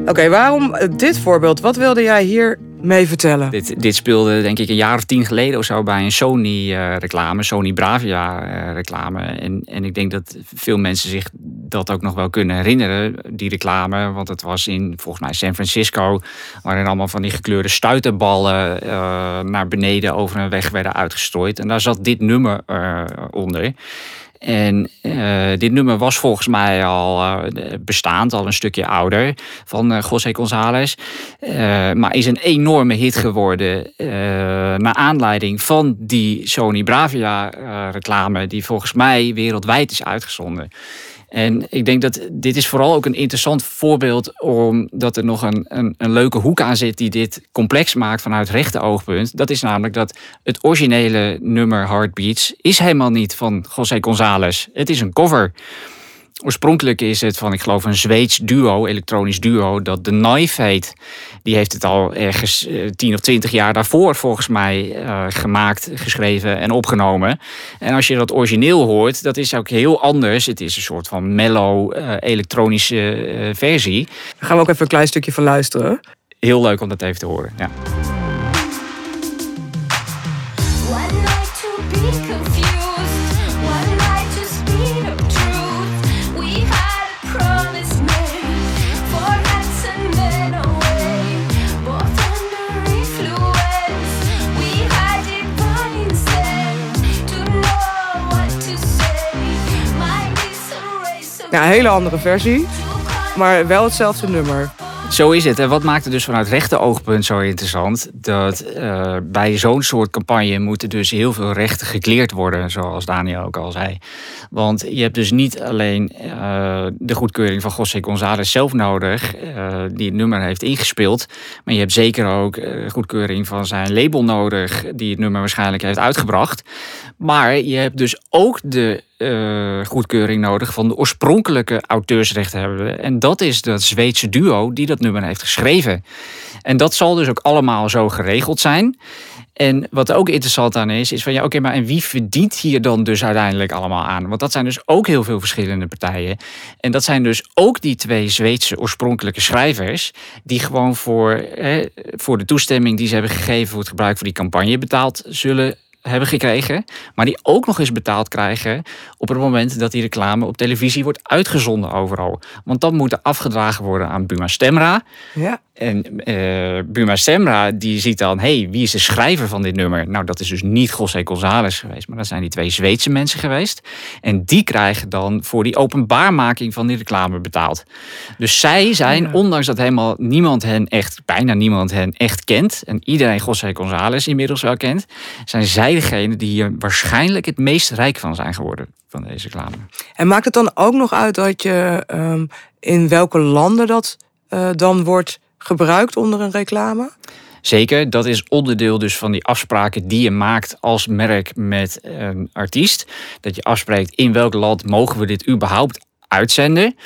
Oké, 0.00 0.10
okay, 0.10 0.30
waarom 0.30 0.76
dit 0.96 1.18
voorbeeld? 1.18 1.60
Wat 1.60 1.76
wilde 1.76 2.02
jij 2.02 2.22
hier 2.22 2.58
mee 2.80 3.06
vertellen? 3.06 3.50
Dit, 3.50 3.82
dit 3.82 3.94
speelde 3.94 4.42
denk 4.42 4.58
ik 4.58 4.68
een 4.68 4.74
jaar 4.74 4.96
of 4.96 5.04
tien 5.04 5.26
geleden 5.26 5.58
of 5.58 5.64
zo 5.64 5.82
bij 5.82 6.02
een 6.02 6.12
Sony-reclame, 6.12 7.42
Sony 7.42 7.72
Bravia-reclame. 7.72 9.20
En, 9.20 9.62
en 9.64 9.84
ik 9.84 9.94
denk 9.94 10.10
dat 10.10 10.36
veel 10.54 10.78
mensen 10.78 11.10
zich 11.10 11.28
dat 11.68 11.90
ook 11.90 12.02
nog 12.02 12.14
wel 12.14 12.30
kunnen 12.30 12.56
herinneren, 12.56 13.14
die 13.30 13.48
reclame. 13.48 14.12
Want 14.12 14.28
het 14.28 14.42
was 14.42 14.68
in 14.68 14.94
volgens 14.96 15.24
mij 15.24 15.32
San 15.32 15.54
Francisco, 15.54 16.20
waarin 16.62 16.86
allemaal 16.86 17.08
van 17.08 17.22
die 17.22 17.30
gekleurde 17.30 17.68
stuiterballen 17.68 18.84
uh, 18.84 18.90
naar 19.40 19.68
beneden 19.68 20.14
over 20.14 20.40
een 20.40 20.50
weg 20.50 20.70
werden 20.70 20.94
uitgestrooid. 20.94 21.58
En 21.58 21.68
daar 21.68 21.80
zat 21.80 22.04
dit 22.04 22.20
nummer 22.20 22.60
onder. 23.30 23.72
En 24.38 24.90
uh, 25.02 25.58
dit 25.58 25.72
nummer 25.72 25.98
was 25.98 26.16
volgens 26.16 26.46
mij 26.46 26.84
al 26.84 27.22
uh, 27.22 27.44
bestaand, 27.80 28.32
al 28.32 28.46
een 28.46 28.52
stukje 28.52 28.86
ouder, 28.86 29.34
van 29.64 29.92
uh, 29.92 29.98
José 30.10 30.34
González. 30.34 30.94
maar 31.94 32.14
is 32.14 32.26
een 32.26 32.38
enorme 32.42 32.94
hit 32.94 33.16
geworden 33.16 33.92
naar 34.82 34.94
aanleiding 34.94 35.62
van 35.62 35.96
die 35.98 36.48
Sony 36.48 36.82
Bravia 36.82 37.48
reclame, 37.90 38.46
die 38.46 38.64
volgens 38.64 38.92
mij 38.92 39.34
wereldwijd 39.34 39.90
is 39.90 40.04
uitgezonden. 40.04 40.68
En 41.28 41.66
ik 41.68 41.84
denk 41.84 42.02
dat 42.02 42.28
dit 42.32 42.56
is 42.56 42.66
vooral 42.66 42.94
ook 42.94 43.06
een 43.06 43.14
interessant 43.14 43.62
voorbeeld 43.62 44.40
omdat 44.40 45.16
er 45.16 45.24
nog 45.24 45.42
een, 45.42 45.64
een, 45.68 45.94
een, 45.98 46.12
leuke 46.12 46.38
hoek 46.38 46.60
aan 46.60 46.76
zit 46.76 46.96
die 46.96 47.10
dit 47.10 47.48
complex 47.52 47.94
maakt 47.94 48.22
vanuit 48.22 48.50
rechte 48.50 48.80
oogpunt. 48.80 49.36
Dat 49.36 49.50
is 49.50 49.60
namelijk 49.60 49.94
dat 49.94 50.18
het 50.42 50.64
originele 50.64 51.38
nummer 51.40 51.88
Heartbeats 51.88 52.54
is 52.60 52.78
helemaal 52.78 53.10
niet 53.10 53.34
van 53.34 53.64
José 53.76 53.98
González. 54.00 54.66
Het 54.72 54.90
is 54.90 55.00
een 55.00 55.12
cover. 55.12 55.52
Oorspronkelijk 56.44 57.00
is 57.00 57.20
het 57.20 57.38
van, 57.38 57.52
ik 57.52 57.60
geloof, 57.60 57.84
een 57.84 57.94
Zweeds 57.94 58.36
duo, 58.36 58.86
elektronisch 58.86 59.40
duo, 59.40 59.82
dat 59.82 60.04
de 60.04 60.10
Knife 60.10 60.62
heet. 60.62 60.92
Die 61.42 61.54
heeft 61.54 61.72
het 61.72 61.84
al 61.84 62.14
ergens 62.14 62.66
uh, 62.68 62.90
tien 62.90 63.14
of 63.14 63.20
twintig 63.20 63.50
jaar 63.50 63.72
daarvoor, 63.72 64.14
volgens 64.14 64.48
mij, 64.48 65.02
uh, 65.02 65.24
gemaakt, 65.28 65.90
geschreven 65.94 66.58
en 66.58 66.70
opgenomen. 66.70 67.40
En 67.78 67.94
als 67.94 68.06
je 68.06 68.16
dat 68.16 68.32
origineel 68.32 68.84
hoort, 68.84 69.22
dat 69.22 69.36
is 69.36 69.54
ook 69.54 69.68
heel 69.68 70.02
anders. 70.02 70.46
Het 70.46 70.60
is 70.60 70.76
een 70.76 70.82
soort 70.82 71.08
van 71.08 71.34
mellow 71.34 71.96
uh, 71.96 72.14
elektronische 72.20 73.50
versie. 73.54 74.06
Daar 74.06 74.48
gaan 74.48 74.56
we 74.56 74.62
ook 74.62 74.68
even 74.68 74.82
een 74.82 74.88
klein 74.88 75.06
stukje 75.06 75.32
van 75.32 75.44
luisteren. 75.44 76.00
Heel 76.38 76.62
leuk 76.62 76.80
om 76.80 76.88
dat 76.88 77.02
even 77.02 77.18
te 77.18 77.26
horen, 77.26 77.52
ja. 77.56 77.70
Een 101.56 101.62
hele 101.62 101.88
andere 101.88 102.18
versie. 102.18 102.66
Maar 103.36 103.66
wel 103.66 103.84
hetzelfde 103.84 104.28
nummer. 104.28 104.70
Zo 105.10 105.30
is 105.30 105.44
het. 105.44 105.58
En 105.58 105.68
wat 105.68 105.82
maakt 105.82 106.04
het 106.04 106.12
dus 106.12 106.24
vanuit 106.24 106.48
rechten 106.48 106.80
oogpunt 106.80 107.24
zo 107.24 107.38
interessant? 107.38 108.10
Dat 108.12 108.64
uh, 108.76 109.16
bij 109.22 109.58
zo'n 109.58 109.82
soort 109.82 110.10
campagne 110.10 110.58
moeten 110.58 110.88
dus 110.88 111.10
heel 111.10 111.32
veel 111.32 111.52
rechten 111.52 111.86
gekleerd 111.86 112.32
worden, 112.32 112.70
zoals 112.70 113.04
Daniel 113.04 113.42
ook 113.42 113.56
al 113.56 113.72
zei. 113.72 113.98
Want 114.50 114.84
je 114.88 115.02
hebt 115.02 115.14
dus 115.14 115.30
niet 115.30 115.60
alleen 115.60 116.12
uh, 116.24 116.86
de 116.98 117.14
goedkeuring 117.14 117.62
van 117.62 117.72
José 117.76 117.98
González 118.00 118.50
zelf 118.50 118.72
nodig, 118.72 119.36
uh, 119.36 119.82
die 119.92 120.06
het 120.06 120.14
nummer 120.14 120.40
heeft 120.40 120.62
ingespeeld. 120.62 121.26
Maar 121.64 121.74
je 121.74 121.80
hebt 121.80 121.92
zeker 121.92 122.26
ook 122.26 122.58
goedkeuring 122.88 123.46
van 123.46 123.66
zijn 123.66 123.92
label 123.92 124.24
nodig, 124.24 124.84
die 124.94 125.10
het 125.10 125.18
nummer 125.18 125.40
waarschijnlijk 125.40 125.82
heeft 125.82 125.98
uitgebracht. 125.98 126.62
Maar 127.16 127.58
je 127.58 127.76
hebt 127.76 127.96
dus 127.96 128.20
ook 128.28 128.60
de 128.62 129.04
uh, 129.18 129.84
goedkeuring 129.84 130.40
nodig 130.40 130.72
van 130.72 130.88
de 130.88 130.96
oorspronkelijke 130.96 131.82
auteursrechthebbenden. 131.86 133.02
En 133.02 133.18
dat 133.18 133.40
is 133.40 133.62
dat 133.62 133.82
Zweedse 133.82 134.28
duo 134.28 134.72
die 134.72 134.86
dat 134.86 135.00
nummer 135.00 135.22
heeft 135.22 135.40
geschreven. 135.40 136.04
En 136.62 136.76
dat 136.76 136.94
zal 136.94 137.14
dus 137.14 137.28
ook 137.28 137.38
allemaal 137.38 137.88
zo 137.88 138.08
geregeld 138.08 138.60
zijn. 138.60 138.98
En 139.52 139.86
wat 139.90 140.12
ook 140.12 140.28
interessant 140.28 140.76
aan 140.76 140.90
is, 140.90 141.12
is 141.12 141.22
van 141.22 141.32
ja, 141.32 141.44
oké, 141.44 141.60
maar 141.60 141.72
en 141.72 141.84
wie 141.84 142.02
verdient 142.02 142.54
hier 142.54 142.80
dan 142.80 143.04
dus 143.04 143.24
uiteindelijk 143.24 143.72
allemaal 143.72 144.04
aan? 144.04 144.28
Want 144.28 144.40
dat 144.40 144.52
zijn 144.52 144.64
dus 144.64 144.88
ook 144.88 145.06
heel 145.06 145.24
veel 145.24 145.40
verschillende 145.40 145.86
partijen. 145.86 146.36
En 146.80 146.90
dat 146.90 147.04
zijn 147.04 147.22
dus 147.22 147.44
ook 147.54 147.80
die 147.80 147.94
twee 147.94 148.28
Zweedse 148.28 148.78
oorspronkelijke 148.78 149.40
schrijvers, 149.40 150.10
die 150.44 150.60
gewoon 150.60 150.96
voor, 150.96 151.44
voor 152.10 152.38
de 152.38 152.44
toestemming 152.44 152.98
die 152.98 153.06
ze 153.06 153.12
hebben 153.14 153.32
gegeven 153.32 153.68
voor 153.68 153.78
het 153.78 153.88
gebruik 153.88 154.16
van 154.16 154.26
die 154.26 154.34
campagne 154.34 154.78
betaald 154.78 155.22
zullen 155.26 155.76
hebben 156.08 156.28
gekregen, 156.28 156.84
maar 157.14 157.24
die 157.24 157.38
ook 157.42 157.66
nog 157.66 157.78
eens 157.78 157.92
betaald 157.92 158.28
krijgen 158.28 158.82
op 159.16 159.28
het 159.28 159.38
moment 159.38 159.78
dat 159.78 159.90
die 159.90 160.02
reclame 160.02 160.44
op 160.44 160.56
televisie 160.56 161.04
wordt 161.04 161.28
uitgezonden 161.28 161.92
overal. 161.92 162.40
Want 162.64 162.80
dan 162.80 162.94
moet 162.94 163.22
afgedragen 163.22 163.84
worden 163.84 164.08
aan 164.08 164.26
Buma 164.26 164.46
Stemra. 164.46 165.02
Ja. 165.34 165.60
En 165.78 166.04
uh, 166.24 166.82
Buma 166.86 167.16
Stemra 167.16 167.70
die 167.70 168.00
ziet 168.00 168.18
dan, 168.18 168.38
hey, 168.38 168.68
wie 168.70 168.82
is 168.82 168.90
de 168.90 168.98
schrijver 168.98 169.48
van 169.48 169.62
dit 169.62 169.76
nummer? 169.76 170.08
Nou, 170.08 170.24
dat 170.24 170.40
is 170.40 170.48
dus 170.48 170.62
niet 170.62 170.94
José 170.98 171.20
González 171.24 171.80
geweest, 171.80 172.08
maar 172.08 172.16
dat 172.16 172.26
zijn 172.26 172.40
die 172.40 172.50
twee 172.50 172.70
Zweedse 172.70 173.10
mensen 173.10 173.38
geweest. 173.40 173.88
En 174.20 174.44
die 174.44 174.62
krijgen 174.62 175.08
dan 175.08 175.44
voor 175.44 175.64
die 175.64 175.76
openbaarmaking 175.76 176.74
van 176.74 176.86
die 176.86 176.96
reclame 176.96 177.40
betaald. 177.40 177.84
Dus 178.38 178.60
zij 178.60 178.94
zijn, 178.94 179.32
ondanks 179.32 179.66
dat 179.66 179.78
helemaal 179.78 180.14
niemand 180.18 180.62
hen 180.62 180.86
echt, 180.86 181.20
bijna 181.24 181.54
niemand 181.54 181.90
hen 181.90 182.12
echt 182.12 182.44
kent, 182.44 182.82
en 182.86 182.98
iedereen 183.04 183.40
José 183.46 183.70
González 183.74 184.26
inmiddels 184.26 184.62
wel 184.62 184.76
kent, 184.76 185.06
zijn 185.44 185.64
zij 185.64 185.94
degene 185.94 186.36
die 186.36 186.50
hier 186.50 186.72
waarschijnlijk 186.78 187.46
het 187.46 187.58
meest 187.58 187.90
rijk 187.90 188.18
van 188.18 188.34
zijn 188.34 188.54
geworden 188.54 188.86
van 189.08 189.22
deze 189.22 189.42
reclame. 189.42 189.76
En 190.14 190.26
maakt 190.26 190.44
het 190.44 190.54
dan 190.54 190.70
ook 190.74 190.94
nog 190.94 191.12
uit 191.12 191.34
dat 191.34 191.62
je 191.62 192.04
um, 192.14 192.48
in 192.80 193.08
welke 193.08 193.38
landen 193.38 193.86
dat 193.86 194.16
uh, 194.50 194.70
dan 194.74 195.04
wordt 195.04 195.38
gebruikt 195.66 196.16
onder 196.16 196.40
een 196.40 196.50
reclame? 196.50 197.10
Zeker, 197.60 198.10
dat 198.10 198.26
is 198.26 198.44
onderdeel 198.48 198.98
dus 198.98 199.18
van 199.18 199.32
die 199.32 199.44
afspraken 199.44 200.08
die 200.08 200.22
je 200.22 200.30
maakt 200.30 200.76
als 200.80 201.06
merk 201.06 201.52
met 201.56 201.98
een 202.02 202.50
artiest. 202.52 203.06
Dat 203.40 203.56
je 203.56 203.62
afspreekt 203.62 204.14
in 204.14 204.32
welk 204.32 204.54
land 204.54 204.88
mogen 204.88 205.20
we 205.20 205.26
dit 205.26 205.48
überhaupt 205.48 206.06
uitzenden. 206.28 206.96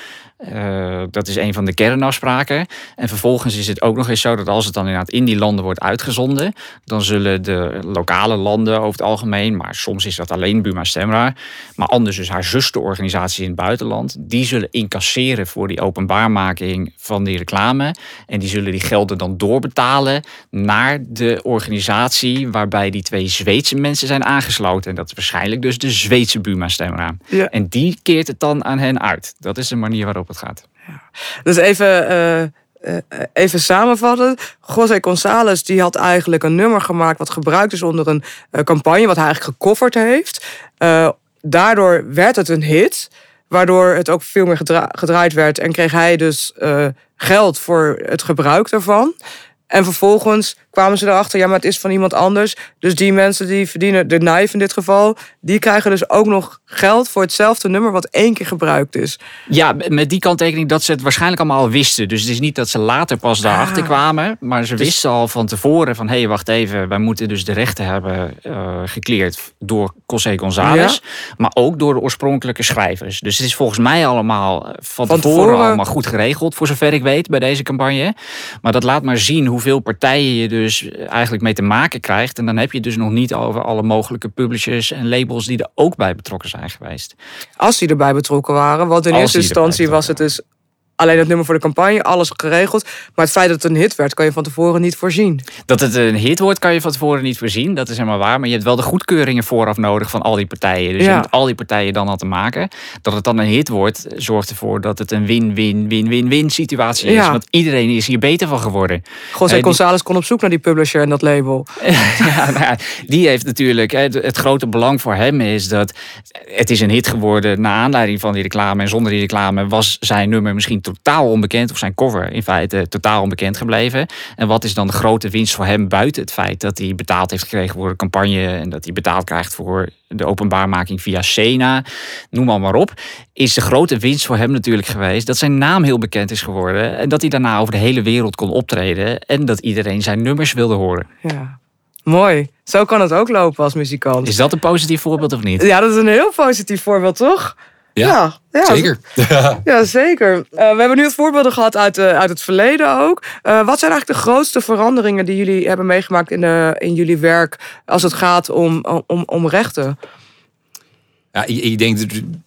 Uh, 0.49 1.03
dat 1.11 1.29
is 1.29 1.37
een 1.37 1.55
van 1.55 1.65
de 1.65 1.75
kernafspraken. 1.75 2.67
En 2.97 3.09
vervolgens 3.09 3.57
is 3.57 3.67
het 3.67 3.83
ook 3.83 3.97
nog 3.97 4.09
eens 4.09 4.21
zo 4.21 4.37
dat 4.37 4.49
als 4.49 4.65
het 4.65 4.75
dan 4.75 4.87
inderdaad 4.87 5.11
in 5.11 5.25
die 5.25 5.37
landen 5.37 5.65
wordt 5.65 5.81
uitgezonden, 5.81 6.53
dan 6.85 7.03
zullen 7.03 7.43
de 7.43 7.79
lokale 7.83 8.37
landen 8.37 8.79
over 8.79 8.93
het 8.93 9.03
algemeen, 9.03 9.57
maar 9.57 9.75
soms 9.75 10.07
is 10.07 10.17
dat 10.17 10.31
alleen 10.31 10.63
Buma 10.63 10.85
Stemra, 10.85 11.35
maar 11.75 11.89
anders 11.89 12.17
dus 12.17 12.29
haar 12.29 12.45
zusterorganisaties 12.45 13.39
in 13.39 13.47
het 13.47 13.55
buitenland, 13.55 14.17
die 14.19 14.45
zullen 14.45 14.69
incasseren 14.71 15.47
voor 15.47 15.69
die 15.69 15.81
openbaarmaking 15.81 16.93
van 16.97 17.25
die 17.25 17.39
reclame. 17.39 17.95
En 18.27 18.39
die 18.39 18.49
zullen 18.49 18.73
die 18.73 18.81
gelden 18.81 19.19
dan 19.19 19.37
doorbetalen 19.37 20.23
naar 20.51 20.99
de 21.07 21.41
organisatie 21.43 22.49
waarbij 22.49 22.91
die 22.91 23.03
twee 23.03 23.27
Zweedse 23.27 23.77
mensen 23.77 24.07
zijn 24.07 24.25
aangesloten. 24.25 24.91
En 24.91 24.97
dat 24.97 25.07
is 25.09 25.15
waarschijnlijk 25.15 25.63
dus 25.63 25.79
de 25.79 25.91
Zweedse 25.91 26.41
Buma 26.41 26.69
Stemra. 26.69 27.17
Ja. 27.27 27.49
En 27.49 27.67
die 27.67 27.99
keert 28.03 28.27
het 28.27 28.41
dan 28.41 28.65
aan 28.65 28.79
hen 28.79 29.01
uit. 29.01 29.35
Dat 29.39 29.59
is 29.59 29.69
de 29.69 29.77
manier 29.77 30.05
waarop 30.05 30.29
gaat. 30.37 30.69
Ja. 30.87 31.03
Dus 31.43 31.57
even, 31.57 32.53
uh, 32.83 32.97
even 33.33 33.61
samenvatten. 33.61 34.37
José 34.75 34.99
González 35.01 35.63
die 35.63 35.81
had 35.81 35.97
eigenlijk 35.97 36.43
een 36.43 36.55
nummer 36.55 36.81
gemaakt 36.81 37.19
wat 37.19 37.31
gebruikt 37.31 37.73
is 37.73 37.83
onder 37.83 38.09
een 38.09 38.23
uh, 38.53 38.63
campagne, 38.63 39.07
wat 39.07 39.17
hij 39.17 39.25
eigenlijk 39.25 39.57
gecoverd 39.57 39.95
heeft. 39.95 40.47
daardoor 41.41 42.15
werd 42.15 42.37
het 42.37 42.49
een 42.49 42.63
hit, 42.63 43.11
waardoor 43.49 43.95
het 43.95 44.09
ook 44.09 44.23
veel 44.23 44.47
meer 44.47 44.57
gedra 44.57 44.89
gedraaid 44.93 45.33
werd 45.33 45.59
en 45.59 45.73
kreeg 45.73 45.93
hij 45.93 46.17
dus 46.17 46.53
geld 47.17 47.59
voor 47.59 48.01
het 48.03 48.23
gebruik 48.23 48.71
daarvan. 48.71 49.15
En 49.67 49.85
vervolgens 49.85 50.57
kwamen 50.71 50.99
ze 50.99 51.07
erachter, 51.07 51.39
ja, 51.39 51.47
maar 51.47 51.57
het 51.57 51.65
is 51.65 51.79
van 51.79 51.91
iemand 51.91 52.15
anders. 52.15 52.57
Dus 52.79 52.95
die 52.95 53.13
mensen 53.13 53.47
die 53.47 53.69
verdienen, 53.69 54.09
de 54.09 54.19
knife 54.19 54.53
in 54.53 54.59
dit 54.59 54.73
geval, 54.73 55.17
die 55.41 55.59
krijgen 55.59 55.91
dus 55.91 56.11
ook 56.11 56.27
nog 56.27 56.61
geld 56.65 57.09
voor 57.09 57.23
hetzelfde 57.23 57.69
nummer 57.69 57.93
wat 57.93 58.05
één 58.05 58.35
keer 58.35 58.47
gebruikt 58.47 58.97
is. 58.97 59.19
Ja, 59.49 59.77
met 59.89 60.11
die 60.11 60.19
kanttekening 60.19 60.69
dat 60.69 60.83
ze 60.83 60.93
het 60.93 61.03
waarschijnlijk 61.03 61.41
allemaal 61.41 61.61
al 61.61 61.71
wisten. 61.71 62.09
Dus 62.09 62.21
het 62.21 62.31
is 62.31 62.41
niet 62.41 62.55
dat 62.55 62.69
ze 62.69 62.79
later 62.79 63.17
pas 63.17 63.41
daarachter 63.41 63.83
ah. 63.83 63.89
kwamen, 63.89 64.37
maar 64.41 64.65
ze 64.65 64.77
dus- 64.77 64.87
wisten 64.87 65.11
al 65.11 65.29
van 65.29 65.47
tevoren 65.47 65.97
van, 65.97 66.09
hé, 66.09 66.19
hey, 66.19 66.29
wacht 66.29 66.49
even, 66.49 66.89
wij 66.89 66.99
moeten 66.99 67.29
dus 67.29 67.45
de 67.45 67.53
rechten 67.53 67.85
hebben 67.85 68.35
uh, 68.43 68.81
gekleerd 68.85 69.53
door 69.59 69.95
José 70.07 70.39
González, 70.39 71.01
maar 71.37 71.51
ook 71.55 71.79
door 71.79 71.95
de 71.95 72.01
oorspronkelijke 72.01 72.63
schrijvers. 72.63 73.21
Dus 73.21 73.39
het 73.39 73.47
is 73.47 73.55
volgens 73.55 73.79
mij 73.79 74.07
allemaal 74.07 74.67
eh, 74.67 74.73
van, 74.79 75.07
van 75.07 75.21
tevoren, 75.21 75.45
tevoren 75.45 75.67
allemaal 75.67 75.85
goed 75.85 76.07
geregeld, 76.07 76.55
voor 76.55 76.67
zover 76.67 76.93
ik 76.93 77.03
weet, 77.03 77.29
bij 77.29 77.39
deze 77.39 77.63
campagne. 77.63 78.15
Maar 78.63 78.73
dat 78.73 78.83
laat 78.83 79.03
maar 79.03 79.19
zien 79.19 79.47
hoeveel 79.47 79.81
partijen 79.81 80.35
je 80.35 80.49
dus 80.49 80.60
dus 80.63 80.89
eigenlijk 80.91 81.43
mee 81.43 81.53
te 81.53 81.63
maken 81.63 82.01
krijgt. 82.01 82.39
En 82.39 82.47
dan 82.47 82.57
heb 82.57 82.71
je 82.71 82.77
het 82.77 82.87
dus 82.87 82.97
nog 82.97 83.11
niet 83.11 83.35
over 83.35 83.63
alle 83.63 83.83
mogelijke 83.83 84.29
publishers 84.29 84.93
en 84.93 85.09
labels 85.09 85.47
die 85.47 85.59
er 85.59 85.71
ook 85.75 85.97
bij 85.97 86.15
betrokken 86.15 86.49
zijn 86.49 86.71
geweest. 86.71 87.15
Als 87.57 87.79
die 87.79 87.89
erbij 87.89 88.13
betrokken 88.13 88.55
waren, 88.55 88.87
want 88.87 89.07
in 89.07 89.15
eerste 89.15 89.39
instantie 89.39 89.89
was 89.89 90.07
het 90.07 90.17
dus 90.17 90.41
alleen 91.01 91.19
het 91.19 91.29
nummer 91.29 91.47
voor 91.47 91.55
de 91.55 91.61
campagne, 91.61 92.03
alles 92.03 92.33
geregeld. 92.37 92.85
Maar 93.15 93.25
het 93.25 93.35
feit 93.35 93.49
dat 93.49 93.63
het 93.63 93.71
een 93.71 93.79
hit 93.79 93.95
werd, 93.95 94.15
kan 94.15 94.25
je 94.25 94.33
van 94.33 94.43
tevoren 94.43 94.81
niet 94.81 94.97
voorzien. 94.97 95.41
Dat 95.67 95.81
het 95.81 95.95
een 95.95 96.17
hit 96.17 96.39
wordt, 96.39 96.59
kan 96.59 96.73
je 96.73 96.81
van 96.81 96.93
tevoren 96.93 97.23
niet 97.23 97.39
voorzien. 97.39 97.75
Dat 97.75 97.89
is 97.89 97.97
helemaal 97.97 98.19
waar. 98.19 98.39
Maar 98.39 98.49
je 98.49 98.55
hebt 98.55 98.67
wel 98.67 98.77
de 98.77 98.83
goedkeuringen 98.83 99.45
vooraf 99.45 99.77
nodig 99.77 100.11
van 100.11 100.23
al 100.23 100.35
die 100.35 100.47
partijen. 100.47 100.93
Dus 100.93 101.07
je 101.07 101.15
moet 101.15 101.31
al 101.31 101.45
die 101.45 101.55
partijen 101.55 101.93
dan 101.93 102.09
al 102.09 102.17
te 102.17 102.27
maken. 102.27 102.69
Dat 103.03 103.15
het 103.15 103.25
dan 103.25 103.39
een 103.39 103.47
hit 103.47 103.69
wordt, 103.69 104.07
zorgt 104.17 104.51
ervoor 104.51 104.81
dat 104.81 104.99
het 104.99 105.11
een 105.11 105.27
win-win-win-win-win 105.27 106.51
situatie 106.51 107.11
is. 107.11 107.29
Want 107.29 107.47
iedereen 107.51 107.89
is 107.89 108.07
hier 108.07 108.19
beter 108.19 108.49
van 108.49 108.61
geworden. 108.61 109.03
José 109.39 109.57
uh, 109.57 109.63
González 109.63 110.03
kon 110.03 110.17
op 110.17 110.25
zoek 110.25 110.41
naar 110.41 110.51
die 110.51 110.59
publisher 110.59 111.03
en 111.03 111.09
dat 111.09 111.23
label. 111.23 111.67
ja, 112.19 112.51
nou 112.51 112.77
die 113.07 113.29
heeft 113.29 113.45
natuurlijk... 113.45 113.91
Het, 113.91 114.37
grote 114.37 114.67
belang 114.67 115.01
voor 115.01 115.15
hem 115.15 115.41
is 115.41 115.69
dat 115.69 115.93
het 116.45 116.71
is 116.71 116.81
een 116.81 116.91
hit 116.91 117.07
geworden... 117.07 117.61
naar 117.61 117.73
aanleiding 117.73 118.21
van 118.21 118.33
die 118.33 118.43
reclame. 118.43 118.83
En 118.83 118.89
zonder 118.89 119.13
die 119.13 119.21
reclame 119.21 119.67
was 119.67 119.97
zijn 120.01 120.29
nummer 120.29 120.55
misschien 120.55 120.81
totaal 120.93 121.31
onbekend, 121.31 121.71
of 121.71 121.79
zijn 121.79 121.95
cover 121.95 122.33
in 122.33 122.43
feite 122.43 122.89
totaal 122.89 123.23
onbekend 123.23 123.57
gebleven. 123.57 124.07
En 124.37 124.49
wat 124.49 124.65
is 124.65 124.75
dan 124.75 124.87
de 124.87 124.93
grote 124.93 125.29
winst 125.29 125.55
voor 125.55 125.67
hem 125.67 125.89
buiten 125.89 126.23
het 126.23 126.33
feit 126.33 126.61
dat 126.61 126.79
hij 126.79 126.95
betaald 126.95 127.31
heeft 127.31 127.43
gekregen 127.43 127.75
voor 127.75 127.89
een 127.91 127.97
campagne 127.97 128.47
en 128.47 128.71
dat 128.71 128.85
hij 128.85 128.93
betaald 128.93 129.25
krijgt 129.25 129.55
voor 129.55 129.89
de 130.09 130.25
openbaarmaking 130.25 131.03
via 131.03 131.23
Sena, 131.23 131.85
noem 132.31 132.61
maar 132.61 132.75
op, 132.75 132.93
is 133.33 133.55
de 133.55 133.61
grote 133.61 133.99
winst 133.99 134.27
voor 134.27 134.37
hem 134.37 134.51
natuurlijk 134.51 134.89
geweest 134.89 135.27
dat 135.27 135.37
zijn 135.37 135.59
naam 135.59 135.83
heel 135.83 135.99
bekend 135.99 136.31
is 136.31 136.43
geworden 136.43 136.99
en 136.99 137.09
dat 137.09 137.21
hij 137.21 137.31
daarna 137.31 137.59
over 137.59 137.73
de 137.73 137.79
hele 137.79 138.03
wereld 138.03 138.37
kon 138.37 138.51
optreden 138.51 139.21
en 139.21 139.45
dat 139.45 139.59
iedereen 139.59 140.03
zijn 140.03 140.23
nummers 140.23 140.53
wilde 140.53 140.75
horen. 140.75 141.07
Ja. 141.23 141.59
Mooi. 142.03 142.49
Zo 142.65 142.85
kan 142.85 143.01
het 143.01 143.13
ook 143.13 143.29
lopen 143.29 143.65
als 143.65 143.75
muzikant. 143.75 144.29
Is 144.29 144.37
dat 144.37 144.53
een 144.53 144.59
positief 144.59 145.01
voorbeeld 145.01 145.33
of 145.33 145.43
niet? 145.43 145.63
Ja, 145.63 145.81
dat 145.81 145.91
is 145.91 145.97
een 145.97 146.09
heel 146.09 146.33
positief 146.37 146.83
voorbeeld, 146.83 147.17
toch? 147.17 147.57
Ja, 147.95 148.33
ja, 148.51 148.65
zeker. 148.65 148.99
Ja, 149.65 149.85
zeker. 149.85 150.37
Uh, 150.37 150.43
we 150.53 150.63
hebben 150.79 150.97
nu 150.97 151.03
het 151.03 151.15
voorbeelden 151.15 151.53
gehad 151.53 151.77
uit, 151.77 151.99
uh, 151.99 152.19
uit 152.19 152.29
het 152.29 152.43
verleden 152.43 152.99
ook. 152.99 153.23
Uh, 153.43 153.67
wat 153.67 153.79
zijn 153.79 153.91
eigenlijk 153.91 154.07
de 154.21 154.31
grootste 154.31 154.61
veranderingen 154.61 155.25
die 155.25 155.37
jullie 155.37 155.69
hebben 155.69 155.87
meegemaakt 155.87 156.31
in, 156.31 156.45
in 156.79 156.95
jullie 156.95 157.19
werk 157.19 157.81
als 157.85 158.03
het 158.03 158.13
gaat 158.13 158.51
om, 158.51 158.85
om, 159.07 159.23
om 159.27 159.49
rechten? 159.49 159.99
Ja, 161.33 161.45
ik, 161.45 161.79
denk 161.79 161.99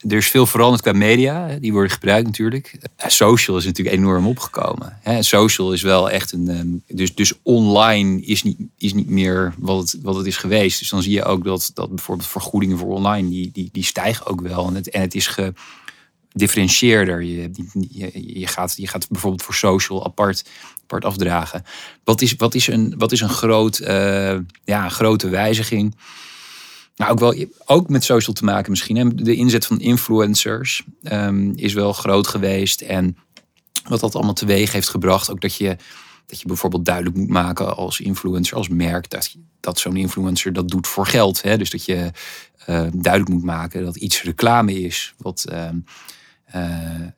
er 0.07 0.17
is 0.17 0.29
veel 0.29 0.45
veranderd 0.45 0.81
qua 0.81 0.91
media. 0.91 1.57
Die 1.59 1.71
worden 1.71 1.91
gebruikt 1.91 2.25
natuurlijk. 2.25 2.77
Social 2.97 3.57
is 3.57 3.65
natuurlijk 3.65 3.95
enorm 3.95 4.27
opgekomen. 4.27 4.99
Social 5.19 5.73
is 5.73 5.81
wel 5.81 6.09
echt 6.09 6.31
een. 6.31 6.47
Ehm, 6.49 6.97
dus, 6.97 7.15
dus 7.15 7.33
online 7.41 8.21
is 8.21 8.43
niet, 8.43 8.57
is 8.77 8.93
niet 8.93 9.09
meer 9.09 9.53
wat 9.57 9.79
het, 9.79 10.01
wat 10.01 10.15
het 10.15 10.25
is 10.25 10.37
geweest. 10.37 10.79
Dus 10.79 10.89
dan 10.89 11.01
zie 11.01 11.11
je 11.11 11.23
ook 11.23 11.43
dat, 11.43 11.71
dat 11.73 11.89
bijvoorbeeld 11.89 12.27
vergoedingen 12.27 12.77
voor 12.77 12.87
online. 12.87 13.29
die, 13.29 13.49
die, 13.53 13.69
die 13.71 13.83
stijgen 13.83 14.25
ook 14.25 14.41
wel. 14.41 14.67
En 14.67 14.75
het, 14.75 14.89
en 14.89 15.01
het 15.01 15.15
is 15.15 15.37
gedifferentieerder. 16.31 17.21
Je, 17.21 17.51
je, 17.89 18.39
je, 18.39 18.47
gaat, 18.47 18.73
je 18.77 18.87
gaat 18.87 19.09
bijvoorbeeld 19.09 19.43
voor 19.43 19.55
social 19.55 20.05
apart, 20.05 20.43
apart 20.81 21.05
afdragen. 21.05 21.63
Wat 22.03 22.21
is, 22.21 22.35
wat 22.35 22.55
is, 22.55 22.67
een, 22.67 22.93
wat 22.97 23.11
is 23.11 23.21
een 23.21 23.29
groot, 23.29 23.79
uh, 23.79 24.37
ja, 24.63 24.89
grote 24.89 25.29
wijziging? 25.29 25.95
Nou, 26.95 27.11
ook, 27.11 27.19
wel, 27.19 27.35
ook 27.65 27.89
met 27.89 28.03
social 28.03 28.35
te 28.35 28.43
maken 28.43 28.71
misschien. 28.71 28.95
Hè. 28.95 29.15
De 29.15 29.35
inzet 29.35 29.65
van 29.65 29.79
influencers 29.79 30.83
ehm, 31.03 31.51
is 31.55 31.73
wel 31.73 31.93
groot 31.93 32.27
geweest. 32.27 32.81
En 32.81 33.17
wat 33.87 33.99
dat 33.99 34.15
allemaal 34.15 34.33
teweeg 34.33 34.71
heeft 34.71 34.89
gebracht. 34.89 35.31
Ook 35.31 35.41
dat 35.41 35.55
je, 35.55 35.77
dat 36.25 36.39
je 36.41 36.47
bijvoorbeeld 36.47 36.85
duidelijk 36.85 37.15
moet 37.15 37.29
maken 37.29 37.75
als 37.75 37.99
influencer, 37.99 38.57
als 38.57 38.67
merk, 38.67 39.09
dat, 39.09 39.35
dat 39.59 39.79
zo'n 39.79 39.97
influencer 39.97 40.53
dat 40.53 40.69
doet 40.69 40.87
voor 40.87 41.05
geld. 41.05 41.41
Hè. 41.41 41.57
Dus 41.57 41.69
dat 41.69 41.85
je 41.85 42.11
uh, 42.67 42.87
duidelijk 42.93 43.29
moet 43.29 43.43
maken 43.43 43.83
dat 43.83 43.95
iets 43.95 44.23
reclame 44.23 44.81
is. 44.81 45.13
Wat, 45.17 45.45
uh, 45.51 45.69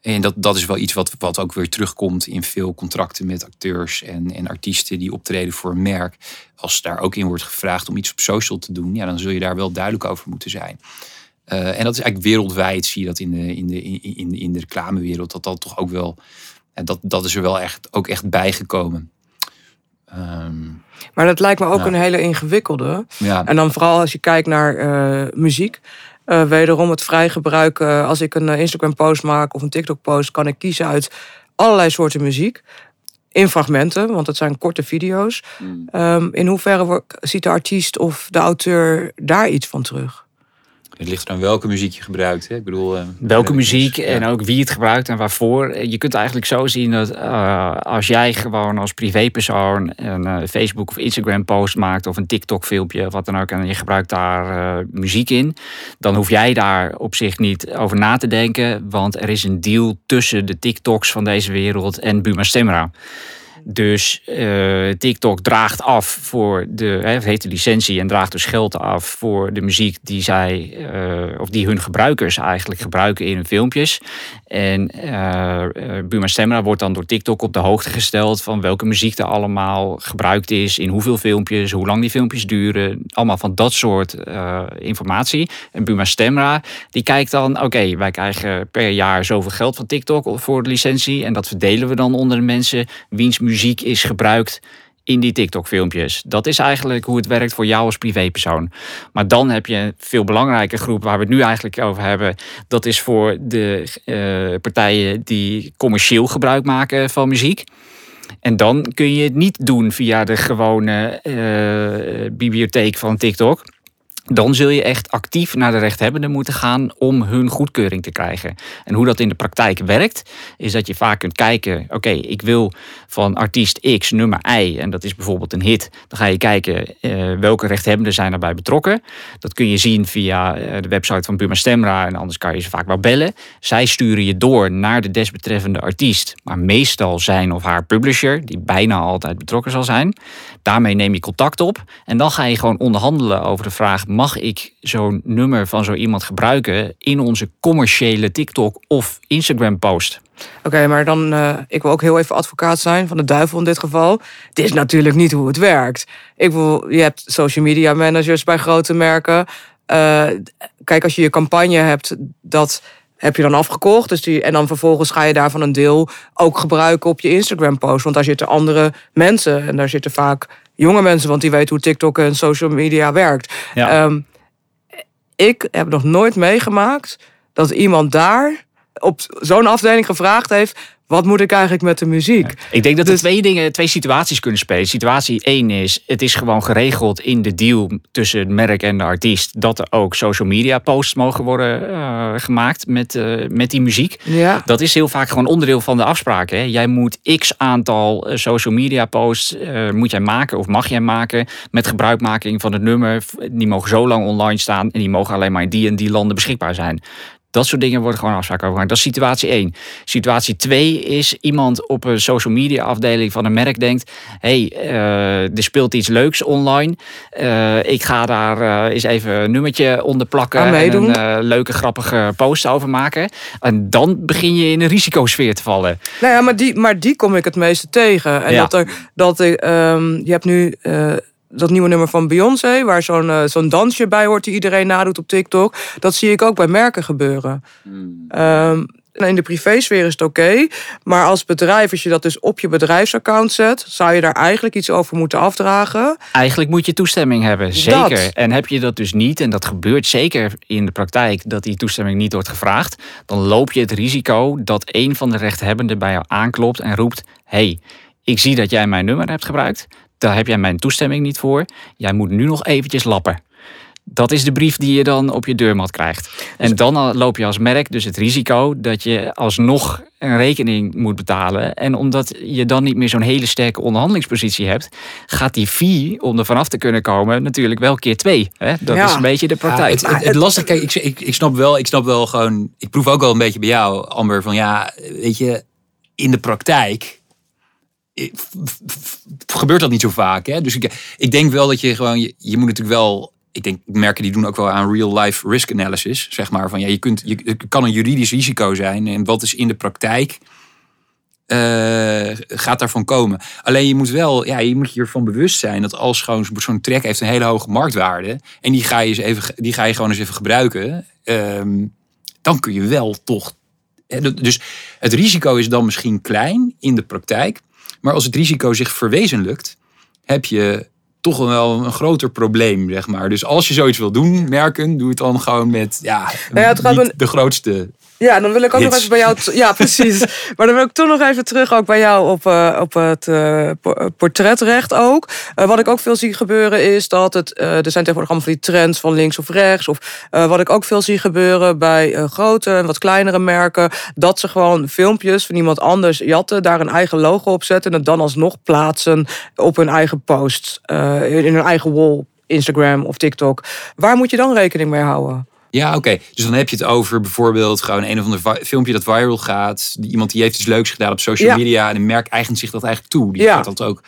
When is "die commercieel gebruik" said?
105.23-106.65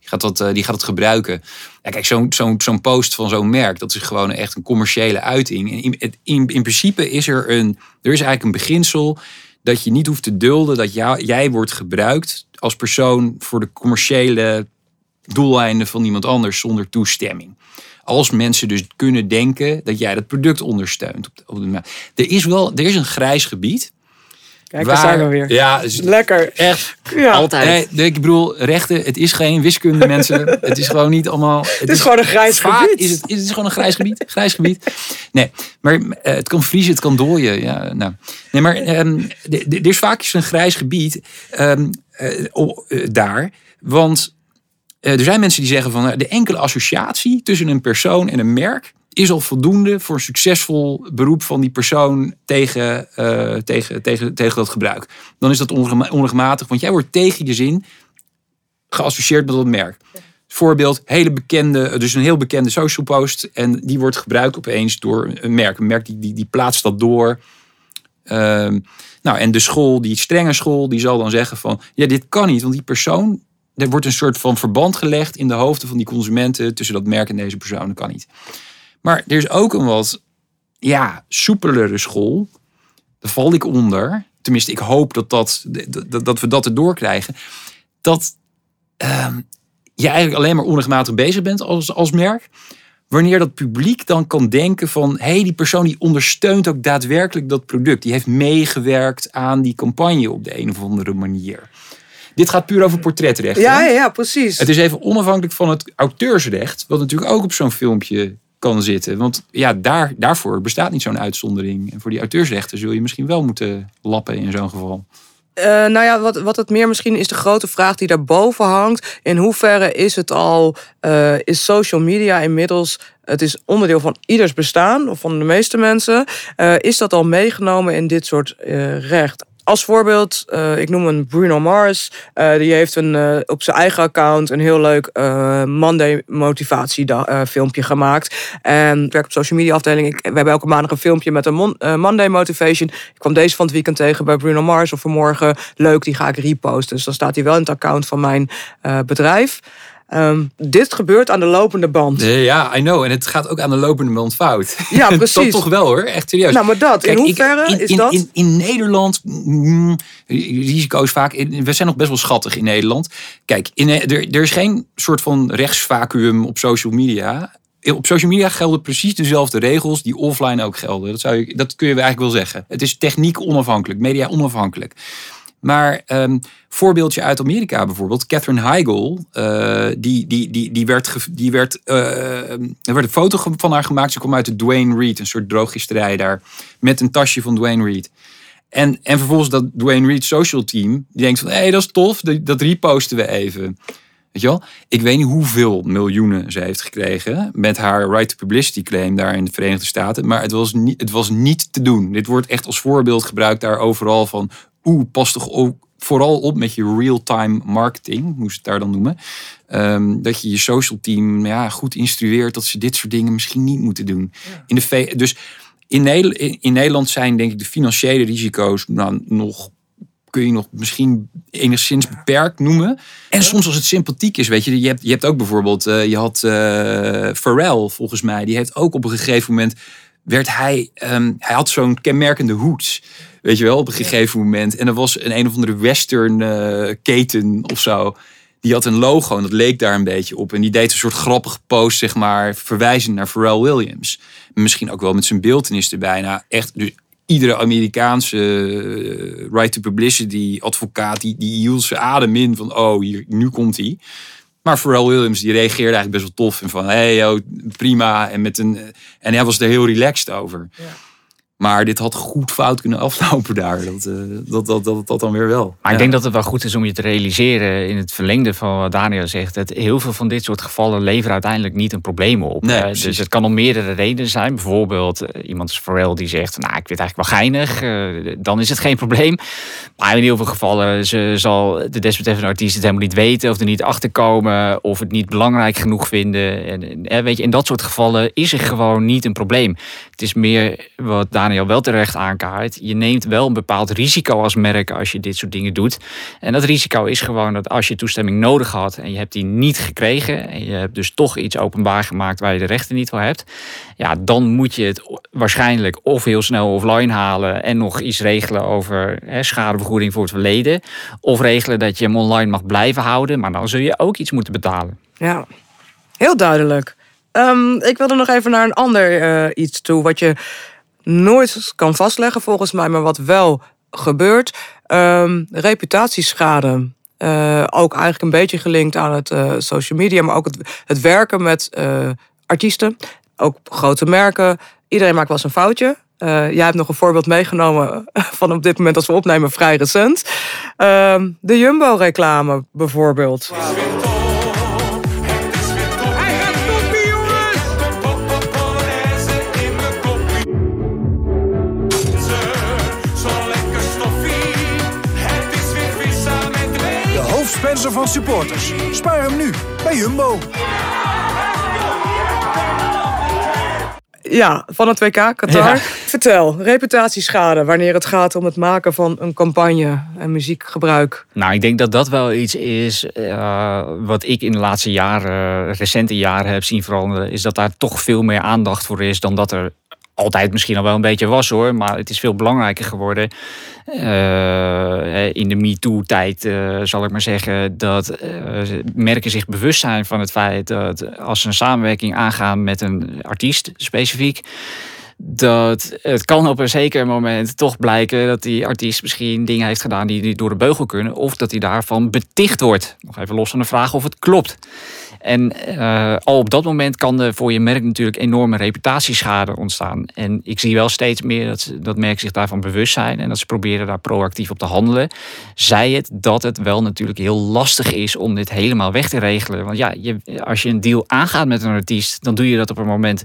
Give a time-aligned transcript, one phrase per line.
[0.00, 1.42] Die gaat, dat, eh, die gaat het gebruiken.
[1.82, 5.20] Ja, kijk, zo'n zo'n zo'n post van zo'n merk, dat is gewoon echt een commerciële
[5.20, 5.70] uiting.
[5.70, 7.68] En in, in, in principe is er een,
[8.02, 9.18] er is eigenlijk een beginsel
[9.62, 13.72] dat je niet hoeft te dulden dat jou, jij wordt gebruikt als persoon voor de
[13.72, 14.66] commerciële
[15.22, 17.56] doeleinden van iemand anders zonder toestemming.
[18.04, 21.26] Als mensen dus kunnen denken dat jij dat product ondersteunt.
[21.26, 21.82] Op de, op
[22.14, 23.92] de, er is wel er is een grijs gebied.
[24.74, 25.52] Kijk, daar zijn we weer.
[25.52, 26.52] Ja, dus Lekker.
[26.52, 26.96] echt.
[27.16, 27.32] Ja.
[27.32, 27.92] Altijd.
[27.92, 30.58] Nee, ik bedoel, rechten, het is geen wiskunde, mensen.
[30.60, 31.60] Het is gewoon niet allemaal.
[31.60, 33.00] Het, Het is gewoon een grijs vaak gebied.
[33.00, 34.24] Is het, is het gewoon een grijs gebied.
[34.26, 34.92] Grijs gebied.
[35.32, 35.50] Nee,
[35.80, 37.60] maar eh, het kan vriezen, het kan dooien.
[37.60, 38.12] Ja, nou.
[38.50, 43.50] Nee, maar ehm, er is vaak eens een grijs gebied ehm, eh, eh, daar.
[43.80, 44.34] Want
[45.10, 48.52] er zijn mensen die zeggen van eh, de enkele associatie tussen een persoon en een
[48.52, 54.34] merk is al voldoende voor een succesvol beroep van die persoon tegen, eh, tegen, tegen,
[54.34, 55.08] tegen dat gebruik.
[55.38, 55.70] Dan is dat
[56.10, 57.84] onrechtmatig, want jij wordt tegen je zin
[58.88, 59.96] geassocieerd met dat merk.
[60.48, 63.48] Voorbeeld, hele bekende, dus een heel bekende social post.
[63.52, 65.78] En die wordt gebruikt opeens door een merk.
[65.78, 67.40] Een merk die, die, die plaatst dat door.
[68.24, 68.78] Ehm,
[69.22, 71.80] nou, en de school, die strenge school, die zal dan zeggen van...
[71.94, 73.40] Ja, dit kan niet, want die persoon...
[73.76, 76.74] Er wordt een soort van verband gelegd in de hoofden van die consumenten...
[76.74, 77.86] tussen dat merk en deze persoon.
[77.86, 78.26] Dat kan niet.
[79.00, 80.22] Maar er is ook een wat
[80.78, 82.48] ja, soepelere school.
[83.18, 84.24] Daar val ik onder.
[84.42, 85.64] Tenminste, ik hoop dat, dat,
[86.08, 87.36] dat, dat we dat erdoor krijgen.
[88.00, 88.36] Dat
[88.96, 89.40] ehm,
[89.94, 92.48] je eigenlijk alleen maar onrechtmatig bezig bent als, als merk.
[93.08, 95.18] Wanneer dat publiek dan kan denken van...
[95.18, 98.02] hé, hey, die persoon die ondersteunt ook daadwerkelijk dat product.
[98.02, 101.70] Die heeft meegewerkt aan die campagne op de een of andere manier.
[102.34, 103.60] Dit gaat puur over portretrecht.
[103.60, 103.84] Ja, hè?
[103.84, 104.58] ja, ja, precies.
[104.58, 109.18] Het is even onafhankelijk van het auteursrecht, wat natuurlijk ook op zo'n filmpje kan zitten.
[109.18, 111.92] Want ja, daar, daarvoor bestaat niet zo'n uitzondering.
[111.92, 115.04] En voor die auteursrechten zul je misschien wel moeten lappen in zo'n geval.
[115.54, 119.20] Eh, nou ja, wat, wat het meer misschien is de grote vraag die daarboven hangt.
[119.22, 124.52] In hoeverre is het al, eh, is social media inmiddels, het is onderdeel van ieders
[124.52, 126.24] bestaan, of van de meeste mensen.
[126.56, 128.54] Eh, is dat al meegenomen in dit soort
[128.98, 129.44] recht?
[129.64, 132.10] Als voorbeeld, eh, ik noem een Bruno Mars.
[132.34, 135.10] Eh, die heeft een, eh, op zijn eigen account een heel leuk
[135.66, 137.06] Monday motivatie
[137.48, 138.56] filmpje gemaakt.
[138.62, 140.06] En ik werk op social media afdeling.
[140.06, 142.88] Ik, we hebben elke maandag een filmpje met een mon- Monday motivation.
[142.88, 144.92] Ik kwam deze van het weekend tegen bij Bruno Mars.
[144.92, 146.96] Of vanmorgen, leuk, die ga ik reposten.
[146.96, 148.48] Dus dan staat hij wel in het account van mijn
[149.06, 149.60] bedrijf.
[150.14, 152.22] Ehm, dit gebeurt aan de lopende band.
[152.22, 153.02] Eh, Ja, I know.
[153.04, 154.76] En het gaat ook aan de lopende band fout.
[154.90, 155.52] Ja, dat precies.
[155.52, 156.52] toch wel hoor, echt serieus.
[156.52, 158.12] Nou, maar dat, in ik- hoeverre in, is in, dat?
[158.12, 159.96] In, in Nederland, mm,
[160.26, 163.08] risico's vaak, we zijn nog best wel schattig in Nederland.
[163.44, 167.52] Kijk, in, er, er is geen soort van rechtsvacuum op social media.
[167.94, 171.10] Op social media gelden precies dezelfde regels die offline ook gelden.
[171.10, 172.64] Dat, zou je, dat kun je eigenlijk wel zeggen.
[172.68, 174.92] Het is techniek onafhankelijk, media onafhankelijk.
[175.64, 178.26] Maar um, voorbeeldje uit Amerika bijvoorbeeld.
[178.26, 183.52] Catherine Heigl, uh, die, die, die, die werd, die werd, uh, er werd een foto
[183.56, 184.12] van haar gemaakt.
[184.12, 186.42] Ze kwam uit de Dwayne Reed, een soort drooggisterij daar.
[186.80, 188.10] Met een tasje van Dwayne Reed.
[188.68, 191.92] En, en vervolgens dat Dwayne Reed social team, die denkt van, hé, hey, dat is
[191.92, 193.78] tof, dat, dat reposten we even.
[194.32, 194.62] Weet je wel?
[194.88, 199.36] Ik weet niet hoeveel miljoenen ze heeft gekregen met haar right to publicity claim daar
[199.36, 200.26] in de Verenigde Staten.
[200.26, 202.12] Maar het was niet, het was niet te doen.
[202.12, 204.50] Dit wordt echt als voorbeeld gebruikt daar overal van.
[204.84, 209.16] Oeh, pas toch ook vooral op met je real-time marketing, moest het daar dan noemen.
[209.66, 213.64] Ehm, dat je je social team ja, goed instrueert dat ze dit soort dingen misschien
[213.64, 214.32] niet moeten doen.
[214.66, 215.36] In de dus
[215.88, 219.70] in Nederland, in Nederland zijn denk ik de financiële risico's nou, nog
[220.30, 222.98] kun je nog misschien enigszins beperkt noemen.
[223.30, 226.06] En soms als het sympathiek is, weet je, je hebt, je hebt ook bijvoorbeeld, uh,
[226.06, 226.52] je had uh,
[227.32, 229.74] Pharrell volgens mij, die heeft ook op een gegeven moment,
[230.22, 233.02] werd hij, um, hij had zo'n kenmerkende hoed.
[233.44, 234.76] Weet je wel, op een gegeven moment.
[234.76, 238.16] En er was een een of andere western uh, keten of zo.
[238.60, 240.52] Die had een logo en dat leek daar een beetje op.
[240.52, 244.20] En die deed een soort grappige post, zeg maar, verwijzend naar Pharrell Williams.
[244.54, 246.20] Misschien ook wel met zijn beeldenis erbij.
[246.20, 246.90] Nou, echt, dus
[247.26, 253.00] iedere Amerikaanse uh, right to publicity advocaat, die, die hield zijn adem in van, oh,
[253.00, 253.98] hier, nu komt hij.
[254.62, 256.62] Maar Pharrell Williams die reageerde eigenlijk best wel tof.
[256.62, 257.42] En van, hey,
[257.76, 258.30] prima.
[258.30, 258.78] En, met een,
[259.20, 260.68] en hij was er heel relaxed over.
[260.76, 260.84] Ja.
[261.56, 263.84] Maar dit had goed fout kunnen aflopen daar.
[263.84, 264.14] Dat, uh,
[264.46, 265.76] dat, dat, dat, dat, dan weer wel.
[265.82, 268.54] Maar ik denk dat het wel goed is om je te realiseren in het verlengde
[268.54, 269.54] van wat Daniel zegt.
[269.54, 272.64] Dat heel veel van dit soort gevallen leveren uiteindelijk niet een probleem op.
[272.64, 274.54] Nee, dus het kan om meerdere redenen zijn.
[274.54, 277.82] Bijvoorbeeld uh, iemand als Pharrell die zegt, nou ik het eigenlijk wel geinig.
[277.82, 279.36] Uh, dan is het geen probleem.
[279.96, 283.50] Maar in heel veel gevallen ze, zal de desbetreffende artiest het helemaal niet weten.
[283.50, 284.84] Of er niet achter komen.
[284.84, 286.66] Of het niet belangrijk genoeg vinden.
[287.04, 289.76] En, weet je, in dat soort gevallen is er gewoon niet een probleem.
[290.10, 292.78] Het is meer wat Daniel Daniel wel terecht aankaart.
[292.80, 295.98] Je neemt wel een bepaald risico als merk als je dit soort dingen doet.
[296.40, 299.44] En dat risico is gewoon dat als je toestemming nodig had en je hebt die
[299.44, 300.48] niet gekregen.
[300.48, 303.44] En je hebt dus toch iets openbaar gemaakt waar je de rechten niet voor hebt.
[303.96, 308.64] Ja, dan moet je het waarschijnlijk of heel snel offline halen en nog iets regelen
[308.64, 310.80] over hè, schadevergoeding voor het verleden.
[311.20, 313.40] Of regelen dat je hem online mag blijven houden.
[313.40, 314.98] Maar dan zul je ook iets moeten betalen.
[315.16, 315.46] Ja,
[316.16, 316.96] heel duidelijk.
[317.32, 320.02] Um, ik wilde nog even naar een ander uh, iets toe.
[320.02, 320.34] Wat je
[321.04, 324.58] nooit kan vastleggen volgens mij, maar wat wel gebeurt.
[324.86, 326.88] Um, reputatieschade.
[327.18, 331.00] Uh, ook eigenlijk een beetje gelinkt aan het uh, social media, maar ook het, het
[331.00, 332.10] werken met uh,
[332.46, 332.96] artiesten,
[333.36, 334.58] ook grote merken.
[334.88, 335.96] Iedereen maakt wel eens een foutje.
[336.18, 338.04] jij hebt nog een voorbeeld meegenomen
[338.40, 340.24] van op dit moment als we opnemen vrij recent.
[340.76, 343.50] Ehm, de Jumbo-reclame bijvoorbeeld.
[358.04, 358.72] Van supporters.
[358.92, 359.50] Spaar hem nu
[359.82, 360.38] bij Jumbo.
[364.22, 365.78] Ja, van het WK Qatar.
[365.78, 371.26] Vertel, reputatieschade wanneer het gaat om het maken van een campagne en muziekgebruik.
[371.32, 375.72] Nou, ik denk dat dat wel iets is uh, wat ik in de laatste jaren,
[375.72, 377.30] recente jaren heb zien veranderen.
[377.30, 379.72] Is dat daar toch veel meer aandacht voor is dan dat er
[380.14, 383.28] altijd misschien al wel een beetje was hoor, maar het is veel belangrijker geworden.
[383.86, 390.04] Uh, in de MeToo-tijd, uh, zal ik maar zeggen, dat uh, merken zich bewust zijn
[390.04, 394.40] van het feit dat als ze een samenwerking aangaan met een artiest specifiek,
[395.16, 399.80] dat het kan op een zeker moment toch blijken dat die artiest misschien dingen heeft
[399.80, 402.96] gedaan die door de beugel kunnen, of dat hij daarvan beticht wordt.
[403.00, 404.58] Nog even los van de vraag of het klopt.
[405.24, 410.04] En uh, al op dat moment kan er voor je merk natuurlijk enorme reputatieschade ontstaan.
[410.14, 413.38] En ik zie wel steeds meer dat, dat merken zich daarvan bewust zijn en dat
[413.38, 415.08] ze proberen daar proactief op te handelen.
[415.54, 419.64] Zij het dat het wel natuurlijk heel lastig is om dit helemaal weg te regelen.
[419.64, 422.70] Want ja, je, als je een deal aangaat met een artiest, dan doe je dat
[422.70, 423.22] op een moment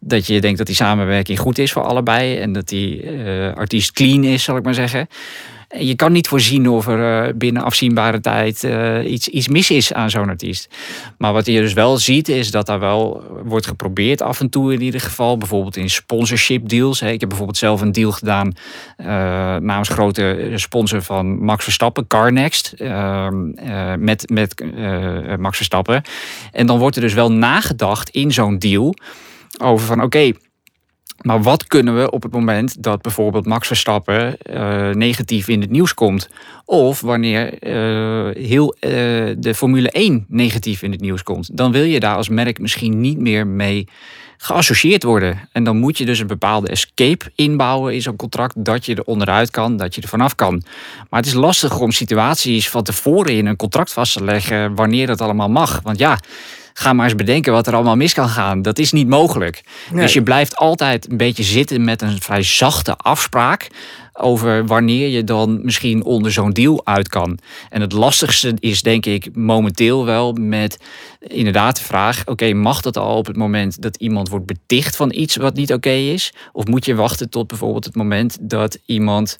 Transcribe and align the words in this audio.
dat 0.00 0.26
je 0.26 0.40
denkt 0.40 0.58
dat 0.58 0.66
die 0.66 0.76
samenwerking 0.76 1.38
goed 1.38 1.58
is 1.58 1.72
voor 1.72 1.82
allebei 1.82 2.36
en 2.36 2.52
dat 2.52 2.68
die 2.68 3.02
uh, 3.02 3.54
artiest 3.54 3.92
clean 3.92 4.24
is, 4.24 4.44
zal 4.44 4.56
ik 4.56 4.64
maar 4.64 4.74
zeggen. 4.74 5.08
Je 5.68 5.94
kan 5.94 6.12
niet 6.12 6.28
voorzien 6.28 6.68
of 6.68 6.86
er 6.86 7.26
uh, 7.28 7.32
binnen 7.34 7.62
afzienbare 7.62 8.20
tijd 8.20 8.64
uh, 8.64 9.10
iets, 9.10 9.28
iets 9.28 9.48
mis 9.48 9.70
is 9.70 9.92
aan 9.92 10.10
zo'n 10.10 10.28
artiest. 10.28 10.68
Maar 11.18 11.32
wat 11.32 11.46
je 11.46 11.60
dus 11.60 11.72
wel 11.72 11.96
ziet, 11.96 12.28
is 12.28 12.50
dat 12.50 12.66
daar 12.66 12.78
wel 12.78 13.24
wordt 13.44 13.66
geprobeerd 13.66 14.22
af 14.22 14.40
en 14.40 14.50
toe 14.50 14.72
in 14.72 14.82
ieder 14.82 15.00
geval. 15.00 15.38
Bijvoorbeeld 15.38 15.76
in 15.76 15.90
sponsorship 15.90 16.68
deals. 16.68 17.02
Ik 17.02 17.20
heb 17.20 17.28
bijvoorbeeld 17.28 17.58
zelf 17.58 17.80
een 17.80 17.92
deal 17.92 18.12
gedaan 18.12 18.52
namens 19.62 19.88
grote 19.88 20.52
sponsor 20.54 21.02
van 21.02 21.44
Max 21.44 21.64
Verstappen, 21.64 22.06
CarNext. 22.06 22.72
Ehm, 22.72 23.50
met 24.04 24.30
met 24.30 24.62
Max 25.38 25.56
Verstappen. 25.56 26.02
En 26.52 26.66
dan 26.66 26.78
wordt 26.78 26.96
er 26.96 27.02
dus 27.02 27.14
wel 27.14 27.32
nagedacht 27.32 28.08
in 28.08 28.32
zo'n 28.32 28.58
deal 28.58 28.94
over 29.58 29.86
van 29.86 30.02
oké, 30.02 30.32
maar 31.26 31.42
wat 31.42 31.66
kunnen 31.66 31.96
we 31.96 32.10
op 32.10 32.22
het 32.22 32.32
moment 32.32 32.82
dat 32.82 33.02
bijvoorbeeld 33.02 33.46
Max 33.46 33.66
Verstappen 33.66 34.36
uh, 34.50 34.90
negatief 34.90 35.48
in 35.48 35.60
het 35.60 35.70
nieuws 35.70 35.94
komt? 35.94 36.28
Of 36.64 37.00
wanneer 37.00 37.66
uh, 37.66 38.34
heel 38.48 38.74
uh, 38.80 38.90
de 39.38 39.54
Formule 39.54 39.90
1 39.90 40.24
negatief 40.28 40.82
in 40.82 40.90
het 40.90 41.00
nieuws 41.00 41.22
komt? 41.22 41.56
Dan 41.56 41.72
wil 41.72 41.82
je 41.82 42.00
daar 42.00 42.16
als 42.16 42.28
merk 42.28 42.58
misschien 42.58 43.00
niet 43.00 43.18
meer 43.18 43.46
mee 43.46 43.88
geassocieerd 44.36 45.02
worden. 45.02 45.48
En 45.52 45.64
dan 45.64 45.76
moet 45.76 45.98
je 45.98 46.04
dus 46.04 46.18
een 46.18 46.26
bepaalde 46.26 46.68
escape 46.68 47.32
inbouwen 47.34 47.94
in 47.94 48.02
zo'n 48.02 48.16
contract. 48.16 48.64
Dat 48.64 48.86
je 48.86 48.94
er 48.94 49.04
onderuit 49.04 49.50
kan, 49.50 49.76
dat 49.76 49.94
je 49.94 50.00
er 50.00 50.08
vanaf 50.08 50.34
kan. 50.34 50.62
Maar 51.10 51.20
het 51.20 51.28
is 51.28 51.34
lastig 51.34 51.78
om 51.78 51.92
situaties 51.92 52.68
van 52.70 52.82
tevoren 52.82 53.32
in 53.32 53.46
een 53.46 53.56
contract 53.56 53.92
vast 53.92 54.12
te 54.12 54.24
leggen 54.24 54.74
wanneer 54.74 55.06
dat 55.06 55.20
allemaal 55.20 55.50
mag. 55.50 55.80
Want 55.82 55.98
ja 55.98 56.18
ga 56.78 56.92
maar 56.92 57.04
eens 57.04 57.14
bedenken 57.14 57.52
wat 57.52 57.66
er 57.66 57.74
allemaal 57.74 57.96
mis 57.96 58.14
kan 58.14 58.28
gaan. 58.28 58.62
Dat 58.62 58.78
is 58.78 58.92
niet 58.92 59.08
mogelijk. 59.08 59.62
Nee. 59.92 60.02
Dus 60.02 60.12
je 60.12 60.22
blijft 60.22 60.56
altijd 60.56 61.10
een 61.10 61.16
beetje 61.16 61.42
zitten 61.42 61.84
met 61.84 62.02
een 62.02 62.20
vrij 62.20 62.42
zachte 62.42 62.96
afspraak 62.96 63.68
over 64.12 64.66
wanneer 64.66 65.08
je 65.08 65.24
dan 65.24 65.64
misschien 65.64 66.04
onder 66.04 66.32
zo'n 66.32 66.52
deal 66.52 66.80
uit 66.86 67.08
kan. 67.08 67.38
En 67.70 67.80
het 67.80 67.92
lastigste 67.92 68.54
is 68.58 68.82
denk 68.82 69.06
ik 69.06 69.36
momenteel 69.36 70.04
wel 70.04 70.32
met 70.32 70.78
inderdaad 71.20 71.76
de 71.76 71.84
vraag... 71.84 72.22
oké, 72.26 72.52
mag 72.52 72.80
dat 72.80 72.96
al 72.96 73.16
op 73.16 73.26
het 73.26 73.36
moment 73.36 73.82
dat 73.82 73.96
iemand 73.96 74.28
wordt 74.28 74.46
beticht 74.46 74.96
van 74.96 75.12
iets 75.12 75.36
wat 75.36 75.54
niet 75.54 75.72
oké 75.72 75.90
is? 75.90 76.32
Of 76.52 76.66
moet 76.66 76.84
je 76.84 76.94
wachten 76.94 77.30
tot 77.30 77.46
bijvoorbeeld 77.46 77.84
het 77.84 77.96
moment 77.96 78.36
dat 78.40 78.78
iemand 78.86 79.38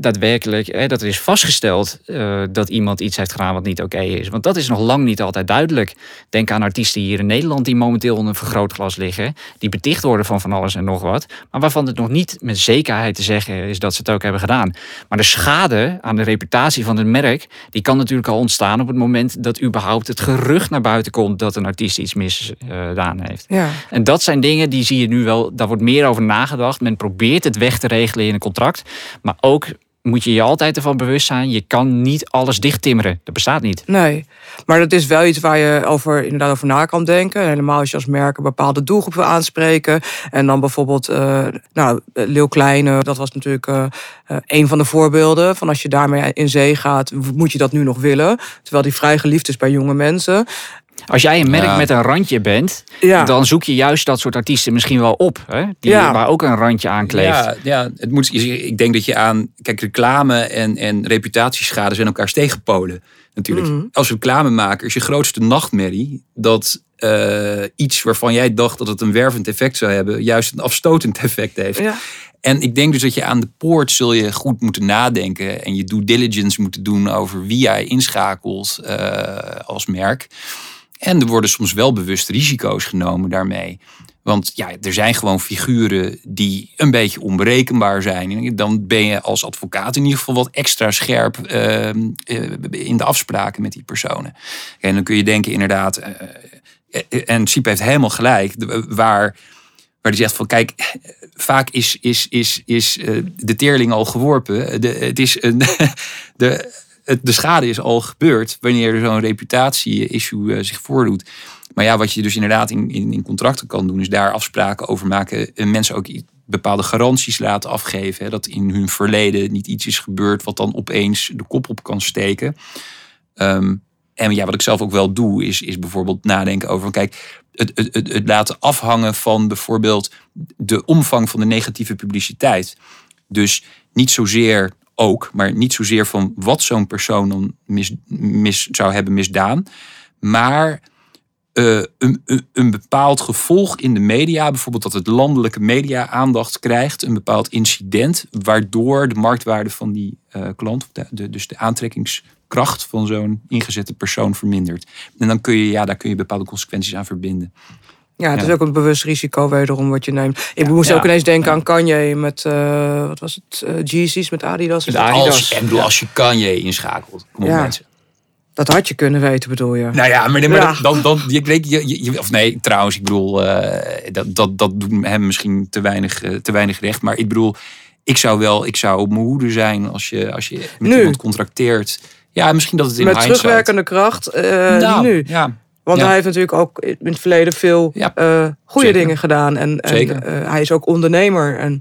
daadwerkelijk, 0.00 0.66
hè, 0.66 0.86
dat 0.86 1.00
er 1.02 1.08
is 1.08 1.20
vastgesteld 1.20 1.98
eh, 2.04 2.42
dat 2.50 2.68
iemand 2.68 3.00
iets 3.00 3.16
heeft 3.16 3.32
gedaan 3.32 3.54
wat 3.54 3.64
niet 3.64 3.82
oké 3.82 4.00
is. 4.00 4.28
Want 4.28 4.42
dat 4.42 4.56
is 4.56 4.68
nog 4.68 4.80
lang 4.80 5.04
niet 5.04 5.22
altijd 5.22 5.46
duidelijk. 5.46 5.94
Denk 6.30 6.50
aan 6.50 6.62
artiesten 6.62 7.00
hier 7.00 7.18
in 7.18 7.26
Nederland 7.26 7.64
die 7.64 7.76
momenteel 7.76 8.16
onder 8.16 8.28
een 8.28 8.38
vergrootglas 8.38 8.96
liggen, 8.96 9.34
die 9.58 9.68
beticht 9.68 10.02
worden 10.02 10.26
van 10.26 10.40
van 10.40 10.52
alles 10.52 10.74
en 10.74 10.84
nog 10.84 11.00
wat, 11.00 11.26
maar 11.50 11.60
waarvan 11.60 11.86
het 11.86 11.96
nog 11.96 12.08
niet 12.08 12.36
met 12.40 12.58
zekerheid 12.58 13.14
te 13.14 13.22
zeggen 13.22 13.54
is 13.54 13.78
dat 13.78 13.94
ze 13.94 13.98
het 13.98 14.10
ook 14.10 14.22
hebben 14.22 14.40
gedaan. 14.40 14.72
Maar 15.08 15.18
de 15.18 15.24
schade 15.24 15.98
aan 16.00 16.16
de 16.16 16.22
reputatie 16.22 16.84
van 16.84 16.96
het 16.96 17.06
merk, 17.06 17.46
die 17.70 17.82
kan 17.82 17.96
natuurlijk 17.96 18.28
al 18.28 18.38
ontstaan 18.38 18.80
op 18.80 18.86
het 18.86 18.96
moment 18.96 19.42
dat 19.42 19.62
überhaupt 19.62 20.06
het 20.06 20.20
gerucht 20.20 20.70
naar 20.70 20.80
buiten 20.80 21.12
komt 21.12 21.38
dat 21.38 21.56
een 21.56 21.66
artiest 21.66 21.98
iets 21.98 22.14
misdaan 22.14 23.20
heeft. 23.22 23.44
Ja. 23.48 23.68
En 23.90 24.04
dat 24.04 24.22
zijn 24.22 24.40
dingen 24.40 24.70
die 24.70 24.82
zie 24.82 25.00
je 25.00 25.08
nu 25.08 25.24
wel, 25.24 25.54
daar 25.54 25.66
wordt 25.66 25.82
meer 25.82 26.06
over 26.06 26.22
nagedacht. 26.22 26.80
Men 26.80 26.96
probeert 26.96 27.44
het 27.44 27.56
weg 27.56 27.78
te 27.78 27.86
regelen 27.86 28.26
in 28.26 28.34
een 28.34 28.40
contract. 28.40 28.82
Maar 29.22 29.36
ook 29.40 29.66
moet 30.08 30.24
je 30.24 30.32
je 30.32 30.42
altijd 30.42 30.76
ervan 30.76 30.96
bewust 30.96 31.26
zijn, 31.26 31.50
je 31.50 31.60
kan 31.60 32.02
niet 32.02 32.30
alles 32.30 32.60
dichttimmeren. 32.60 33.20
Dat 33.24 33.34
bestaat 33.34 33.62
niet. 33.62 33.82
Nee, 33.86 34.26
maar 34.66 34.78
dat 34.78 34.92
is 34.92 35.06
wel 35.06 35.24
iets 35.24 35.38
waar 35.38 35.58
je 35.58 35.84
over, 35.84 36.24
inderdaad 36.24 36.50
over 36.50 36.66
na 36.66 36.84
kan 36.84 37.04
denken. 37.04 37.48
Helemaal 37.48 37.78
als 37.78 37.90
je 37.90 37.96
als 37.96 38.06
merk 38.06 38.36
een 38.36 38.42
bepaalde 38.42 38.84
doelgroep 38.84 39.14
wil 39.14 39.24
aanspreken. 39.24 40.00
En 40.30 40.46
dan 40.46 40.60
bijvoorbeeld, 40.60 41.08
eh 41.08 41.46
nou, 41.72 42.00
Leeuw 42.12 42.46
Kleine, 42.46 43.02
dat 43.02 43.16
was 43.16 43.30
natuurlijk 43.30 43.66
eh, 43.66 43.84
eh, 44.26 44.36
een 44.46 44.68
van 44.68 44.78
de 44.78 44.84
voorbeelden. 44.84 45.56
Van 45.56 45.68
als 45.68 45.82
je 45.82 45.88
daarmee 45.88 46.32
in 46.32 46.48
zee 46.48 46.76
gaat, 46.76 47.12
moet 47.34 47.52
je 47.52 47.58
dat 47.58 47.72
nu 47.72 47.82
nog 47.82 47.98
willen? 47.98 48.38
Terwijl 48.62 48.82
die 48.82 48.94
vrij 48.94 49.18
geliefd 49.18 49.48
is 49.48 49.56
bij 49.56 49.70
jonge 49.70 49.94
mensen. 49.94 50.46
Als 51.06 51.22
jij 51.22 51.40
een 51.40 51.50
merk 51.50 51.64
Ja. 51.64 51.76
met 51.76 51.90
een 51.90 52.02
randje 52.02 52.40
bent, 52.40 52.84
Ja. 53.00 53.24
dan 53.24 53.46
zoek 53.46 53.62
je 53.64 53.74
juist 53.74 54.06
dat 54.06 54.20
soort 54.20 54.36
artiesten 54.36 54.72
misschien 54.72 55.00
wel 55.00 55.12
op. 55.12 55.44
Hè? 55.46 55.64
Die, 55.80 55.90
Ja. 55.90 56.12
Waar 56.12 56.28
ook 56.28 56.42
een 56.42 56.56
randje 56.56 56.88
aan 56.88 57.06
kleeft. 57.06 57.44
Ja, 57.44 57.54
ja 57.62 57.90
het 57.96 58.10
moet, 58.10 58.34
ik 58.34 58.78
denk 58.78 58.92
dat 58.92 59.04
je 59.04 59.16
aan. 59.16 59.48
Kijk, 59.62 59.80
reclame 59.80 60.38
en, 60.40 60.76
en 60.76 61.06
reputatieschade 61.06 61.94
zijn 61.94 62.06
elkaars 62.06 62.32
tegenpolen. 62.32 63.02
Natuurlijk. 63.34 63.66
Mhm. 63.68 63.82
Als 63.92 64.10
reclamemaker 64.10 64.86
is 64.86 64.94
je 64.94 65.00
grootste 65.00 65.40
nachtmerrie 65.40 66.24
dat 66.34 66.82
eh, 66.96 67.62
iets 67.76 68.02
waarvan 68.02 68.32
jij 68.32 68.54
dacht 68.54 68.78
dat 68.78 68.86
het 68.88 69.00
een 69.00 69.12
wervend 69.12 69.48
effect 69.48 69.76
zou 69.76 69.92
hebben, 69.92 70.22
juist 70.22 70.52
een 70.52 70.60
afstotend 70.60 71.18
effect 71.28 71.56
heeft. 71.56 71.78
Ja. 71.78 71.94
En 72.40 72.60
ik 72.60 72.74
denk 72.74 72.92
dus 72.92 73.02
dat 73.02 73.14
je 73.14 73.24
aan 73.24 73.40
de 73.40 73.48
poort 73.58 73.90
zul 73.92 74.12
je 74.12 74.32
goed 74.32 74.60
moeten 74.60 74.84
nadenken 74.84 75.64
en 75.64 75.74
je 75.74 75.84
due 75.84 76.04
diligence 76.04 76.60
moeten 76.62 76.82
doen 76.82 77.08
over 77.08 77.46
wie 77.46 77.58
jij 77.58 77.84
inschakelt 77.84 78.78
eh, 78.84 79.36
als 79.66 79.86
merk. 79.86 80.26
En 80.98 81.20
er 81.20 81.26
worden 81.26 81.50
soms 81.50 81.72
wel 81.72 81.92
bewust 81.92 82.28
risico's 82.28 82.84
genomen 82.84 83.30
daarmee. 83.30 83.80
Want 84.28 84.52
ja, 84.54 84.70
er 84.80 84.92
zijn 84.92 85.14
gewoon 85.14 85.40
figuren 85.40 86.18
die 86.22 86.72
een 86.76 86.90
beetje 86.90 87.20
onberekenbaar 87.20 88.02
zijn. 88.02 88.56
Dan 88.56 88.86
ben 88.86 89.04
je 89.04 89.20
als 89.20 89.44
advocaat 89.44 89.96
in 89.96 90.02
ieder 90.02 90.18
geval 90.18 90.34
wat 90.34 90.48
extra 90.50 90.90
scherp 90.90 91.38
eh, 91.38 91.88
eh, 91.88 91.96
in 92.70 92.96
de 92.96 93.04
afspraken 93.04 93.62
met 93.62 93.72
die 93.72 93.82
personen. 93.82 94.34
En 94.80 94.94
dan 94.94 95.02
kun 95.02 95.16
je 95.16 95.24
denken 95.24 95.52
inderdaad, 95.52 95.96
eh, 95.96 96.12
eh, 96.90 97.22
en 97.26 97.46
Siep 97.46 97.64
heeft 97.64 97.82
helemaal 97.82 98.10
gelijk, 98.10 98.54
waar, 98.88 99.36
waar 100.00 100.12
hij 100.12 100.14
zegt 100.14 100.34
van 100.34 100.46
kijk, 100.46 100.96
vaak 101.34 101.70
is, 101.70 101.98
is, 102.00 102.26
is, 102.28 102.62
is 102.64 102.98
de 103.36 103.54
teerling 103.56 103.92
al 103.92 104.04
geworpen. 104.04 104.66
Het 105.02 105.18
is 105.18 105.42
een, 105.42 105.62
de, 106.36 106.72
de 107.22 107.32
schade 107.32 107.68
is 107.68 107.80
al 107.80 108.00
gebeurd 108.00 108.56
wanneer 108.60 108.94
er 108.94 109.00
zo'n 109.00 109.20
reputatie-issue 109.20 110.54
eh, 110.54 110.64
zich 110.64 110.80
voordoet. 110.80 111.30
Maar 111.74 111.84
ja, 111.84 111.98
wat 111.98 112.12
je 112.12 112.22
dus 112.22 112.34
inderdaad 112.34 112.70
in, 112.70 112.90
in, 112.90 113.12
in 113.12 113.22
contracten 113.22 113.66
kan 113.66 113.86
doen, 113.86 114.00
is 114.00 114.08
daar 114.08 114.32
afspraken 114.32 114.88
over 114.88 115.06
maken. 115.06 115.54
En 115.54 115.70
mensen 115.70 115.94
ook 115.94 116.06
bepaalde 116.44 116.82
garanties 116.82 117.38
laten 117.38 117.70
afgeven. 117.70 118.24
Hè, 118.24 118.30
dat 118.30 118.46
in 118.46 118.70
hun 118.70 118.88
verleden 118.88 119.52
niet 119.52 119.66
iets 119.66 119.86
is 119.86 119.98
gebeurd 119.98 120.42
wat 120.42 120.56
dan 120.56 120.74
opeens 120.74 121.30
de 121.34 121.44
kop 121.44 121.68
op 121.68 121.82
kan 121.82 122.00
steken. 122.00 122.56
Ehm, 123.34 123.74
en 124.14 124.34
ja, 124.34 124.44
wat 124.44 124.54
ik 124.54 124.62
zelf 124.62 124.80
ook 124.80 124.90
wel 124.90 125.12
doe, 125.12 125.44
is, 125.44 125.62
is 125.62 125.78
bijvoorbeeld 125.78 126.24
nadenken 126.24 126.68
over. 126.68 126.90
Kijk, 126.90 127.42
het, 127.52 127.72
het, 127.74 128.12
het 128.12 128.28
laten 128.28 128.56
afhangen 128.58 129.14
van 129.14 129.48
bijvoorbeeld 129.48 130.10
de 130.56 130.84
omvang 130.84 131.30
van 131.30 131.40
de 131.40 131.46
negatieve 131.46 131.94
publiciteit. 131.94 132.76
Dus 133.28 133.64
niet 133.92 134.10
zozeer 134.10 134.72
ook, 134.98 135.30
maar 135.32 135.52
niet 135.52 135.72
zozeer 135.72 136.06
van 136.06 136.32
wat 136.36 136.62
zo'n 136.62 136.86
persoon 136.86 137.28
dan 137.28 137.54
mis, 138.06 138.66
zou 138.66 138.92
hebben 138.92 139.14
misdaan. 139.14 139.62
Maar 140.20 140.80
eh, 141.52 141.82
een, 141.98 142.22
een, 142.52 142.70
bepaald 142.70 143.20
gevolg 143.20 143.76
in 143.80 143.94
de 143.94 144.00
media, 144.00 144.50
bijvoorbeeld 144.50 144.82
dat 144.82 144.92
het 144.92 145.06
landelijke 145.06 145.60
media 145.60 146.08
aandacht 146.08 146.58
krijgt, 146.58 147.02
een 147.02 147.14
bepaald 147.14 147.48
incident, 147.48 148.24
waardoor 148.30 149.08
de 149.08 149.14
marktwaarde 149.14 149.70
van 149.70 149.92
die 149.92 150.18
eh, 150.28 150.48
klant, 150.56 150.88
de- 151.10 151.30
dus 151.30 151.46
de 151.46 151.58
aantrekkingskracht 151.58 152.86
van 152.86 153.06
zo'n 153.06 153.42
ingezette 153.48 153.94
persoon 153.94 154.34
vermindert. 154.34 154.86
En 155.18 155.28
dan 155.28 155.40
kun 155.40 155.54
je, 155.54 155.70
ja, 155.70 155.84
daar 155.84 155.96
kun 155.96 156.08
je 156.10 156.14
bepaalde 156.16 156.44
consequenties 156.44 156.94
aan 156.94 157.06
verbinden. 157.06 157.52
Ja, 158.18 158.30
het 158.30 158.40
Ja. 158.40 158.46
is 158.46 158.52
ook 158.52 158.60
een 158.60 158.72
bewust 158.72 159.04
risico 159.04 159.48
wederom 159.48 159.90
wat 159.90 160.04
je 160.04 160.12
neemt. 160.12 160.50
Ik 160.54 160.68
moest 160.68 160.88
Ja. 160.88 160.94
ook 160.96 161.04
ineens 161.04 161.22
denken 161.24 161.52
aan 161.52 161.62
Kanye 161.62 162.14
met, 162.14 162.44
eh, 162.44 163.06
wat 163.06 163.18
was 163.20 163.40
het, 163.48 163.90
Yeezys 163.90 164.30
met 164.30 164.42
Adidas. 164.44 164.86
Met 164.86 164.96
Adidas. 164.96 165.26
Als, 165.26 165.52
en 165.52 165.64
bedoel, 165.64 165.80
als 165.82 166.00
je 166.00 166.06
Kanye 166.12 166.60
inschakelt, 166.60 167.26
kom 167.32 167.44
op 167.44 167.50
Ja. 167.50 167.60
mensen. 167.60 167.84
Dat 168.54 168.68
had 168.68 168.88
je 168.88 168.94
kunnen 168.94 169.20
weten, 169.20 169.48
bedoel 169.50 169.74
je? 169.74 169.84
Nou 169.92 170.08
ja, 170.08 170.28
maar, 170.28 170.48
maar 170.48 170.58
Ja. 170.58 170.72
dat- 170.72 170.82
dan, 170.82 171.02
dan, 171.02 171.20
je, 171.26 171.40
weet 171.42 171.68
je, 171.70 171.88
je, 171.88 172.04
je- 172.04 172.18
of 172.18 172.30
nee, 172.30 172.58
trouwens, 172.60 172.96
ik 172.96 173.02
bedoel, 173.02 173.44
eh, 173.46 174.10
dat, 174.12 174.34
dat, 174.34 174.58
dat 174.58 174.80
doet 174.80 174.92
hem 175.00 175.26
misschien 175.26 175.66
te 175.70 175.80
weinig, 175.80 176.22
te 176.42 176.52
weinig 176.52 176.80
recht. 176.80 177.02
Maar 177.02 177.16
ik 177.16 177.28
bedoel, 177.28 177.54
ik 178.04 178.16
zou 178.16 178.38
wel, 178.38 178.66
ik 178.66 178.76
zou 178.76 179.00
op 179.00 179.08
mijn 179.10 179.20
hoede 179.22 179.50
zijn 179.50 179.88
als 179.90 180.08
je, 180.08 180.32
als 180.32 180.48
je 180.48 180.56
met 180.78 180.90
Nu? 180.90 180.96
iemand 180.98 181.16
contracteert. 181.16 182.00
Ja, 182.32 182.52
misschien 182.52 182.78
dat 182.78 182.86
het 182.86 182.98
in 182.98 183.04
met 183.04 183.12
hindsight... 183.14 183.38
terugwerkende 183.40 183.82
kracht 183.82 184.26
eh, 184.26 184.76
Nou, 184.76 185.02
nu. 185.02 185.24
Ja, 185.26 185.56
Want 185.88 186.00
Ja. 186.00 186.06
hij 186.06 186.14
heeft 186.14 186.26
natuurlijk 186.26 186.52
ook 186.52 186.78
in 186.78 186.96
het 187.00 187.18
verleden 187.18 187.52
veel 187.52 187.90
Ja. 187.94 188.12
eh 188.14 188.46
goede 188.64 188.86
Zeker. 188.86 189.00
dingen 189.02 189.18
gedaan. 189.18 189.56
En, 189.56 189.80
eh, 189.80 190.50
hij 190.50 190.60
is 190.60 190.72
ook 190.72 190.86
ondernemer. 190.86 191.58
En, 191.58 191.80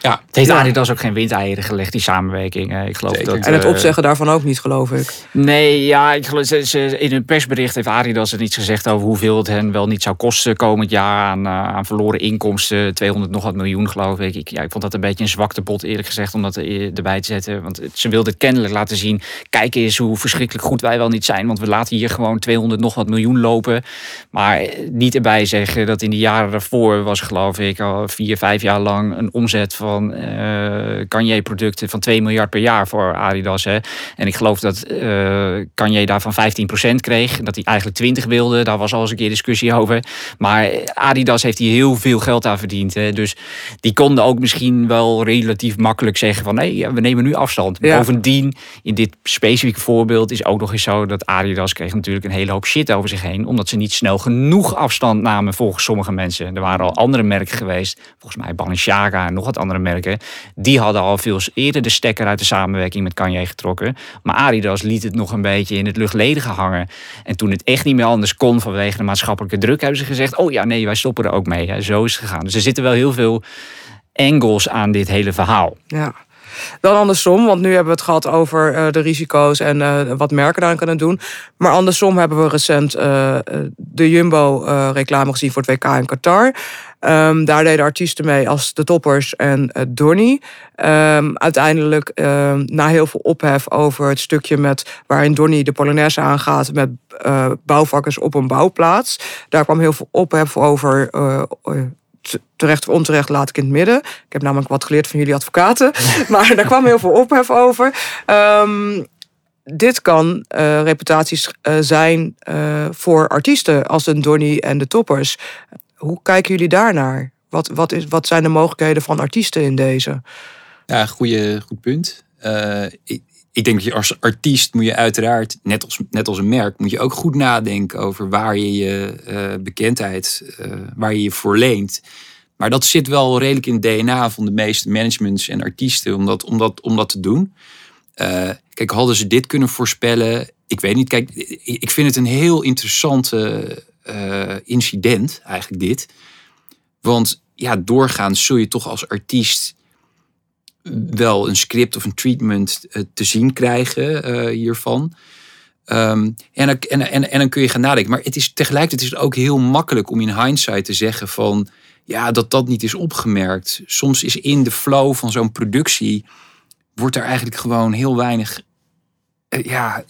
ja, 0.00 0.20
Het 0.26 0.36
heeft 0.36 0.48
Ja. 0.48 0.58
Adidas 0.58 0.90
ook 0.90 1.00
geen 1.00 1.12
windeieren 1.12 1.64
gelegd, 1.64 1.92
die 1.92 2.00
samenwerking. 2.00 2.72
Eh, 2.72 2.86
Ik 2.86 2.96
geloof 2.96 3.16
Zeker. 3.16 3.34
dat, 3.36 3.46
en 3.46 3.52
het 3.52 3.64
eh, 3.64 3.70
opzeggen 3.70 4.02
daarvan 4.02 4.28
ook 4.28 4.44
niet, 4.44 4.60
geloof 4.60 4.90
ik. 4.92 5.14
Nee, 5.30 5.84
ja, 5.86 6.12
ik 6.14 6.26
geloof, 6.26 6.44
ze, 6.46 6.66
ze- 6.66 6.98
in 6.98 7.10
hun 7.12 7.24
persbericht 7.24 7.74
heeft 7.74 7.86
Adidas 7.86 8.32
er 8.32 8.40
iets 8.42 8.56
gezegd 8.56 8.88
over 8.88 9.06
hoeveel 9.06 9.36
het 9.36 9.46
hen 9.46 9.72
wel 9.72 9.86
niet 9.86 10.02
zou 10.02 10.16
kosten 10.16 10.56
komend 10.56 10.90
jaar 10.90 11.30
aan, 11.30 11.46
eh, 11.46 11.52
aan 11.52 11.84
verloren 11.84 12.20
inkomsten. 12.20 12.94
200 12.94 13.32
nog 13.32 13.42
wat 13.42 13.54
miljoen, 13.54 13.88
geloof 13.88 14.20
ik. 14.20 14.34
ik. 14.34 14.48
Ja, 14.48 14.62
ik 14.62 14.70
vond 14.70 14.82
dat 14.84 14.94
een 14.94 15.00
beetje 15.00 15.22
een 15.24 15.30
zwakte 15.30 15.62
bot, 15.62 15.82
eerlijk 15.82 16.06
gezegd, 16.06 16.34
om 16.34 16.42
dat 16.42 16.56
er- 16.56 16.90
erbij 16.94 17.20
te 17.20 17.26
zetten. 17.26 17.62
Want 17.62 17.80
ze 17.94 18.08
wilden 18.08 18.36
kennelijk 18.36 18.72
laten 18.72 18.96
zien, 18.96 19.20
kijk 19.50 19.74
eens 19.74 19.96
hoe 19.98 20.16
verschrikkelijk 20.16 20.66
goed 20.66 20.80
wij 20.80 20.98
wel 20.98 21.08
niet 21.08 21.24
zijn. 21.24 21.46
Want 21.46 21.58
we 21.58 21.66
laten 21.66 21.96
hier 21.96 22.10
gewoon 22.10 22.38
200 22.38 22.80
nog 22.80 22.94
wat 22.94 23.08
miljoen 23.08 23.40
lopen. 23.40 23.82
Maar 24.30 24.60
niet 24.90 25.14
erbij 25.14 25.44
zeggen 25.44 25.86
dat 25.86 26.02
in 26.02 26.10
de 26.10 26.16
jaren 26.18 26.50
daarvoor 26.50 27.02
was, 27.02 27.20
geloof 27.20 27.58
ik, 27.58 27.80
al 27.80 28.08
vier, 28.08 28.36
vijf 28.36 28.62
jaar 28.62 28.80
lang 28.80 29.18
een 29.18 29.32
omzet 29.32 29.74
van 29.74 29.86
eh 29.96 31.04
Kanye-producten 31.08 31.88
van 31.88 32.00
2 32.00 32.22
miljard 32.22 32.50
per 32.50 32.60
jaar 32.60 32.88
voor 32.88 33.14
Adidas. 33.14 33.64
Hè. 33.64 33.78
En 34.16 34.26
ik 34.26 34.34
geloof 34.34 34.60
dat 34.60 34.82
eh 34.82 35.54
Kanye 35.74 36.06
daarvan 36.06 36.32
15% 36.92 36.94
kreeg. 37.00 37.40
Dat 37.40 37.54
hij 37.54 37.64
eigenlijk 37.64 37.96
20 37.96 38.24
wilde. 38.24 38.64
Daar 38.64 38.78
was 38.78 38.94
al 38.94 39.00
eens 39.00 39.10
een 39.10 39.16
keer 39.16 39.28
discussie 39.28 39.74
over. 39.74 40.04
Maar 40.38 40.70
Adidas 40.94 41.42
heeft 41.42 41.58
hier 41.58 41.72
heel 41.72 41.96
veel 41.96 42.18
geld 42.18 42.46
aan 42.46 42.58
verdiend. 42.58 42.94
Hè. 42.94 43.12
Dus 43.12 43.36
die 43.80 43.92
konden 43.92 44.24
ook 44.24 44.38
misschien 44.38 44.86
wel 44.86 45.24
relatief 45.24 45.76
makkelijk 45.76 46.16
zeggen 46.16 46.44
van... 46.44 46.54
nee, 46.54 46.88
we 46.88 47.00
nemen 47.00 47.24
nu 47.24 47.34
afstand. 47.34 47.78
Ja. 47.80 47.96
Bovendien, 47.96 48.54
in 48.82 48.94
dit 48.94 49.16
specifieke 49.22 49.80
voorbeeld 49.80 50.30
is 50.30 50.44
ook 50.44 50.60
nog 50.60 50.72
eens 50.72 50.82
zo... 50.82 51.06
dat 51.06 51.26
Adidas 51.26 51.72
kreeg 51.72 51.94
natuurlijk 51.94 52.24
een 52.24 52.30
hele 52.30 52.52
hoop 52.52 52.66
shit 52.66 52.92
over 52.92 53.08
zich 53.08 53.22
heen... 53.22 53.46
omdat 53.46 53.68
ze 53.68 53.76
niet 53.76 53.92
snel 53.92 54.18
genoeg 54.18 54.74
afstand 54.74 55.22
namen 55.22 55.54
volgens 55.54 55.84
sommige 55.84 56.12
mensen. 56.12 56.54
Er 56.54 56.60
waren 56.60 56.86
al 56.86 56.94
andere 56.94 57.22
merken 57.22 57.56
geweest. 57.56 58.00
Volgens 58.18 58.44
mij 58.44 58.54
Balenciaga 58.54 59.26
en 59.26 59.34
nog 59.34 59.44
wat 59.44 59.58
andere 59.58 59.77
merken. 59.82 60.18
Die 60.54 60.80
hadden 60.80 61.02
al 61.02 61.18
veel 61.18 61.40
eerder 61.54 61.82
de 61.82 61.88
stekker 61.88 62.26
uit 62.26 62.38
de 62.38 62.44
samenwerking 62.44 63.02
met 63.02 63.14
Kanye 63.14 63.46
getrokken. 63.46 63.96
Maar 64.22 64.34
Adidas 64.34 64.82
liet 64.82 65.02
het 65.02 65.14
nog 65.14 65.32
een 65.32 65.42
beetje 65.42 65.76
in 65.76 65.86
het 65.86 65.96
luchtledige 65.96 66.48
hangen. 66.48 66.88
En 67.24 67.36
toen 67.36 67.50
het 67.50 67.62
echt 67.62 67.84
niet 67.84 67.96
meer 67.96 68.04
anders 68.04 68.34
kon 68.34 68.60
vanwege 68.60 68.96
de 68.96 69.02
maatschappelijke 69.02 69.58
druk... 69.58 69.80
hebben 69.80 69.98
ze 69.98 70.04
gezegd, 70.04 70.36
oh 70.36 70.52
ja, 70.52 70.64
nee, 70.64 70.84
wij 70.84 70.94
stoppen 70.94 71.24
er 71.24 71.32
ook 71.32 71.46
mee. 71.46 71.82
Zo 71.82 72.04
is 72.04 72.12
het 72.12 72.24
gegaan. 72.24 72.44
Dus 72.44 72.54
er 72.54 72.60
zitten 72.60 72.82
wel 72.82 72.92
heel 72.92 73.12
veel 73.12 73.42
angles 74.12 74.68
aan 74.68 74.90
dit 74.90 75.08
hele 75.08 75.32
verhaal. 75.32 75.76
Ja. 75.86 76.14
Dan 76.80 76.96
andersom, 76.96 77.46
want 77.46 77.60
nu 77.60 77.68
hebben 77.68 77.84
we 77.84 77.90
het 77.90 78.00
gehad 78.00 78.26
over 78.26 78.74
uh, 78.74 78.90
de 78.90 79.00
risico's 79.00 79.60
en 79.60 79.80
uh, 79.80 80.00
wat 80.16 80.30
merken 80.30 80.60
daaraan 80.60 80.78
kunnen 80.78 80.96
doen. 80.96 81.20
Maar 81.56 81.72
andersom 81.72 82.18
hebben 82.18 82.42
we 82.42 82.48
recent 82.48 82.96
uh, 82.96 83.36
de 83.76 84.10
Jumbo-reclame 84.10 85.32
gezien 85.32 85.52
voor 85.52 85.62
het 85.66 85.70
WK 85.70 85.92
in 85.94 86.06
Qatar. 86.06 86.54
Um, 87.00 87.44
daar 87.44 87.64
deden 87.64 87.84
artiesten 87.84 88.24
mee 88.24 88.48
als 88.48 88.74
de 88.74 88.84
Toppers 88.84 89.36
en 89.36 89.72
Donny. 89.88 90.40
Um, 90.84 91.38
uiteindelijk, 91.38 92.10
um, 92.14 92.64
na 92.66 92.88
heel 92.88 93.06
veel 93.06 93.20
ophef 93.22 93.70
over 93.70 94.08
het 94.08 94.20
stukje 94.20 94.56
met 94.56 95.00
waarin 95.06 95.34
Donny 95.34 95.62
de 95.62 95.72
Polonaise 95.72 96.20
aangaat 96.20 96.72
met 96.72 96.88
bouwvakkers 97.64 98.18
op 98.18 98.34
een 98.34 98.46
bouwplaats. 98.46 99.20
Daar 99.48 99.64
kwam 99.64 99.80
heel 99.80 99.92
veel 99.92 100.08
ophef 100.10 100.56
over. 100.56 101.10
Terecht 102.56 102.88
of 102.88 102.94
onterecht 102.94 103.28
laat 103.28 103.48
ik 103.48 103.56
in 103.56 103.62
het 103.62 103.72
midden. 103.72 103.98
Ik 103.98 104.32
heb 104.32 104.42
namelijk 104.42 104.68
wat 104.68 104.84
geleerd 104.84 105.06
van 105.06 105.18
jullie 105.18 105.34
advocaten. 105.34 105.92
maar 106.28 106.56
daar 106.56 106.66
kwam 106.66 106.84
heel 106.84 106.98
veel 106.98 107.10
ophef 107.10 107.50
over. 107.50 107.94
Um, 108.26 109.06
dit 109.64 110.02
kan 110.02 110.44
uh, 110.56 110.82
reputaties 110.82 111.50
uh, 111.62 111.76
zijn 111.80 112.36
uh, 112.48 112.86
voor 112.90 113.28
artiesten 113.28 113.86
als 113.86 114.06
een 114.06 114.20
Donny 114.20 114.58
en 114.58 114.78
de 114.78 114.86
Toppers. 114.86 115.38
Hoe 115.94 116.20
kijken 116.22 116.52
jullie 116.54 116.68
daarnaar? 116.68 117.32
Wat, 117.48 117.68
wat, 117.68 117.92
is, 117.92 118.04
wat 118.04 118.26
zijn 118.26 118.42
de 118.42 118.48
mogelijkheden 118.48 119.02
van 119.02 119.20
artiesten 119.20 119.62
in 119.62 119.74
deze? 119.74 120.22
Ja, 120.86 121.06
goede, 121.06 121.62
goed 121.66 121.80
punt. 121.80 122.24
ik, 123.04 123.22
ik 123.58 123.64
denk 123.64 123.76
dat 123.76 123.84
je 123.84 123.94
als 123.94 124.20
artiest 124.20 124.74
moet 124.74 124.84
je 124.84 124.94
uiteraard, 124.94 125.58
net 125.62 125.84
als, 125.84 125.98
net 126.10 126.28
als 126.28 126.38
een 126.38 126.48
merk, 126.48 126.78
moet 126.78 126.90
je 126.90 127.00
ook 127.00 127.12
goed 127.12 127.34
nadenken 127.34 127.98
over 127.98 128.28
waar 128.28 128.56
je 128.56 128.72
je 128.72 129.14
uh, 129.28 129.62
bekendheid, 129.62 130.42
uh, 130.60 130.72
waar 130.96 131.14
je 131.14 131.22
je 131.22 131.30
voor 131.30 131.58
leent. 131.58 132.02
Maar 132.56 132.70
dat 132.70 132.84
zit 132.84 133.06
wel 133.06 133.38
redelijk 133.38 133.66
in 133.66 133.72
het 133.72 133.82
DNA 133.82 134.30
van 134.30 134.44
de 134.44 134.50
meeste 134.50 134.88
managements 134.88 135.48
en 135.48 135.62
artiesten 135.62 136.14
om 136.14 136.26
dat, 136.26 136.44
om 136.44 136.58
dat, 136.58 136.80
om 136.80 136.96
dat 136.96 137.08
te 137.08 137.20
doen. 137.20 137.52
Uh, 138.16 138.50
kijk, 138.72 138.90
hadden 138.90 139.16
ze 139.16 139.26
dit 139.26 139.46
kunnen 139.46 139.68
voorspellen? 139.68 140.50
Ik 140.66 140.80
weet 140.80 140.94
niet. 140.94 141.08
Kijk, 141.08 141.30
ik 141.64 141.90
vind 141.90 142.06
het 142.06 142.16
een 142.16 142.26
heel 142.26 142.62
interessante 142.62 143.82
incident, 144.64 145.40
eigenlijk 145.44 145.82
dit. 145.82 146.08
Want 147.00 147.42
ja, 147.54 147.76
doorgaans 147.76 148.44
zul 148.44 148.56
je 148.56 148.68
toch 148.68 148.88
als 148.88 149.08
artiest 149.08 149.74
wel 151.10 151.48
een 151.48 151.56
script 151.56 151.96
of 151.96 152.04
een 152.04 152.14
treatment 152.14 152.86
uh, 152.90 153.02
te 153.14 153.24
zien 153.24 153.52
krijgen 153.52 154.30
uh, 154.30 154.50
hiervan. 154.50 155.12
Um, 155.86 156.36
en, 156.52 156.78
en, 156.78 157.10
en, 157.10 157.30
en 157.30 157.38
dan 157.38 157.48
kun 157.48 157.62
je 157.62 157.68
gaan 157.68 157.80
nadenken. 157.80 158.10
Maar 158.10 158.20
het 158.22 158.36
is, 158.36 158.52
tegelijkertijd 158.52 159.02
is 159.02 159.10
het 159.10 159.18
ook 159.18 159.34
heel 159.34 159.58
makkelijk 159.58 160.10
om 160.10 160.20
in 160.20 160.42
hindsight 160.42 160.84
te 160.84 160.92
zeggen 160.92 161.28
van... 161.28 161.68
ja, 162.04 162.30
dat 162.30 162.50
dat 162.50 162.68
niet 162.68 162.82
is 162.82 162.94
opgemerkt. 162.94 163.82
Soms 163.86 164.24
is 164.24 164.36
in 164.36 164.62
de 164.62 164.70
flow 164.70 165.14
van 165.14 165.32
zo'n 165.32 165.52
productie... 165.52 166.24
wordt 166.94 167.16
er 167.16 167.22
eigenlijk 167.22 167.56
gewoon 167.56 167.92
heel 167.92 168.16
weinig... 168.16 168.62
Uh, 169.48 169.64
ja, 169.64 170.04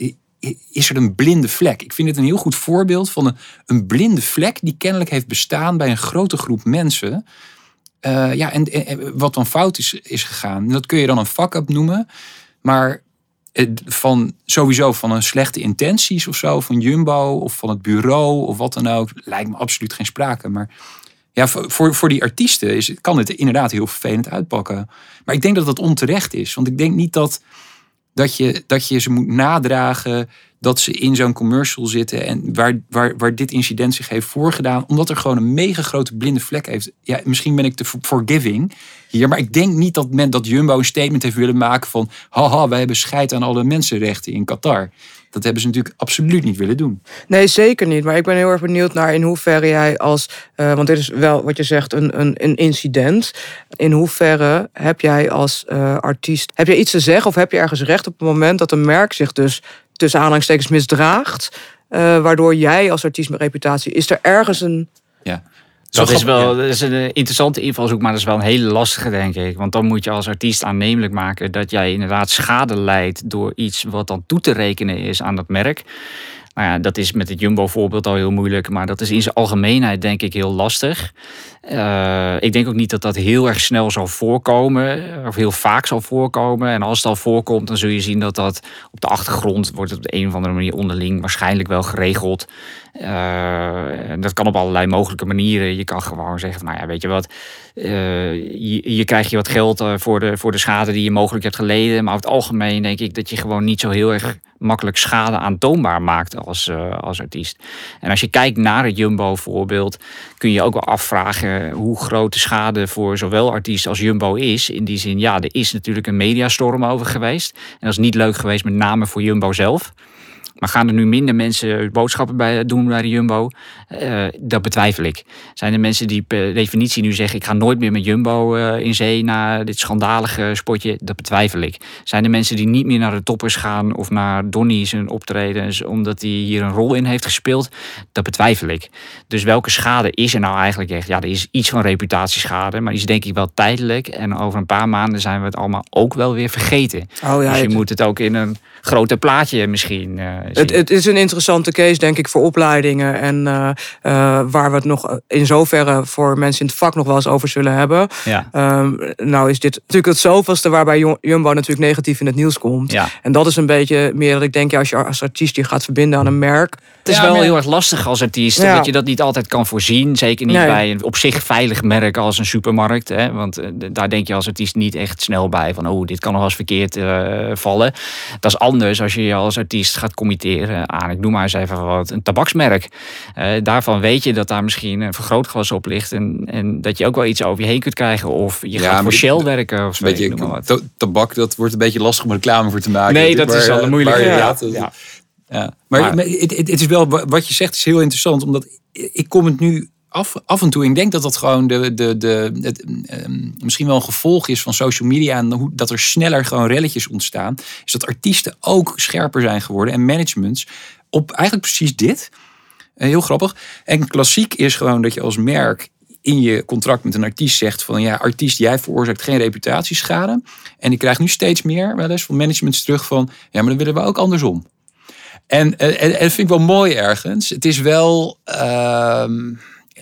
is 0.73 0.91
er 0.91 0.97
een 0.97 1.15
blinde 1.15 1.49
vlek. 1.49 1.83
Ik 1.83 1.93
vind 1.93 2.09
het 2.09 2.17
een 2.17 2.25
heel 2.25 2.37
goed 2.37 2.55
voorbeeld 2.55 3.11
van 3.11 3.27
een, 3.27 3.37
een 3.67 3.87
blinde 3.87 4.23
vlek... 4.23 4.59
die 4.63 4.75
kennelijk 4.79 5.11
heeft 5.11 5.27
bestaan 5.27 5.77
bij 5.77 5.91
een 5.91 5.97
grote 5.97 6.37
groep 6.37 6.65
mensen... 6.65 7.27
Uh, 8.01 8.35
ja, 8.35 8.53
en, 8.53 8.65
en, 8.65 9.19
wat 9.19 9.35
dan 9.35 9.47
fout 9.47 9.79
is, 9.79 9.95
is 9.95 10.25
gegaan. 10.25 10.69
Dat 10.69 10.87
kun 10.87 10.99
je 10.99 11.07
dan 11.07 11.19
een 11.19 11.27
fuck-up 11.27 11.69
noemen. 11.69 12.09
Maar 12.61 13.03
van 13.85 14.33
sowieso 14.45 14.93
van 14.93 15.11
een 15.11 15.23
slechte 15.23 15.61
intenties 15.61 16.27
of 16.27 16.37
zo, 16.37 16.61
van 16.61 16.81
Jumbo 16.81 17.39
of 17.39 17.57
van 17.57 17.69
het 17.69 17.83
bureau 17.83 18.47
of 18.47 18.57
wat 18.57 18.73
dan 18.73 18.87
ook, 18.87 19.11
lijkt 19.15 19.51
me 19.51 19.57
absoluut 19.57 19.93
geen 19.93 20.07
sprake. 20.07 20.49
Maar 20.49 20.69
ja, 21.33 21.47
voor, 21.49 21.95
voor 21.95 22.09
die 22.09 22.23
artiesten 22.23 22.77
is, 22.77 22.95
kan 23.01 23.19
het 23.19 23.31
inderdaad 23.31 23.71
heel 23.71 23.87
vervelend 23.87 24.29
uitpakken. 24.29 24.89
Maar 25.25 25.35
ik 25.35 25.43
denk 25.43 25.55
dat 25.55 25.67
dat 25.67 25.79
onterecht 25.79 26.35
is. 26.35 26.55
Want 26.55 26.67
ik 26.67 26.79
denk 26.79 26.95
niet 26.95 27.13
dat, 27.13 27.43
dat, 28.15 28.37
je, 28.37 28.65
dat 28.67 28.89
je 28.89 28.99
ze 28.99 29.11
moet 29.11 29.27
nadragen 29.27 30.29
dat 30.61 30.81
ze 30.81 30.93
in 30.93 31.17
zo'n 31.17 31.33
commercial 31.33 31.87
zitten 31.87 32.27
en 32.27 32.55
waar, 32.55 32.81
waar, 32.89 33.17
waar 33.17 33.35
dit 33.35 33.53
incident 33.53 33.95
zich 33.95 34.09
heeft 34.09 34.27
voorgedaan, 34.27 34.85
omdat 34.87 35.11
er 35.11 35.17
gewoon 35.17 35.37
een 35.37 35.55
mega 35.55 35.83
grote 35.83 36.17
blinde 36.17 36.41
vlek 36.41 36.67
heeft. 36.67 36.91
Ja, 37.03 37.21
misschien 37.25 37.57
ben 37.57 37.65
ik 37.65 37.75
te 37.75 37.85
forgiving 37.85 38.73
hier, 39.09 39.29
maar 39.29 39.39
ik 39.39 39.53
denk 39.53 39.75
niet 39.75 39.95
dat 39.95 40.11
men 40.11 40.31
dat 40.31 40.47
Jumbo 40.47 40.79
een 40.79 40.85
statement 40.85 41.23
heeft 41.23 41.37
willen 41.37 41.57
maken 41.57 41.91
van 41.91 42.11
haha, 42.31 42.69
wij 42.69 42.79
hebben 42.79 42.97
scheid 42.97 43.33
aan 43.33 43.43
alle 43.43 43.65
mensenrechten 43.65 44.33
in 44.33 44.45
Qatar. 44.45 44.91
Dat 45.31 45.45
hebben 45.45 45.63
ze 45.63 45.69
natuurlijk 45.69 45.95
absoluut 45.97 46.45
niet 46.45 46.57
willen 46.57 46.77
doen. 46.77 47.03
Nee, 47.27 47.47
zeker 47.47 47.87
niet. 47.87 48.05
Maar 48.05 48.17
ik 48.17 48.25
ben 48.25 48.37
heel 48.37 48.49
erg 48.49 48.61
benieuwd 48.61 48.95
naar 48.95 49.15
in 49.15 49.23
hoeverre 49.23 49.69
jij 49.69 49.99
als. 49.99 50.29
Uh, 50.57 50.75
want 50.75 50.87
dit 50.87 50.99
is 50.99 51.09
wel 51.09 51.45
wat 51.45 51.57
je 51.57 51.63
zegt, 51.63 51.93
een, 51.93 52.21
een, 52.21 52.45
een 52.45 52.55
incident. 52.55 53.33
In 53.77 53.93
hoeverre 53.93 54.69
heb 54.73 55.01
jij 55.01 55.31
als 55.31 55.65
uh, 55.69 55.97
artiest. 55.97 56.53
Heb 56.55 56.67
je 56.67 56.79
iets 56.79 56.91
te 56.91 57.01
zeggen 57.01 57.27
of 57.27 57.35
heb 57.35 57.53
je 57.53 57.59
ergens 57.59 57.83
recht 57.83 58.07
op 58.07 58.19
het 58.19 58.29
moment 58.29 58.59
dat 58.59 58.73
een 58.73 58.85
merk 58.85 59.13
zich 59.13 59.33
dus 59.33 59.63
tussen 59.99 60.21
aanhalingstekens 60.21 60.69
misdraagt. 60.69 61.59
Uh, 61.91 62.21
waardoor 62.21 62.55
jij 62.55 62.91
als 62.91 63.05
artiest 63.05 63.31
met 63.31 63.41
reputatie. 63.41 63.93
Is 63.93 64.11
er 64.11 64.19
ergens 64.23 64.61
een. 64.61 64.89
Ja. 65.23 65.43
Dat 65.91 66.11
is 66.11 66.23
wel 66.23 66.57
dat 66.57 66.65
is 66.65 66.81
een 66.81 67.13
interessante 67.13 67.61
invalshoek, 67.61 68.01
maar 68.01 68.11
dat 68.11 68.21
is 68.21 68.27
wel 68.27 68.35
een 68.35 68.41
hele 68.41 68.73
lastige, 68.73 69.11
denk 69.11 69.35
ik. 69.35 69.57
Want 69.57 69.73
dan 69.73 69.87
moet 69.87 70.05
je 70.05 70.11
als 70.11 70.29
artiest 70.29 70.65
aannemelijk 70.65 71.13
maken 71.13 71.53
dat 71.53 71.71
jij 71.71 71.93
inderdaad 71.93 72.31
schade 72.31 72.77
leidt 72.77 73.31
door 73.31 73.53
iets 73.55 73.85
wat 73.89 74.07
dan 74.07 74.25
toe 74.27 74.41
te 74.41 74.53
rekenen 74.53 74.97
is 74.97 75.23
aan 75.23 75.37
dat 75.37 75.49
merk. 75.49 75.85
Nou 76.59 76.71
ja, 76.71 76.79
dat 76.79 76.99
is 76.99 77.13
met 77.13 77.29
het 77.29 77.41
Jumbo-voorbeeld 77.41 78.07
al 78.07 78.15
heel 78.15 78.31
moeilijk, 78.31 78.69
maar 78.71 78.87
dat 78.87 79.01
is 79.01 79.11
in 79.11 79.23
zijn 79.23 79.35
algemeenheid 79.35 80.03
denk 80.03 80.23
ik 80.23 80.33
heel 80.33 80.53
lastig. 80.53 81.13
Uh, 81.71 82.37
ik 82.41 82.53
denk 82.53 82.69
ook 82.69 82.75
niet 82.75 82.91
dat 82.91 83.03
dat 83.03 83.17
heel 83.17 83.49
erg 83.49 83.61
snel 83.61 83.91
zal 83.91 84.07
voorkomen, 84.07 85.03
of 85.27 85.35
heel 85.35 85.51
vaak 85.51 85.87
zal 85.87 86.01
voorkomen. 86.01 86.69
En 86.69 86.83
als 86.83 86.99
het 86.99 87.07
al 87.07 87.17
voorkomt, 87.17 87.67
dan 87.67 87.77
zul 87.77 87.89
je 87.89 88.01
zien 88.01 88.21
dat 88.21 88.35
dat 88.35 88.61
op 88.91 89.01
de 89.01 89.07
achtergrond 89.07 89.71
wordt 89.75 89.93
op 89.93 90.03
de 90.03 90.15
een 90.15 90.29
of 90.29 90.35
andere 90.35 90.55
manier 90.55 90.75
onderling 90.75 91.21
waarschijnlijk 91.21 91.69
wel 91.69 91.83
geregeld. 91.83 92.47
Uh, 93.01 93.83
dat 94.21 94.33
kan 94.33 94.47
op 94.47 94.57
allerlei 94.57 94.87
mogelijke 94.87 95.27
manieren. 95.27 95.77
Je 95.77 95.85
kan 95.85 96.03
gewoon 96.03 96.39
zeggen 96.39 96.61
van, 96.61 96.69
nou 96.69 96.81
ja, 96.81 96.87
weet 96.87 97.03
je 97.03 97.09
wat, 97.09 97.33
uh, 97.85 98.35
je, 98.97 99.05
krijgt 99.05 99.31
je 99.31 99.37
wat 99.37 99.49
geld 99.49 99.85
voor 99.97 100.21
de, 100.21 100.37
voor 100.37 100.53
de 100.53 100.59
schade 100.59 100.93
die 100.93 101.03
je 101.03 101.11
mogelijk 101.11 101.45
hebt 101.45 101.57
geleden. 101.57 102.05
Maar 102.05 102.15
over 102.15 102.27
het 102.27 102.35
algemeen 102.35 102.83
denk 102.83 103.01
ik 103.01 103.15
dat 103.15 103.31
je 103.31 103.37
gewoon 103.37 103.65
niet 103.65 103.81
zo 103.81 103.91
heel 103.91 104.13
erg 104.13 104.39
makkelijk 104.59 104.97
schade 104.97 105.39
aantoonbaar 105.39 106.03
maakt 106.03 106.37
als, 106.37 106.71
als 107.01 107.21
artiest. 107.21 107.59
En 108.01 108.11
als 108.11 108.21
je 108.21 108.29
kijkt 108.29 108.57
naar 108.57 108.85
het 108.85 108.97
Jumbo-voorbeeld, 108.97 109.99
kun 110.39 110.53
je 110.53 110.63
ook 110.63 110.73
wel 110.73 110.85
afvragen 110.85 111.71
hoe 111.71 112.01
groot 112.01 112.33
de 112.33 112.39
schade 112.39 112.87
voor 112.87 113.19
zowel 113.19 113.51
artiest 113.53 113.87
als 113.87 113.99
Jumbo 113.99 114.35
is. 114.35 114.71
In 114.71 114.85
die 114.85 114.99
zin, 114.99 115.19
ja, 115.19 115.41
er 115.41 115.55
is 115.55 115.73
natuurlijk 115.73 116.07
een 116.07 116.17
mediastorm 116.17 116.85
over 116.85 117.07
geweest. 117.07 117.53
En 117.55 117.79
dat 117.81 117.91
is 117.91 117.99
niet 117.99 118.15
leuk 118.15 118.37
geweest, 118.37 118.65
met 118.65 118.75
name 118.75 119.07
voor 119.07 119.23
Jumbo 119.23 119.53
zelf. 119.53 119.93
Maar 120.59 120.69
gaan 120.69 120.89
er 120.89 120.95
nu 120.95 121.07
minder 121.07 121.35
mensen 121.35 121.93
boodschappen 121.93 122.37
bij 122.37 122.65
doen 122.65 122.87
bij 122.87 123.03
de 123.03 123.09
Jumbo? 123.09 123.49
Uh, 124.03 124.25
dat 124.39 124.63
betwijfel 124.63 125.05
ik. 125.05 125.25
Zijn 125.55 125.73
er 125.73 125.81
mensen 125.81 126.07
die 126.07 126.23
per 126.23 126.55
definitie 126.55 127.03
nu 127.03 127.13
zeggen: 127.13 127.37
ik 127.37 127.45
ga 127.45 127.53
nooit 127.53 127.79
meer 127.79 127.93
met 127.93 128.05
Jumbo 128.05 128.57
uh, 128.57 128.79
in 128.79 128.95
zee 128.95 129.25
na 129.25 129.65
dit 129.65 129.79
schandalige 129.79 130.51
spotje? 130.55 130.99
Dat 131.03 131.17
betwijfel 131.17 131.61
ik. 131.61 131.77
Zijn 132.05 132.25
er 132.25 132.31
mensen 132.31 132.57
die 132.57 132.69
niet 132.69 132.87
meer 132.87 132.99
naar 132.99 133.11
de 133.11 133.23
toppers 133.23 133.57
gaan 133.57 133.97
of 133.97 134.11
naar 134.11 134.51
Donny 134.51 134.85
zijn 134.85 135.09
optredens 135.09 135.85
omdat 135.85 136.21
hij 136.21 136.31
hier 136.31 136.63
een 136.63 136.73
rol 136.73 136.95
in 136.95 137.05
heeft 137.05 137.25
gespeeld? 137.25 137.69
Dat 138.13 138.25
betwijfel 138.25 138.69
ik. 138.69 138.89
Dus 139.27 139.43
welke 139.43 139.71
schade 139.71 140.11
is 140.11 140.35
er 140.35 140.41
nou 140.41 140.59
eigenlijk 140.59 140.91
echt? 140.91 141.09
Ja, 141.09 141.21
er 141.21 141.29
is 141.29 141.49
iets 141.51 141.69
van 141.69 141.81
reputatieschade, 141.81 142.81
maar 142.81 142.93
die 142.93 143.01
is 143.01 143.07
denk 143.07 143.25
ik 143.25 143.35
wel 143.35 143.51
tijdelijk. 143.55 144.09
En 144.09 144.37
over 144.37 144.59
een 144.59 144.67
paar 144.67 144.89
maanden 144.89 145.21
zijn 145.21 145.41
we 145.41 145.45
het 145.45 145.57
allemaal 145.57 145.85
ook 145.91 146.15
wel 146.15 146.35
weer 146.35 146.49
vergeten. 146.49 147.09
Oh, 147.25 147.43
ja, 147.43 147.53
dus 147.53 147.61
je 147.61 147.69
moet 147.69 147.89
het 147.89 148.03
ook 148.03 148.19
in 148.19 148.35
een 148.35 148.57
groter 148.89 149.17
plaatje 149.17 149.67
misschien. 149.67 150.19
Uh, 150.19 150.25
het, 150.53 150.71
het, 150.71 150.91
is 150.91 151.07
een 151.07 151.17
interessante 151.17 151.73
case, 151.73 151.99
denk 151.99 152.19
ik, 152.19 152.29
voor 152.29 152.43
opleidingen. 152.43 153.21
En 153.21 153.47
uh, 153.47 153.71
uh, 154.03 154.41
waar 154.47 154.71
we 154.71 154.77
het 154.77 154.85
nog 154.85 155.19
in 155.27 155.47
zoverre 155.47 156.07
voor 156.07 156.39
mensen 156.39 156.61
in 156.61 156.67
het 156.67 156.77
vak 156.77 156.95
nog 156.95 157.07
wel 157.07 157.15
eens 157.15 157.27
over 157.27 157.49
zullen 157.49 157.73
hebben. 157.73 158.09
Ja. 158.25 158.49
Um, 158.81 158.99
nou 159.17 159.51
is 159.51 159.59
dit 159.59 159.75
natuurlijk 159.75 160.07
het 160.07 160.19
zoveelste 160.19 160.69
waarbij 160.69 160.99
Jumbo 161.21 161.53
natuurlijk 161.53 161.89
negatief 161.89 162.21
in 162.21 162.27
het 162.27 162.35
nieuws 162.35 162.59
komt. 162.59 162.93
Ja. 162.93 163.09
En 163.23 163.33
dat 163.33 163.47
is 163.47 163.57
een 163.57 163.67
beetje 163.67 164.13
meer 164.15 164.33
dat 164.33 164.43
ik 164.43 164.53
denk, 164.53 164.71
ja, 164.71 164.79
als 164.79 164.89
je 164.89 165.05
als 165.05 165.23
artiest 165.23 165.57
je 165.57 165.65
gaat 165.65 165.85
verbinden 165.85 166.19
aan 166.19 166.27
een 166.27 166.39
merk. 166.39 166.75
Het 166.99 167.17
is 167.17 167.21
wel 167.21 167.43
heel 167.43 167.57
erg 167.57 167.67
lastig 167.67 168.07
als 168.07 168.23
artiest, 168.23 168.63
ja. 168.63 168.77
dat 168.77 168.87
je 168.87 168.93
dat 168.93 169.05
niet 169.05 169.21
altijd 169.21 169.47
kan 169.47 169.67
voorzien. 169.67 170.17
Zeker 170.17 170.47
niet 170.47 170.57
nee. 170.57 170.67
bij 170.67 170.91
een 170.91 171.05
op 171.05 171.17
zich 171.17 171.43
veilig 171.43 171.83
merk 171.83 172.17
als 172.17 172.39
een 172.39 172.47
supermarkt. 172.47 173.09
Hè? 173.09 173.33
Want 173.33 173.61
daar 173.93 174.09
denk 174.09 174.27
je 174.27 174.35
als 174.35 174.47
artiest 174.47 174.75
niet 174.75 174.95
echt 174.95 175.23
snel 175.23 175.49
bij 175.49 175.75
van, 175.75 175.87
oh, 175.87 176.07
dit 176.07 176.21
kan 176.21 176.33
nog 176.33 176.41
wel 176.41 176.49
eens 176.49 176.59
verkeerd 176.59 176.97
uh, 176.97 177.51
vallen. 177.55 177.93
Dat 178.41 178.51
is 178.51 178.59
anders 178.59 178.78
als 178.83 179.15
je 179.15 179.23
je 179.23 179.35
als 179.35 179.59
artiest 179.59 179.97
gaat 179.97 180.15
committeren 180.15 180.91
aan, 180.93 181.11
ik 181.11 181.19
noem 181.19 181.33
maar 181.33 181.43
eens 181.43 181.53
even 181.53 181.85
wat, 181.85 182.11
een 182.11 182.23
tabaksmerk. 182.23 182.89
Uh, 183.39 183.51
daarvan 183.63 184.01
weet 184.01 184.25
je 184.25 184.33
dat 184.33 184.49
daar 184.49 184.65
misschien 184.65 185.01
een 185.01 185.15
vergrootglas 185.15 185.71
op 185.71 185.87
ligt 185.87 186.13
en, 186.13 186.43
en 186.47 186.81
dat 186.81 186.99
je 186.99 187.07
ook 187.07 187.15
wel 187.15 187.25
iets 187.25 187.43
over 187.43 187.65
je 187.65 187.69
heen 187.69 187.81
kunt 187.81 187.95
krijgen. 187.95 188.29
Of 188.29 188.61
je 188.63 188.71
ja, 188.71 188.91
gaat 188.91 189.03
voor 189.03 189.13
Shell 189.13 189.43
werken 189.43 189.87
of 189.87 189.97
zo. 189.97 190.05
Beetje, 190.05 190.35
wat. 190.37 190.83
Tabak, 190.97 191.35
dat 191.35 191.57
wordt 191.57 191.73
een 191.73 191.79
beetje 191.79 192.01
lastig 192.01 192.25
om 192.25 192.33
reclame 192.33 192.71
voor 192.71 192.81
te 192.81 192.91
maken. 192.91 193.15
Nee, 193.15 193.37
dat 193.37 193.55
is 193.55 193.69
al 193.69 193.83
een 193.83 193.91
moeilijke. 193.91 194.23
Ja, 194.23 194.57
ja. 195.49 195.73
Maar 195.87 196.17
het, 196.17 196.57
het, 196.57 196.69
is 196.69 196.87
wel, 196.87 197.09
wat 197.09 197.49
je 197.49 197.55
zegt 197.55 197.75
is 197.75 197.85
heel 197.85 198.01
interessant, 198.01 198.43
omdat 198.43 198.67
ik 198.93 199.29
kom 199.29 199.45
het 199.45 199.61
nu 199.61 199.91
af, 200.09 200.35
af 200.45 200.63
en 200.63 200.71
toe, 200.71 200.85
ik 200.85 200.95
denk 200.95 201.13
dat 201.13 201.23
dat 201.23 201.37
gewoon 201.37 201.67
de, 201.67 201.95
de, 201.95 202.17
de, 202.17 202.59
het, 202.61 202.85
ehm, 203.07 203.51
misschien 203.59 203.87
wel 203.87 203.97
een 203.97 204.03
gevolg 204.03 204.49
is 204.49 204.63
van 204.63 204.75
social 204.75 205.09
media 205.09 205.37
en 205.37 205.53
hoe, 205.53 205.71
dat 205.73 205.91
er 205.91 205.99
sneller 205.99 206.45
gewoon 206.45 206.67
relletjes 206.67 207.09
ontstaan, 207.09 207.55
is 207.85 207.93
dat 207.93 208.07
artiesten 208.07 208.57
ook 208.61 208.93
scherper 208.97 209.41
zijn 209.41 209.63
geworden 209.63 209.95
en 209.95 210.05
managements 210.05 210.67
op 211.11 211.31
eigenlijk 211.31 211.67
precies 211.67 211.97
dit. 211.97 212.31
Eh, 212.95 213.09
Heel 213.09 213.21
grappig. 213.21 213.57
En 213.85 214.07
klassiek 214.07 214.55
is 214.55 214.77
gewoon 214.77 215.03
dat 215.03 215.15
je 215.15 215.21
als 215.21 215.37
merk 215.37 215.89
in 216.21 216.41
je 216.41 216.65
contract 216.65 217.05
met 217.05 217.15
een 217.15 217.25
artiest 217.25 217.57
zegt 217.57 217.85
van 217.85 218.03
ja, 218.03 218.15
artiest, 218.15 218.59
jij 218.59 218.79
veroorzaakt 218.79 219.23
geen 219.23 219.39
reputatieschade. 219.39 220.43
En 220.79 220.93
ik 220.93 220.99
krijg 220.99 221.19
nu 221.19 221.29
steeds 221.29 221.63
meer 221.63 221.97
wel 221.97 222.11
eens 222.11 222.25
van 222.25 222.37
managements 222.37 222.85
terug 222.85 223.07
van 223.07 223.31
ja, 223.51 223.61
maar 223.61 223.69
dan 223.69 223.79
willen 223.79 223.95
we 223.95 224.09
ook 224.09 224.19
andersom. 224.19 224.67
En, 225.47 225.79
en, 225.79 225.99
en 225.99 226.11
dat 226.11 226.19
vind 226.19 226.39
ik 226.39 226.49
wel 226.49 226.59
mooi 226.59 226.93
ergens. 226.95 227.49
Het 227.49 227.65
is 227.65 227.81
wel 227.81 228.39
ehm, 228.45 229.53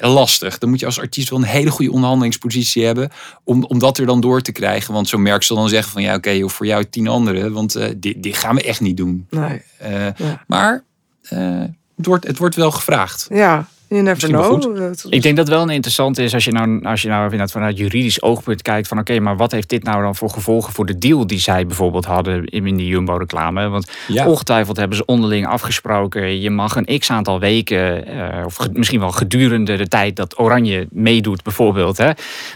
lastig. 0.00 0.58
Dan 0.58 0.68
moet 0.68 0.80
je 0.80 0.86
als 0.86 1.00
artiest 1.00 1.30
wel 1.30 1.38
een 1.38 1.44
hele 1.44 1.70
goede 1.70 1.92
onderhandelingspositie 1.92 2.84
hebben. 2.84 3.10
Om, 3.44 3.64
om 3.64 3.78
dat 3.78 3.98
er 3.98 4.06
dan 4.06 4.20
door 4.20 4.40
te 4.40 4.52
krijgen. 4.52 4.94
Want 4.94 5.08
zo'n 5.08 5.22
merk 5.22 5.42
zal 5.42 5.56
dan 5.56 5.68
zeggen 5.68 5.92
van 5.92 6.02
ja, 6.02 6.14
oké, 6.14 6.30
joh, 6.30 6.50
voor 6.50 6.66
jou 6.66 6.84
tien 6.84 7.08
anderen. 7.08 7.52
Want 7.52 7.74
eh, 7.74 7.90
dit, 7.96 8.22
dit 8.22 8.36
gaan 8.36 8.54
we 8.54 8.62
echt 8.62 8.80
niet 8.80 8.96
doen. 8.96 9.26
Nee. 9.30 9.62
Eh, 9.78 10.04
Ja. 10.16 10.44
Maar 10.46 10.84
eh, 11.22 11.62
het, 11.96 12.06
wordt, 12.06 12.26
het 12.26 12.38
wordt 12.38 12.54
wel 12.54 12.70
gevraagd. 12.70 13.26
Ja, 13.30 13.68
you 13.88 14.02
never 14.02 14.28
know. 14.28 14.62
Ik 15.08 15.22
denk 15.22 15.36
dat 15.36 15.48
wel 15.48 15.62
een 15.62 15.70
interessant 15.70 16.18
is 16.18 16.34
als 16.34 16.44
je 16.44 16.52
nou, 16.52 16.84
als 16.84 17.02
je 17.02 17.08
nou 17.08 17.48
vanuit 17.50 17.78
juridisch 17.78 18.22
oogpunt 18.22 18.62
kijkt 18.62 18.88
van 18.88 18.98
oké, 18.98 19.20
maar 19.20 19.36
wat 19.36 19.52
heeft 19.52 19.68
dit 19.68 19.82
nou 19.82 20.02
dan 20.02 20.16
voor 20.16 20.30
gevolgen 20.30 20.72
voor 20.72 20.86
de 20.86 20.98
deal 20.98 21.26
die 21.26 21.38
zij 21.38 21.66
bijvoorbeeld 21.66 22.04
hadden 22.04 22.44
in 22.44 22.76
die 22.76 22.86
Jumbo-reclame? 22.86 23.68
Want 23.68 23.90
Ja. 24.08 24.26
ongetwijfeld 24.26 24.76
hebben 24.76 24.96
ze 24.96 25.04
onderling 25.04 25.46
afgesproken, 25.46 26.40
je 26.40 26.50
mag 26.50 26.76
een 26.76 26.98
x 26.98 27.10
aantal 27.10 27.40
weken, 27.40 28.06
eh, 28.06 28.44
of 28.46 28.54
ge- 28.54 28.70
misschien 28.72 29.00
wel 29.00 29.10
gedurende 29.12 29.76
de 29.76 29.88
tijd 29.88 30.16
dat 30.16 30.38
Oranje 30.38 30.86
meedoet 30.90 31.42
bijvoorbeeld, 31.42 31.96
hè, 31.96 32.10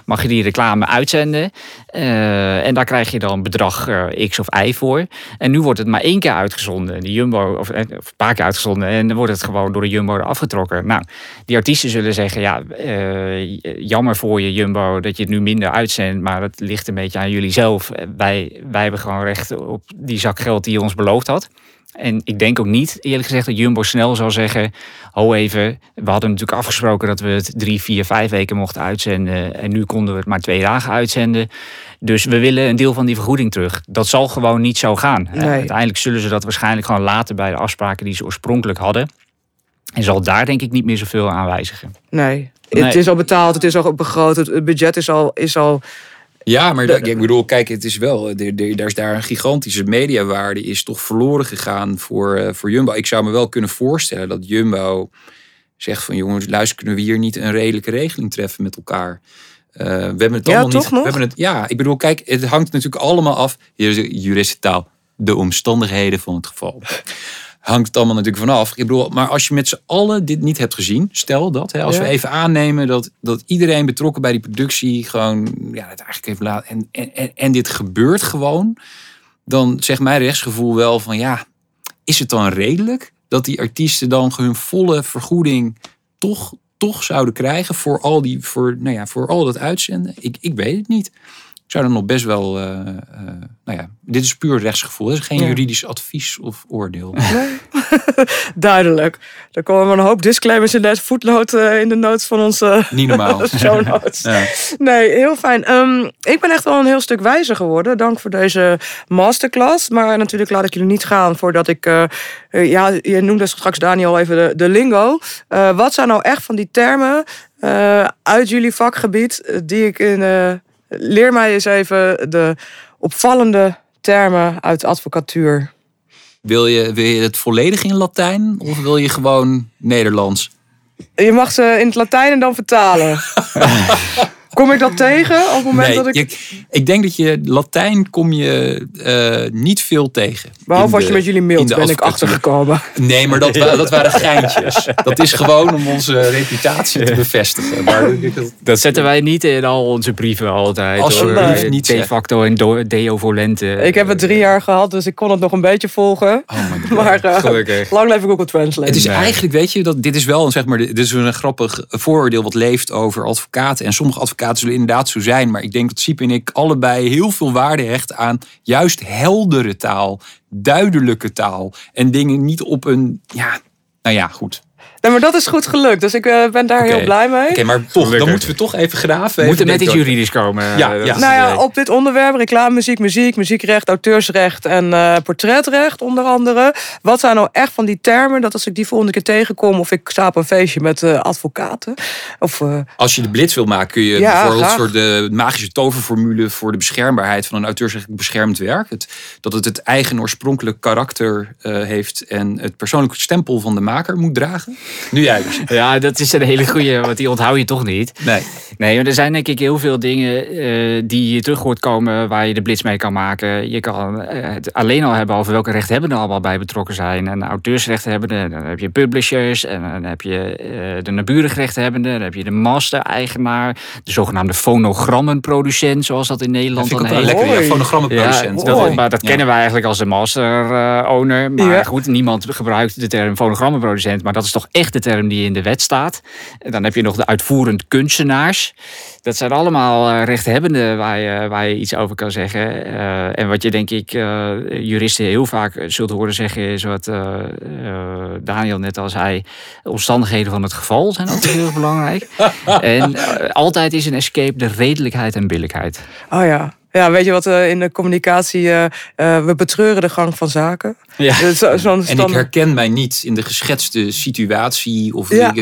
mag 0.05 0.23
je 0.23 0.29
die 0.29 0.43
reclame 0.43 0.87
uitzenden. 0.87 1.51
Eh, 1.91 2.67
en 2.67 2.75
daar 2.75 2.85
krijg 2.85 3.11
je 3.11 3.19
dan 3.19 3.43
bedrag 3.43 3.89
eh, 3.89 4.29
x 4.29 4.39
of 4.39 4.47
y 4.65 4.73
voor. 4.73 5.07
En 5.39 5.51
nu 5.51 5.61
wordt 5.61 5.79
het 5.79 5.89
maar 5.89 6.01
één 6.01 6.21
keer 6.21 6.33
uitgezonden, 6.33 7.01
die 7.01 7.13
Jumbo, 7.13 7.57
of, 7.59 7.71
eh, 7.71 7.81
of 7.81 8.07
een 8.07 8.17
paar 8.17 8.35
keer 8.35 8.45
uitgezonden, 8.45 8.89
en 8.89 9.09
dan 9.09 9.17
wordt 9.17 9.33
het 9.33 9.45
gewoon 9.45 9.73
door 9.73 9.83
de 9.83 9.89
Jumbo 9.89 10.19
afgetrokken. 10.19 10.87
Nou, 10.87 11.03
die 11.45 11.57
artiesten 11.57 11.91
zullen 11.91 12.15
zeggen, 12.15 12.41
ja, 12.41 12.63
jammer 13.79 14.17
voor 14.17 14.41
je 14.41 14.53
Jumbo 14.53 15.01
dat 15.01 15.17
je 15.17 15.23
het 15.23 15.33
nu 15.33 15.41
minder 15.41 15.71
uitzendt, 15.71 16.23
maar 16.23 16.41
dat 16.41 16.61
ligt 16.61 16.89
een 16.89 16.95
beetje 16.95 17.19
aan 17.19 17.31
jullie 17.31 17.51
zelf. 17.51 17.91
Wij, 18.17 18.63
wij 18.71 18.83
hebben 18.83 19.01
gewoon 19.01 19.25
recht 19.25 19.57
op 19.57 19.83
die 19.97 20.19
zak 20.19 20.39
geld 20.39 20.65
die 20.65 20.73
je 20.73 20.81
ons 20.81 20.95
beloofd 20.95 21.27
had. 21.27 21.49
En 21.93 22.21
ik 22.25 22.39
denk 22.39 22.59
ook 22.59 22.67
niet, 22.67 22.99
eerlijk 23.01 23.27
gezegd, 23.27 23.47
dat 23.47 23.57
Jumbo 23.57 23.83
snel 23.83 24.17
zal 24.17 24.31
zeggen: 24.31 24.73
Ho 25.11 25.35
even, 25.35 25.81
we 25.95 26.11
hadden 26.11 26.31
natuurlijk 26.31 26.59
afgesproken 26.59 27.09
dat 27.09 27.21
we 27.21 27.29
het 27.29 27.53
drie, 27.57 27.81
vier, 27.83 28.05
vijf 28.05 28.31
weken 28.31 28.57
mochten 28.57 28.83
uitzenden. 28.83 29.55
En 29.55 29.71
nu 29.71 29.85
konden 29.85 30.13
we 30.15 30.21
het 30.21 30.29
maar 30.29 30.41
twee 30.41 30.61
dagen 30.61 30.93
uitzenden. 30.93 31.49
Dus 31.99 32.25
we 32.25 32.39
willen 32.39 32.69
een 32.69 32.77
deel 32.77 32.95
van 32.95 33.07
die 33.07 33.15
vergoeding 33.15 33.51
terug. 33.51 33.81
Dat 33.89 34.07
zal 34.07 34.29
gewoon 34.29 34.61
niet 34.61 34.79
zo 34.79 34.97
gaan. 34.97 35.27
Eh, 35.27 35.33
Nee. 35.33 35.49
Uiteindelijk 35.49 35.99
zullen 35.99 36.21
ze 36.21 36.29
dat 36.29 36.43
waarschijnlijk 36.43 36.87
gewoon 36.87 37.03
laten 37.03 37.37
bij 37.37 37.51
de 37.51 37.57
afspraken 37.57 38.05
die 38.05 38.15
ze 38.15 38.25
oorspronkelijk 38.25 38.79
hadden. 38.79 39.09
En 39.95 40.03
zal 40.03 40.21
daar 40.23 40.47
denk 40.47 40.63
ik 40.63 40.73
niet 40.73 40.85
meer 40.85 40.97
zoveel 40.97 41.31
aan 41.31 41.47
wijzigen. 41.47 41.95
Nee. 42.11 42.51
Nee. 42.71 42.85
Het 42.85 42.95
is 42.95 43.09
al 43.09 43.15
betaald, 43.15 43.55
het 43.55 43.65
is 43.65 43.77
al 43.77 43.95
begroot, 43.95 44.37
het 44.37 44.65
budget 44.65 44.97
is 44.97 45.09
al, 45.11 45.31
is 45.33 45.57
al 45.57 45.81
Ja, 46.43 46.73
maar 46.73 46.87
dat- 46.87 47.07
ik 47.07 47.19
bedoel, 47.21 47.45
kijk, 47.45 47.69
het 47.69 47.85
is 47.85 47.97
wel, 47.97 48.29
er, 48.31 48.77
daar 48.77 48.87
is 48.87 48.95
daar 48.95 49.15
een 49.15 49.23
gigantische 49.23 49.85
mediawaarde 49.85 50.63
is 50.63 50.83
toch 50.83 51.01
verloren 51.01 51.47
gegaan 51.47 51.99
voor, 51.99 52.37
eh, 52.37 52.53
voor 52.55 52.71
Jumbo. 52.71 52.93
Ik 52.93 53.07
zou 53.07 53.25
me 53.25 53.31
wel 53.31 53.49
kunnen 53.49 53.71
voorstellen 53.71 54.29
dat 54.29 54.49
Jumbo 54.49 55.11
zegt 55.77 56.05
van 56.05 56.17
jongens, 56.17 56.47
luister, 56.49 56.77
kunnen 56.77 56.95
we 56.95 57.01
hier 57.01 57.19
niet 57.19 57.37
een 57.37 57.51
redelijke 57.51 57.91
regeling 57.91 58.31
treffen 58.31 58.63
met 58.63 58.77
elkaar? 58.77 59.21
Eh, 59.71 59.87
we 59.87 59.93
hebben 59.93 60.33
het 60.33 60.49
allemaal 60.49 60.65
niet. 60.67 60.73
nog? 60.91 61.03
We 61.05 61.11
hebben 61.11 61.23
het, 61.29 61.33
ja, 61.37 61.69
ik 61.69 61.77
bedoel, 61.77 61.97
kijk, 61.97 62.23
het 62.25 62.45
hangt 62.45 62.73
natuurlijk 62.73 63.03
allemaal 63.03 63.37
af. 63.37 63.57
Hier 63.75 63.89
is 63.89 63.95
de 63.95 64.21
juristentaal. 64.21 64.89
De 65.17 65.37
omstandigheden 65.37 66.19
van 66.21 66.35
het 66.35 66.47
geval. 66.47 66.83
Hangt 67.61 67.87
het 67.87 67.97
allemaal 67.97 68.15
natuurlijk 68.15 68.43
vanaf. 68.45 68.71
Ik 68.71 68.87
bedoel, 68.87 69.09
maar 69.09 69.29
als 69.29 69.49
je 69.49 69.55
met 69.55 69.69
z'n 69.69 69.79
allen 69.87 70.25
dit 70.25 70.41
niet 70.41 70.59
hebt 70.59 70.75
gezien, 70.75 71.09
stel 71.13 71.51
dat, 71.51 71.73
hè, 71.73 71.83
als 71.83 71.97
Ja. 71.97 72.03
we 72.03 72.09
even 72.09 72.31
aannemen 72.31 72.87
dat, 72.87 73.11
dat 73.21 73.43
iedereen 73.47 73.87
betrokken 73.87 74.23
bij 74.23 74.31
die 74.31 74.41
productie 74.41 75.05
gewoon, 75.05 75.43
ja, 75.73 75.89
het 75.89 76.01
eigenlijk 76.01 76.27
heeft 76.27 76.41
laten. 76.41 76.69
En, 76.69 76.89
en, 76.93 77.15
en, 77.15 77.31
en 77.35 77.53
dit 77.53 77.69
gebeurt 77.69 78.23
gewoon, 78.23 78.77
dan 79.45 79.77
zegt 79.83 80.01
mijn 80.01 80.21
rechtsgevoel 80.21 80.75
wel 80.75 81.01
van 81.01 81.19
ja, 81.19 81.45
is 82.05 82.19
het 82.19 82.29
dan 82.29 82.49
redelijk 82.49 83.13
dat 83.29 83.45
die 83.45 83.61
artiesten 83.61 84.09
dan 84.09 84.33
hun 84.37 84.55
volle 84.55 85.03
vergoeding 85.03 85.79
toch, 86.19 86.53
toch 86.77 87.03
zouden 87.05 87.35
krijgen 87.35 87.75
voor 87.75 88.01
al, 88.01 88.23
die, 88.23 88.45
voor, 88.45 88.77
nou 88.79 88.97
ja, 88.97 89.07
voor 89.07 89.27
al 89.29 89.45
dat 89.45 89.59
uitzenden? 89.59 90.15
Ik, 90.19 90.37
ik 90.41 90.55
weet 90.55 90.77
het 90.77 90.89
niet. 90.89 91.11
Zou 91.71 91.85
dan 91.85 91.93
nog 91.93 92.05
best 92.05 92.25
wel, 92.25 92.59
eh, 92.59 92.65
eh, 92.65 92.97
nou 93.65 93.79
ja, 93.79 93.89
dit 94.01 94.25
is 94.25 94.37
puur 94.37 94.59
rechtsgevoel. 94.59 95.07
Dit 95.07 95.19
is 95.19 95.27
geen 95.27 95.39
Ja. 95.39 95.47
juridisch 95.47 95.87
advies 95.87 96.39
of 96.41 96.65
oordeel. 96.69 97.15
duidelijk. 98.55 99.19
Er 99.53 99.63
komen 99.63 99.99
een 99.99 100.05
hoop 100.05 100.23
disclaimers 100.23 100.75
in 100.75 100.83
deze 100.83 101.03
voetnoot 101.03 101.55
eh, 101.55 101.81
in 101.81 101.89
de 101.89 101.95
notes 101.95 102.27
van 102.27 102.41
onze 102.41 102.83
Niet 102.91 103.09
normaal. 103.09 103.47
show 103.59 103.87
notes. 103.87 104.21
Ja. 104.21 104.45
Nee, 104.79 105.11
heel 105.11 105.37
fijn. 105.37 105.65
Ehm, 105.65 106.05
ik 106.21 106.41
ben 106.41 106.51
echt 106.51 106.65
wel 106.65 106.79
een 106.79 106.87
heel 106.87 107.01
stuk 107.01 107.21
wijzer 107.21 107.57
geworden. 107.57 107.97
Dank 107.97 108.21
voor 108.21 108.31
deze 108.31 108.79
masterclass. 109.09 109.89
Maar 109.89 110.19
natuurlijk 110.19 110.51
laat 110.51 110.65
ik 110.65 110.73
jullie 110.75 110.89
niet 110.89 111.05
gaan 111.05 111.37
voordat 111.37 111.69
ik... 111.69 111.85
ja, 112.51 112.89
je 113.01 113.21
noemde 113.21 113.47
straks 113.47 113.79
Daniel 113.79 114.19
even 114.19 114.37
de, 114.37 114.53
de 114.57 114.69
lingo. 114.69 115.19
Wat 115.75 115.95
zijn 115.95 116.09
nou 116.09 116.23
echt 116.23 116.43
van 116.43 116.57
die 116.57 116.69
termen 116.71 117.25
uit 118.23 118.49
jullie 118.49 118.75
vakgebied... 118.75 119.61
die 119.65 119.87
ik 119.87 119.99
in... 119.99 120.23
leer 120.91 121.33
mij 121.33 121.53
eens 121.53 121.65
even 121.65 122.31
de 122.31 122.57
opvallende 122.99 123.77
termen 124.01 124.63
uit 124.63 124.81
de 124.81 124.87
advocatuur. 124.87 125.73
Wil, 126.41 126.67
je, 126.67 126.93
wil 126.93 127.05
je 127.05 127.23
het 127.23 127.37
volledig 127.37 127.83
in 127.83 127.97
Latijn 127.97 128.55
of 128.59 128.83
wil 128.83 128.97
je 128.97 129.09
gewoon 129.09 129.69
Nederlands? 129.77 130.51
Je 131.15 131.33
mag 131.33 131.53
ze 131.53 131.77
in 131.81 131.87
het 131.87 131.95
Latijn 131.95 132.33
en 132.33 132.41
dan 132.41 132.55
vertalen. 132.55 133.21
Kom 134.55 134.73
ik 134.73 134.79
dat 134.79 134.97
tegen 134.97 135.41
op 135.49 135.55
het 135.57 135.65
moment 135.65 135.87
Nee, 135.89 135.97
dat 135.97 136.07
ik... 136.17 136.31
je- 136.31 136.57
ik 136.71 136.87
denk 136.87 137.03
dat 137.03 137.17
je 137.17 137.41
Latijn 137.45 138.11
kom 138.11 138.33
je 138.33 138.87
eh, 139.05 139.53
niet 139.61 139.83
veel 139.83 140.11
tegen. 140.11 140.51
Behalve 140.67 140.95
als 140.95 141.07
je 141.07 141.13
met 141.13 141.25
jullie 141.25 141.43
mailt, 141.43 141.75
ben 141.77 141.89
ik 141.89 142.01
achtergekomen. 142.01 142.81
Nee, 143.01 143.29
maar 143.29 143.39
dat, 143.39 143.55
dat 143.55 143.91
waren 143.91 144.11
geintjes. 144.11 144.89
Dat 145.05 145.19
is 145.19 145.33
gewoon 145.33 145.75
om 145.75 145.87
onze 145.89 146.21
reputatie 146.31 147.05
te 147.05 147.15
bevestigen. 147.15 147.85
Maar 147.85 148.13
ik- 148.13 148.33
dat- 148.61 148.81
zetten 148.81 149.03
wij 149.03 149.21
niet 149.21 149.45
in 149.45 149.65
al 149.65 149.87
onze 149.87 150.13
brieven 150.13 150.51
altijd. 150.53 151.01
Alsjeblieft 151.03 151.61
hoor. 151.61 151.71
niet 151.71 151.87
De 151.87 152.05
facto 152.05 152.43
en 152.43 152.55
do- 152.55 152.83
deo 152.87 153.17
volente. 153.17 153.67
Ik 153.73 153.95
heb 153.95 154.09
het 154.09 154.19
drie 154.19 154.39
jaar 154.39 154.63
gehad, 154.63 154.91
dus 154.91 155.07
ik 155.07 155.15
kon 155.15 155.31
het 155.31 155.41
nog 155.41 155.53
een 155.53 155.61
beetje 155.61 155.89
volgen. 155.89 156.43
oh 156.47 156.59
my 156.73 156.79
god. 156.89 156.91
Maar 156.91 157.25
eh, 157.25 157.39
Gelukkig. 157.39 157.91
lang 157.91 158.09
leven 158.11 158.29
Google 158.29 158.45
Translate. 158.45 158.89
Het 158.89 158.97
is 158.99 159.05
Nee. 159.07 159.17
eigenlijk, 159.17 159.53
weet 159.53 159.73
je, 159.73 159.83
dat 159.83 160.03
dit 160.03 160.17
is 160.17 160.25
wel 160.25 160.45
een, 160.45 160.53
zeg 160.53 160.65
maar, 160.65 160.79
dit 160.79 160.99
is 160.99 161.13
een 161.13 161.35
grappig 161.35 161.85
vooroordeel 161.89 162.43
wat 162.43 162.55
leeft 162.55 162.93
over 162.93 163.27
advocaten. 163.27 163.87
En 163.87 163.93
sommige 163.93 164.19
advocaten 164.19 164.39
zullen 164.59 164.75
inderdaad 164.75 165.09
zo 165.09 165.21
zijn. 165.21 165.51
Maar 165.51 165.63
ik 165.63 165.73
denk 165.73 165.89
dat 165.89 166.01
Siep 166.01 166.21
en 166.21 166.31
ik 166.31 166.51
allebei 166.53 167.09
heel 167.09 167.31
veel 167.31 167.53
waarde 167.53 167.83
hechten 167.83 168.17
aan 168.17 168.39
juist 168.63 169.07
heldere 169.07 169.77
taal, 169.77 170.21
duidelijke 170.49 171.33
taal. 171.33 171.73
En 171.93 172.11
dingen 172.11 172.45
niet 172.45 172.63
op 172.63 172.85
een, 172.85 173.23
ja, 173.27 173.61
nou 174.03 174.17
ja, 174.17 174.29
goed. 174.29 174.63
Nee, 175.01 175.13
maar 175.13 175.21
dat 175.21 175.35
is 175.35 175.47
goed 175.47 175.67
gelukt, 175.67 176.01
dus 176.01 176.15
ik 176.15 176.27
eh, 176.27 176.51
ben 176.51 176.67
daar 176.67 176.85
heel 176.85 177.05
blij 177.05 177.29
mee. 177.29 177.49
Oké, 177.49 177.65
maar 177.65 177.87
toch, 177.87 178.19
dan 178.19 178.31
moeten 178.31 178.49
we 178.49 178.55
toch 178.55 178.75
even 178.75 178.99
graven. 178.99 179.43
We 179.43 179.49
moeten 179.49 179.67
met 179.67 179.81
iets 179.81 179.93
juridisch 179.93 180.31
komen. 180.31 180.79
Ja, 180.79 180.93
is 180.93 181.17
Nou 181.17 181.35
ja, 181.35 181.57
op 181.57 181.75
dit 181.75 181.89
onderwerp, 181.89 182.37
reclamemuziek, 182.37 182.99
muziek, 182.99 183.37
muziekrecht, 183.37 183.89
auteursrecht 183.89 184.65
en 184.65 184.93
eh, 184.93 185.17
portretrecht 185.25 186.03
onder 186.03 186.25
andere. 186.25 186.75
Wat 187.03 187.21
zijn 187.21 187.35
nou 187.35 187.49
echt 187.53 187.73
van 187.73 187.85
die 187.85 187.99
termen, 188.01 188.41
dat 188.41 188.53
als 188.53 188.67
ik 188.67 188.75
die 188.75 188.87
volgende 188.87 189.13
keer 189.13 189.23
tegenkom 189.23 189.81
of 189.81 189.91
ik 189.91 190.09
sta 190.09 190.27
op 190.27 190.37
een 190.37 190.45
feestje 190.45 190.81
met 190.81 191.03
eh, 191.03 191.21
advocaten 191.21 191.95
of 192.39 192.61
eh, 192.61 192.79
Als 192.97 193.15
je 193.15 193.23
de 193.23 193.31
blitz 193.31 193.55
wil 193.55 193.65
maken, 193.65 193.89
kun 193.89 194.03
je 194.03 194.19
Ja, 194.19 194.33
bijvoorbeeld 194.33 194.63
graag. 194.63 194.73
een 194.73 194.79
soort 194.79 194.93
de 194.93 195.29
magische 195.33 195.73
toverformule 195.73 196.51
voor 196.51 196.73
de 196.73 196.79
beschermbaarheid 196.79 197.47
van 197.47 197.59
een 197.59 197.65
auteursrechtelijk 197.65 198.19
beschermd 198.21 198.59
werk. 198.59 198.91
Het, 198.91 199.09
dat 199.41 199.53
het 199.53 199.65
het 199.65 199.83
eigen 199.83 200.21
oorspronkelijk 200.21 200.81
karakter 200.81 201.55
eh, 201.61 201.83
heeft 201.83 202.25
en 202.25 202.59
het 202.61 202.77
persoonlijke 202.77 203.21
stempel 203.21 203.61
van 203.61 203.75
de 203.75 203.81
maker 203.81 204.17
moet 204.17 204.35
dragen. 204.35 204.77
Nu 205.11 205.23
jij 205.23 205.43
dus. 205.43 205.61
Ja, 205.67 205.99
dat 205.99 206.19
is 206.19 206.33
een 206.33 206.43
hele 206.43 206.67
goeie, 206.67 206.99
want 207.01 207.17
die 207.17 207.31
onthoud 207.31 207.57
je 207.57 207.65
toch 207.65 207.85
niet. 207.85 208.13
Nee. 208.25 208.43
Nee, 208.79 208.97
maar 208.97 209.07
er 209.07 209.13
zijn 209.13 209.33
denk 209.33 209.49
ik 209.49 209.59
heel 209.59 209.79
veel 209.79 209.99
dingen 209.99 210.47
eh, 210.49 211.03
die 211.05 211.35
je 211.35 211.41
terug 211.41 211.59
hoort 211.59 211.79
komen 211.81 212.29
waar 212.29 212.47
je 212.47 212.55
de 212.55 212.63
blitz 212.63 212.83
mee 212.83 212.97
kan 212.97 213.13
maken. 213.13 213.71
Je 213.71 213.81
kan 213.81 214.23
eh, 214.23 214.53
het 214.55 214.73
alleen 214.73 215.05
al 215.05 215.13
hebben 215.13 215.37
over 215.37 215.53
welke 215.53 215.71
rechthebbenden 215.71 216.17
er 216.19 216.23
allemaal 216.25 216.41
bij 216.41 216.59
betrokken 216.59 216.95
zijn. 216.95 217.29
En 217.29 217.43
auteursrechthebbenden, 217.43 218.51
dan 218.51 218.65
heb 218.65 218.79
je 218.79 218.89
publishers 218.89 219.65
en 219.65 219.83
dan 219.93 220.05
heb 220.05 220.21
je 220.21 220.57
eh, 220.57 221.03
de 221.03 221.11
naburig 221.11 221.55
rechthebbenden, 221.55 222.13
dan 222.13 222.23
heb 222.23 222.35
je 222.35 222.45
de 222.45 222.51
master-eigenaar, 222.51 223.77
de 224.05 224.13
zogenaamde 224.13 224.55
fonogrammenproducent, 224.55 226.05
zoals 226.05 226.29
dat 226.29 226.41
in 226.41 226.47
Dat 226.53 226.57
Nederland 226.57 226.89
vind 226.89 227.01
ik 227.01 227.07
dan 227.09 227.17
heet. 227.17 227.27
lekker. 227.27 227.47
Ja, 227.47 227.61
fonogrammenproducent. 227.63 228.59
Ja, 228.61 228.67
dat, 228.67 228.95
maar 228.95 229.11
dat 229.11 229.23
Ja. 229.23 229.29
kennen 229.29 229.47
wij 229.47 229.57
eigenlijk 229.57 229.87
als 229.87 229.99
de 229.99 230.07
master-owner. 230.07 231.53
maar 231.53 231.67
Ja. 231.67 231.83
goed, 231.83 232.07
niemand 232.07 232.47
gebruikt 232.55 233.01
de 233.01 233.07
term 233.07 233.37
fonogrammenproducent. 233.37 234.23
Maar 234.23 234.33
dat 234.33 234.45
is 234.45 234.51
toch 234.51 234.59
toch 234.61 234.69
echt 234.81 234.93
de 234.93 235.01
term 235.01 235.29
die 235.29 235.45
in 235.45 235.53
de 235.53 235.63
wet 235.63 235.83
staat. 235.83 236.21
En 236.59 236.71
dan 236.71 236.85
heb 236.85 236.95
je 236.95 237.03
nog 237.03 237.17
de 237.17 237.27
uitvoerend 237.27 237.89
kunstenaars. 237.89 238.75
Dat 239.23 239.37
zijn 239.37 239.53
allemaal 239.53 240.11
uh, 240.11 240.25
rechthebbenden 240.25 240.97
waar 240.97 241.19
je, 241.19 241.49
waar 241.49 241.69
je 241.69 241.77
iets 241.77 241.95
over 241.95 242.17
kan 242.17 242.31
zeggen. 242.31 242.87
Uh, 242.87 243.39
en 243.39 243.49
wat 243.49 243.63
je 243.63 243.71
denk 243.71 243.91
ik 243.91 244.13
uh, 244.13 244.53
juristen 244.69 245.25
heel 245.25 245.47
vaak 245.47 245.85
zult 245.87 246.11
horen 246.11 246.35
zeggen 246.35 246.63
is 246.63 246.83
wat 246.83 247.05
Daniel 248.41 248.79
net 248.79 248.99
al 248.99 249.09
zei. 249.09 249.43
Omstandigheden 249.83 250.53
van 250.53 250.63
het 250.63 250.73
geval 250.73 251.13
zijn 251.13 251.29
ook 251.29 251.45
heel 251.45 251.73
belangrijk. 251.73 252.29
en 252.81 253.15
altijd 253.53 253.93
is 253.93 254.07
een 254.07 254.15
escape 254.15 254.57
de 254.57 254.67
redelijkheid 254.67 255.37
en 255.37 255.47
billijkheid. 255.47 256.01
Oh 256.31 256.45
ja, 256.45 256.75
ja, 256.93 257.11
weet 257.11 257.25
je 257.25 257.31
wat 257.31 257.47
uh, 257.47 257.71
in 257.71 257.81
de 257.81 257.93
communicatie, 257.93 258.63
uh, 258.63 258.85
uh, 259.17 259.45
we 259.45 259.55
betreuren 259.55 260.01
de 260.01 260.09
gang 260.09 260.37
van 260.37 260.49
zaken. 260.49 260.97
Ja. 261.17 261.53
Zo, 261.53 262.01
en 262.07 262.19
ik 262.19 262.31
herken 262.31 262.75
mij 262.75 262.89
niet 262.89 263.23
in 263.25 263.35
de 263.35 263.43
geschetste 263.43 264.11
situatie 264.11 265.15
of 265.15 265.31
ja. 265.31 265.53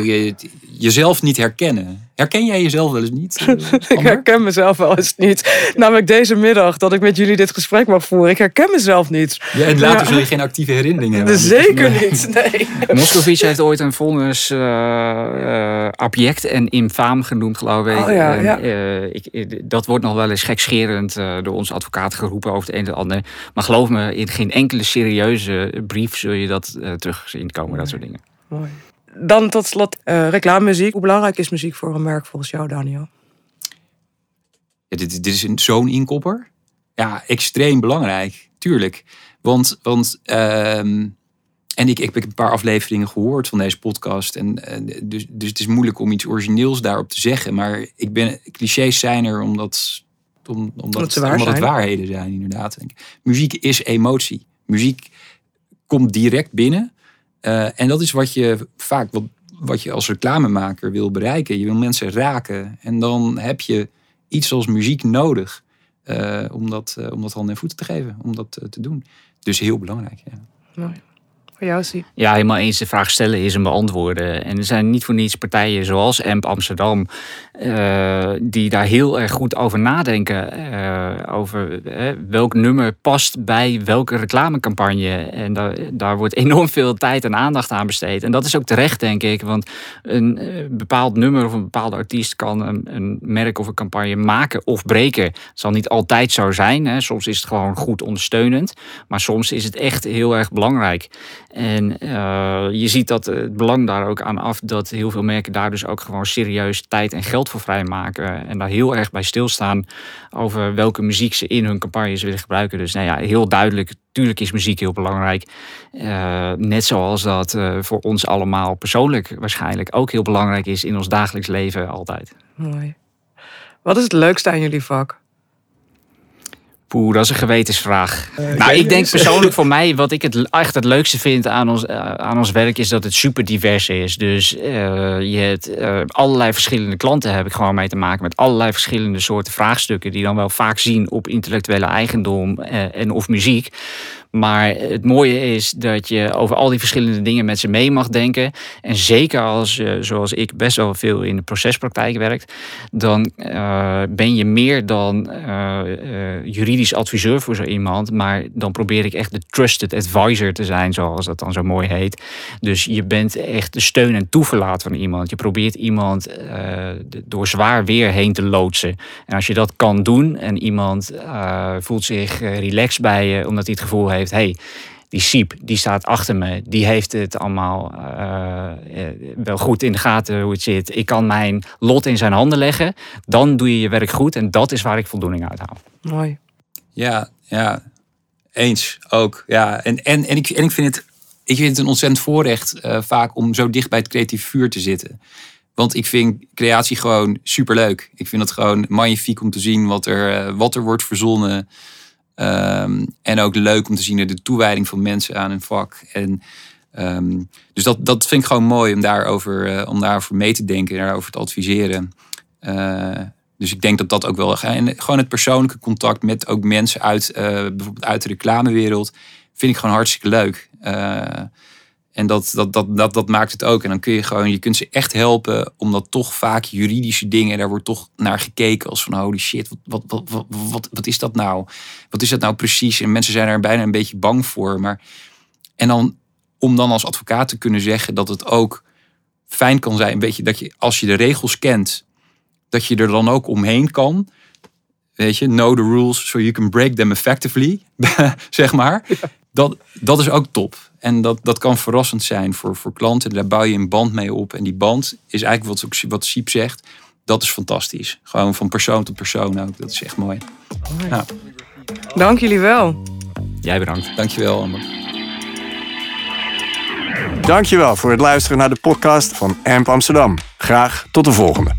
jezelf 0.79 1.23
niet 1.23 1.37
herkennen. 1.37 2.08
Herken 2.19 2.47
jij 2.47 2.63
jezelf 2.63 2.93
wel 2.93 3.01
eens 3.01 3.11
niet? 3.11 3.47
ik 3.99 3.99
herken 3.99 4.43
mezelf 4.43 4.77
wel 4.77 4.97
eens 4.97 5.15
niet. 5.17 5.73
Namelijk 5.77 6.07
deze 6.07 6.35
middag 6.35 6.77
dat 6.77 6.93
ik 6.93 7.01
met 7.01 7.17
jullie 7.17 7.37
dit 7.37 7.53
gesprek 7.53 7.87
mag 7.87 8.05
voeren. 8.05 8.31
Ik 8.31 8.39
herken 8.39 8.71
mezelf 8.71 9.11
niet. 9.11 9.39
Ja, 9.53 9.67
en 9.67 9.79
later 9.79 10.07
zul 10.07 10.19
je 10.19 10.25
geen 10.25 10.41
actieve 10.41 10.73
herinneringen 10.73 11.17
hebben. 11.17 11.39
Zeker 11.59 11.91
niet, 11.91 12.29
nee. 12.35 12.69
Moscovici 12.93 13.47
heeft 13.47 13.61
ooit 13.61 13.81
een 13.81 13.93
vonnis 13.93 14.51
uh, 14.51 15.89
abject 15.89 16.45
en 16.45 16.69
infaam 16.69 17.23
genoemd, 17.23 17.59
geloof 17.59 17.87
ik. 17.87 17.99
Oh, 17.99 18.13
ja, 18.13 18.35
ja. 18.35 18.59
En, 18.61 19.11
ik, 19.13 19.61
dat 19.71 19.87
wordt 19.87 20.05
nog 20.05 20.15
wel 20.15 20.31
eens 20.31 20.43
gekscherend 20.43 21.15
door 21.15 21.55
onze 21.55 21.75
advocaat 21.75 22.15
geroepen 22.15 22.53
over 22.53 22.67
het 22.67 22.75
een 22.75 22.81
en 22.81 22.87
het 22.87 22.95
ander. 22.95 23.25
Maar 23.55 23.65
geloof 23.65 23.89
me, 23.89 24.15
in 24.15 24.29
geen 24.29 24.51
enkele 24.51 24.83
serieuze 24.83 25.83
brief 25.87 26.17
zul 26.17 26.33
je 26.33 26.47
dat 26.47 26.79
terug 26.97 27.25
zien 27.27 27.51
komen, 27.51 27.79
dat 27.79 27.89
soort 27.89 28.03
dingen. 28.03 28.21
Mooi. 28.49 28.69
Dan 29.21 29.51
tot 29.51 29.67
slot 29.67 29.97
uh, 30.05 30.29
reclamemuziek. 30.29 30.93
Hoe 30.93 31.01
belangrijk 31.01 31.39
is 31.39 31.49
muziek 31.49 31.75
voor 31.75 31.95
een 31.95 32.03
merk 32.03 32.27
volgens 32.27 32.51
jou, 32.51 32.69
Daniel? 32.69 33.09
Ja, 34.89 34.97
dit, 34.97 35.25
dit 35.25 35.27
is 35.27 35.45
zo'n 35.55 35.89
inkopper. 35.89 36.51
Ja, 36.95 37.25
extreem 37.27 37.81
belangrijk. 37.81 38.49
Tuurlijk. 38.59 39.05
Want, 39.41 39.79
want 39.83 40.21
um, 40.25 41.17
en 41.75 41.89
ik, 41.89 41.99
ik 41.99 42.15
heb 42.15 42.25
een 42.25 42.35
paar 42.35 42.51
afleveringen 42.51 43.09
gehoord 43.09 43.49
van 43.49 43.59
deze 43.59 43.79
podcast. 43.79 44.37
En, 44.37 44.55
dus, 45.03 45.27
dus 45.29 45.49
het 45.49 45.61
is 45.61 45.67
moeilijk 45.67 45.99
om 45.99 46.13
iets 46.13 46.27
origineels 46.27 46.81
daarop 46.81 47.09
te 47.09 47.21
zeggen. 47.21 47.55
Maar 47.55 47.87
ik 47.97 48.13
ben, 48.13 48.41
clichés 48.51 48.99
zijn 48.99 49.25
er 49.25 49.41
omdat, 49.41 50.05
om, 50.47 50.73
omdat, 50.77 51.15
waar 51.15 51.33
omdat 51.33 51.47
het 51.47 51.59
waarheden 51.59 52.07
zijn, 52.07 52.33
inderdaad. 52.33 52.77
Muziek 53.23 53.55
is 53.55 53.85
emotie. 53.85 54.47
Muziek 54.67 55.09
komt 55.87 56.13
direct 56.13 56.53
binnen. 56.53 56.93
Uh, 57.43 57.81
en 57.81 57.89
dat 57.89 58.01
is 58.01 58.11
wat 58.11 58.33
je 58.33 58.69
vaak, 58.77 59.11
wat, 59.59 59.83
je 59.83 59.93
als 59.93 60.09
reclamemaker 60.09 60.91
wil 60.91 61.11
bereiken. 61.11 61.59
Je 61.59 61.65
wil 61.65 61.75
mensen 61.75 62.13
raken. 62.13 62.79
En 62.81 62.99
dan 62.99 63.39
heb 63.39 63.61
je 63.61 63.89
iets 64.29 64.53
als 64.53 64.67
muziek 64.67 65.03
nodig 65.03 65.65
uh, 66.05 66.45
om, 66.53 66.71
dat, 66.71 66.97
uh, 66.99 67.13
om 67.13 67.23
dat 67.23 67.33
handen 67.33 67.55
en 67.55 67.61
voeten 67.61 67.79
te 67.79 67.85
geven. 67.85 68.17
Om 68.23 68.35
dat 68.35 68.61
te 68.71 68.81
doen. 68.81 69.05
Dus 69.41 69.59
heel 69.59 69.79
belangrijk. 69.79 70.23
Ja. 70.25 70.39
Mooi. 70.75 71.01
Voor 71.59 71.85
zie. 71.85 72.05
Ja, 72.15 72.33
helemaal 72.33 72.57
eens. 72.57 72.79
De 72.79 72.87
vraag 72.87 73.11
stellen 73.11 73.39
is 73.39 73.55
een 73.55 73.63
beantwoorden. 73.63 74.45
En 74.45 74.57
er 74.57 74.65
zijn 74.65 74.91
niet 74.91 75.05
voor 75.05 75.15
niets 75.15 75.35
partijen 75.35 75.85
zoals 75.85 76.23
AMP 76.23 76.47
Amsterdam... 76.47 77.07
Uh, 77.63 78.31
die 78.41 78.71
daar 78.71 78.85
heel 78.85 79.21
erg 79.21 79.33
goed 79.33 79.57
over 79.57 79.79
nadenken. 79.79 80.59
Uh, 80.59 81.35
over 81.35 81.87
uh, 81.87 82.13
welk 82.29 82.55
nummer 82.55 82.93
past 82.93 83.45
bij 83.45 83.81
welke 83.85 84.17
reclamecampagne. 84.17 85.15
En 85.15 85.53
daar, 85.53 85.77
daar 85.93 86.17
wordt 86.17 86.37
enorm 86.37 86.69
veel 86.69 86.95
tijd 86.95 87.25
en 87.25 87.37
aandacht 87.37 87.71
aan 87.71 87.87
besteed. 87.87 88.23
En 88.23 88.31
dat 88.31 88.45
is 88.45 88.57
ook 88.57 88.65
terecht, 88.65 89.01
denk 89.01 89.23
ik. 89.23 89.43
Want 89.43 89.71
een 90.03 90.39
bepaald 90.71 91.17
nummer 91.17 91.45
of 91.45 91.53
een 91.53 91.63
bepaalde 91.63 91.97
artiest... 91.97 92.37
kan 92.37 92.67
een, 92.67 92.89
een 92.91 93.19
merk 93.21 93.59
of 93.59 93.67
een 93.67 93.75
campagne 93.75 94.17
maken 94.17 94.67
of 94.67 94.85
breken. 94.85 95.25
Het 95.25 95.35
zal 95.55 95.71
niet 95.71 95.89
altijd 95.89 96.33
zo 96.33 96.51
zijn. 96.51 96.87
Hè. 96.87 97.01
Soms 97.01 97.27
is 97.27 97.37
het 97.37 97.47
gewoon 97.47 97.77
goed 97.77 98.03
ondersteunend. 98.03 98.73
Maar 99.09 99.21
soms 99.21 99.53
is 99.53 99.65
het 99.65 99.77
echt 99.77 100.05
heel 100.05 100.37
erg 100.37 100.51
belangrijk. 100.51 101.09
En 101.49 101.97
uh, 102.01 102.69
je 102.71 102.89
ziet 102.89 103.09
dat 103.09 103.27
het 103.27 103.57
belang 103.57 103.87
daar 103.87 104.07
ook 104.07 104.23
aan 104.23 104.39
af 104.39 104.61
dat 104.61 104.91
heel 104.91 105.11
veel 105.11 105.23
merken 105.23 105.53
daar 105.53 105.71
dus 105.71 105.87
ook 105.87 106.01
gewoon 106.01 106.27
serieus 106.27 106.83
tijd 106.89 107.13
en 107.13 107.23
geld 107.23 107.49
voor 107.49 107.61
vrijmaken. 107.61 108.49
En 108.49 108.59
daar 108.59 108.69
heel 108.69 108.97
erg 108.97 109.11
bij 109.11 109.23
stilstaan 109.23 109.87
over 110.31 110.75
welke 110.75 111.03
muziek 111.03 111.35
ze 111.35 111.47
in 111.47 111.65
hun 111.65 111.79
campagnes 111.79 112.23
willen 112.23 112.39
gebruiken. 112.39 112.79
Dus 112.79 112.93
nou 112.93 113.07
ja, 113.07 113.17
heel 113.17 113.49
duidelijk, 113.49 113.93
tuurlijk 114.13 114.41
is 114.41 114.53
muziek 114.53 114.81
heel 114.81 114.93
belangrijk. 114.93 115.49
Uh, 115.93 116.53
net 116.53 116.85
zoals 116.85 117.23
dat 117.23 117.55
uh, 117.55 117.79
voor 117.81 117.99
ons 117.99 118.27
allemaal 118.27 118.75
persoonlijk 118.75 119.37
waarschijnlijk 119.39 119.89
ook 119.97 120.13
heel 120.13 120.23
belangrijk 120.23 120.67
is 120.67 120.85
in 120.85 120.97
ons 120.97 121.09
dagelijks 121.09 121.49
leven 121.49 121.89
altijd. 121.89 122.35
Mooi. 122.55 122.95
Wat 123.83 123.97
is 123.97 124.03
het 124.03 124.13
leukste 124.13 124.51
aan 124.51 124.61
jullie 124.61 124.85
vak? 124.85 125.21
Poeh, 126.89 127.15
dat 127.15 127.25
is 127.25 127.31
een 127.31 127.37
gewetensvraag. 127.37 128.29
Uh, 128.41 128.55
nou, 128.55 128.73
ik 128.73 128.89
denk 128.89 129.11
persoonlijk 129.11 129.53
voor 129.59 129.67
mij, 129.67 129.95
wat 129.95 130.13
ik 130.13 130.23
het 130.23 130.51
echt 130.51 130.75
het 130.75 130.85
leukste 130.85 131.19
vind 131.19 131.47
aan 131.47 131.69
ons, 131.69 131.85
uh, 131.85 132.15
aan 132.15 132.39
ons 132.39 132.51
werk, 132.51 132.79
is 132.79 132.89
dat 132.89 133.05
het 133.05 133.15
super 133.15 133.45
divers 133.45 133.89
is. 133.89 134.17
Dus 134.17 134.57
uh, 134.57 134.63
je 135.21 135.39
hebt 135.39 135.71
allerlei 136.07 136.53
verschillende 136.53 136.97
klanten, 136.97 137.35
heb 137.35 137.47
ik 137.47 137.53
gewoon 137.53 137.75
mee 137.75 137.89
te 137.89 137.97
maken 137.97 138.23
met 138.23 138.37
allerlei 138.37 138.73
verschillende 138.73 139.21
soorten 139.21 139.53
vraagstukken, 139.53 140.11
die 140.11 140.23
dan 140.23 140.37
wel 140.37 140.49
vaak 140.49 140.79
zien 140.79 141.11
op 141.11 141.29
intellectuele 141.29 141.87
eigendom 141.87 142.59
en 142.59 143.11
of 143.11 143.29
muziek. 143.29 143.69
Maar 144.31 144.69
het 144.69 145.05
mooie 145.05 145.55
is 145.55 145.71
dat 145.71 146.09
je 146.09 146.35
over 146.35 146.57
al 146.57 146.69
die 146.69 146.79
verschillende 146.79 147.23
dingen 147.23 147.45
met 147.45 147.59
ze 147.59 147.69
mee 147.69 147.91
mag 147.91 148.09
denken. 148.09 148.53
En 148.81 148.97
zeker 148.97 149.41
als 149.41 149.77
je, 149.77 149.99
zoals 150.01 150.33
ik, 150.33 150.57
best 150.57 150.77
wel 150.77 150.95
veel 150.95 151.23
in 151.23 151.37
de 151.37 151.43
procespraktijk 151.43 152.17
werkt, 152.17 152.53
dan 152.93 153.31
uh, 153.37 154.03
ben 154.09 154.35
je 154.35 154.45
meer 154.45 154.87
dan 154.87 155.31
uh, 155.31 155.81
juridisch 156.45 156.95
adviseur 156.95 157.41
voor 157.41 157.57
zo 157.57 157.63
iemand. 157.63 158.11
Maar 158.11 158.45
dan 158.53 158.73
probeer 158.73 159.05
ik 159.05 159.13
echt 159.13 159.33
de 159.33 159.41
trusted 159.51 159.95
advisor 159.95 160.53
te 160.53 160.65
zijn, 160.65 160.93
zoals 160.93 161.27
dat 161.27 161.39
dan 161.39 161.53
zo 161.53 161.63
mooi 161.63 161.89
heet. 161.89 162.23
Dus 162.61 162.85
je 162.85 163.05
bent 163.05 163.37
echt 163.37 163.73
de 163.73 163.81
steun 163.81 164.15
en 164.15 164.29
toeverlaat 164.29 164.83
van 164.83 164.95
iemand. 164.95 165.31
Je 165.31 165.37
probeert 165.37 165.75
iemand 165.75 166.27
door 167.25 167.47
zwaar 167.47 167.85
weer 167.85 168.11
heen 168.11 168.33
te 168.33 168.43
loodsen. 168.43 168.97
En 169.27 169.35
als 169.35 169.47
je 169.47 169.55
dat 169.55 169.73
kan 169.77 170.03
doen 170.03 170.37
en 170.37 170.63
iemand 170.63 171.13
voelt 171.79 172.05
zich 172.05 172.41
relaxed 172.41 173.03
bij 173.03 173.27
je, 173.27 173.49
omdat 173.49 173.67
hij 173.67 173.75
het 173.75 173.83
gevoel 173.83 174.09
heeft 174.09 174.18
heeft, 174.19 174.31
hey, 174.31 174.57
die 175.09 175.21
Siep, 175.21 175.55
die 175.63 175.77
staat 175.77 176.05
achter 176.05 176.37
me, 176.37 176.63
die 176.65 176.87
heeft 176.87 177.13
het 177.13 177.39
allemaal 177.39 177.95
uh, 177.95 178.73
wel 179.37 179.59
goed 179.59 179.83
in 179.83 179.93
de 179.93 179.99
gaten 179.99 180.41
hoe 180.41 180.53
het 180.53 180.63
zit. 180.63 180.97
Ik 180.97 181.07
kan 181.07 181.27
mijn 181.27 181.65
lot 181.79 182.07
in 182.07 182.17
zijn 182.17 182.33
handen 182.33 182.59
leggen. 182.59 182.95
Dan 183.27 183.57
doe 183.57 183.71
je 183.71 183.81
je 183.81 183.89
werk 183.89 184.11
goed 184.11 184.37
en 184.37 184.51
dat 184.51 184.73
is 184.73 184.83
waar 184.83 184.99
ik 184.99 185.07
voldoening 185.07 185.49
uit 185.51 185.59
haal. 185.59 185.79
Mooi. 186.03 186.39
Ja, 186.93 187.29
ja, 187.43 187.83
eens 188.53 188.99
ook. 189.09 189.45
Ja, 189.47 189.85
en, 189.85 190.03
en, 190.03 190.25
en, 190.25 190.37
ik, 190.37 190.51
en 190.51 190.65
ik 190.65 190.71
vind 190.71 190.97
het 190.97 191.07
ik 191.49 191.57
vind 191.57 191.69
het 191.69 191.79
een 191.79 191.87
ontzettend 191.87 192.21
voorrecht 192.21 192.75
uh, 192.85 193.03
vaak 193.03 193.37
om 193.37 193.55
zo 193.55 193.71
dicht 193.71 193.89
bij 193.89 193.99
het 193.99 194.09
creatief 194.09 194.45
vuur 194.45 194.71
te 194.71 194.81
zitten. 194.81 195.21
Want 195.75 195.95
ik 195.95 196.07
vind 196.07 196.45
creatie 196.55 196.97
gewoon 196.97 197.39
superleuk. 197.43 198.11
Ik 198.15 198.29
vind 198.29 198.43
het 198.43 198.51
gewoon 198.51 198.85
magnifiek 198.89 199.41
om 199.41 199.51
te 199.51 199.61
zien 199.61 199.87
wat 199.87 200.07
er, 200.07 200.49
uh, 200.49 200.57
wat 200.57 200.75
er 200.75 200.83
wordt 200.83 201.05
verzonnen. 201.05 201.69
Um, 202.41 203.07
en 203.23 203.41
ook 203.41 203.55
leuk 203.55 203.89
om 203.89 203.95
te 203.95 204.03
zien 204.03 204.27
de 204.27 204.43
toewijding 204.43 204.89
van 204.89 205.03
mensen 205.03 205.37
aan 205.37 205.51
hun 205.51 205.61
vak. 205.61 206.01
En, 206.13 206.43
um, 206.99 207.49
dus 207.73 207.85
dat, 207.85 208.07
dat 208.07 208.27
vind 208.27 208.43
ik 208.43 208.49
gewoon 208.49 208.65
mooi 208.65 208.95
om 208.95 209.01
daarover, 209.01 209.75
uh, 209.75 209.89
om 209.89 210.01
daarover 210.01 210.37
mee 210.37 210.53
te 210.53 210.65
denken 210.65 210.97
en 210.97 211.05
daarover 211.05 211.31
te 211.31 211.39
adviseren. 211.39 212.13
Uh, 212.61 213.21
dus 213.59 213.73
ik 213.73 213.81
denk 213.81 213.99
dat 213.99 214.09
dat 214.09 214.27
ook 214.27 214.37
wel. 214.37 214.59
En 214.61 214.95
gewoon 214.97 215.19
het 215.19 215.29
persoonlijke 215.29 215.79
contact 215.79 216.23
met 216.23 216.47
ook 216.47 216.65
mensen 216.65 217.01
uit, 217.01 217.31
uh, 217.31 217.37
bijvoorbeeld 217.45 218.05
uit 218.05 218.23
de 218.23 218.29
reclamewereld, 218.29 219.13
vind 219.55 219.73
ik 219.73 219.79
gewoon 219.79 219.95
hartstikke 219.95 220.29
leuk. 220.29 220.69
En 222.19 222.27
dat, 222.27 222.51
dat, 222.55 222.73
dat, 222.73 222.97
dat, 222.97 223.15
dat 223.15 223.29
maakt 223.29 223.53
het 223.53 223.65
ook. 223.65 223.83
En 223.83 223.89
dan 223.89 224.01
kun 224.01 224.13
je 224.13 224.23
gewoon, 224.23 224.51
je 224.51 224.59
kunt 224.59 224.77
ze 224.77 224.89
echt 224.91 225.13
helpen, 225.13 225.73
omdat 225.77 226.11
toch 226.11 226.35
vaak 226.35 226.65
juridische 226.65 227.29
dingen, 227.29 227.59
daar 227.59 227.69
wordt 227.69 227.85
toch 227.85 228.09
naar 228.17 228.41
gekeken 228.41 228.91
als 228.91 229.03
van 229.03 229.15
holy 229.15 229.39
shit, 229.39 229.69
wat, 229.85 230.03
wat, 230.07 230.31
wat, 230.31 230.47
wat, 230.49 230.89
wat 230.93 231.07
is 231.07 231.19
dat 231.19 231.35
nou? 231.35 231.67
Wat 232.11 232.23
is 232.23 232.29
dat 232.29 232.41
nou 232.41 232.55
precies? 232.55 233.01
En 233.01 233.13
mensen 233.13 233.33
zijn 233.33 233.49
er 233.49 233.61
bijna 233.61 233.83
een 233.83 233.91
beetje 233.91 234.17
bang 234.17 234.47
voor. 234.47 234.81
Maar, 234.81 235.01
en 235.77 235.89
dan 235.89 236.17
om 236.59 236.77
dan 236.77 236.91
als 236.91 237.05
advocaat 237.05 237.49
te 237.49 237.59
kunnen 237.59 237.81
zeggen 237.81 238.15
dat 238.15 238.29
het 238.29 238.47
ook 238.47 238.85
fijn 239.47 239.79
kan 239.79 239.97
zijn, 239.97 240.13
een 240.13 240.19
beetje 240.19 240.43
dat 240.43 240.59
je 240.59 240.73
als 240.79 241.01
je 241.01 241.07
de 241.07 241.15
regels 241.15 241.59
kent, 241.59 242.07
dat 242.69 242.85
je 242.85 242.97
er 242.97 243.09
dan 243.09 243.29
ook 243.29 243.47
omheen 243.47 243.91
kan. 243.91 244.29
Weet 245.15 245.37
je, 245.37 245.47
know 245.47 245.77
the 245.77 245.83
rules 245.83 246.29
so 246.29 246.39
you 246.39 246.53
can 246.53 246.71
break 246.71 246.95
them 246.95 247.11
effectively, 247.11 247.83
zeg 248.51 248.73
maar. 248.73 249.07
Dat, 249.53 249.77
dat 249.93 250.19
is 250.19 250.31
ook 250.31 250.47
top. 250.51 250.77
En 250.99 251.21
dat, 251.21 251.39
dat 251.43 251.59
kan 251.59 251.77
verrassend 251.77 252.23
zijn 252.23 252.55
voor, 252.55 252.77
voor 252.77 252.93
klanten. 252.93 253.31
Daar 253.31 253.47
bouw 253.47 253.63
je 253.63 253.75
een 253.75 253.89
band 253.89 254.13
mee 254.13 254.35
op. 254.35 254.53
En 254.53 254.65
die 254.65 254.75
band 254.75 255.17
is 255.27 255.43
eigenlijk 255.43 255.81
wat, 255.81 256.03
wat 256.09 256.25
Siep 256.25 256.49
zegt. 256.49 256.87
Dat 257.25 257.43
is 257.43 257.51
fantastisch. 257.51 258.21
Gewoon 258.23 258.55
van 258.55 258.69
persoon 258.69 259.05
tot 259.05 259.15
persoon 259.15 259.61
ook. 259.61 259.79
Dat 259.79 259.91
is 259.91 260.03
echt 260.03 260.17
mooi. 260.17 260.39
Nou. 261.11 261.25
Dank 262.15 262.39
jullie 262.39 262.61
wel. 262.61 263.03
Jij 263.61 263.79
bedankt. 263.79 264.17
Dankjewel, 264.17 264.63
Amber. 264.63 264.81
Dankjewel 267.41 267.97
voor 267.97 268.11
het 268.11 268.21
luisteren 268.21 268.59
naar 268.59 268.69
de 268.69 268.81
podcast 268.81 269.37
van 269.37 269.57
AMP 269.65 269.89
Amsterdam. 269.89 270.37
Graag 270.59 271.07
tot 271.11 271.25
de 271.25 271.33
volgende. 271.33 271.78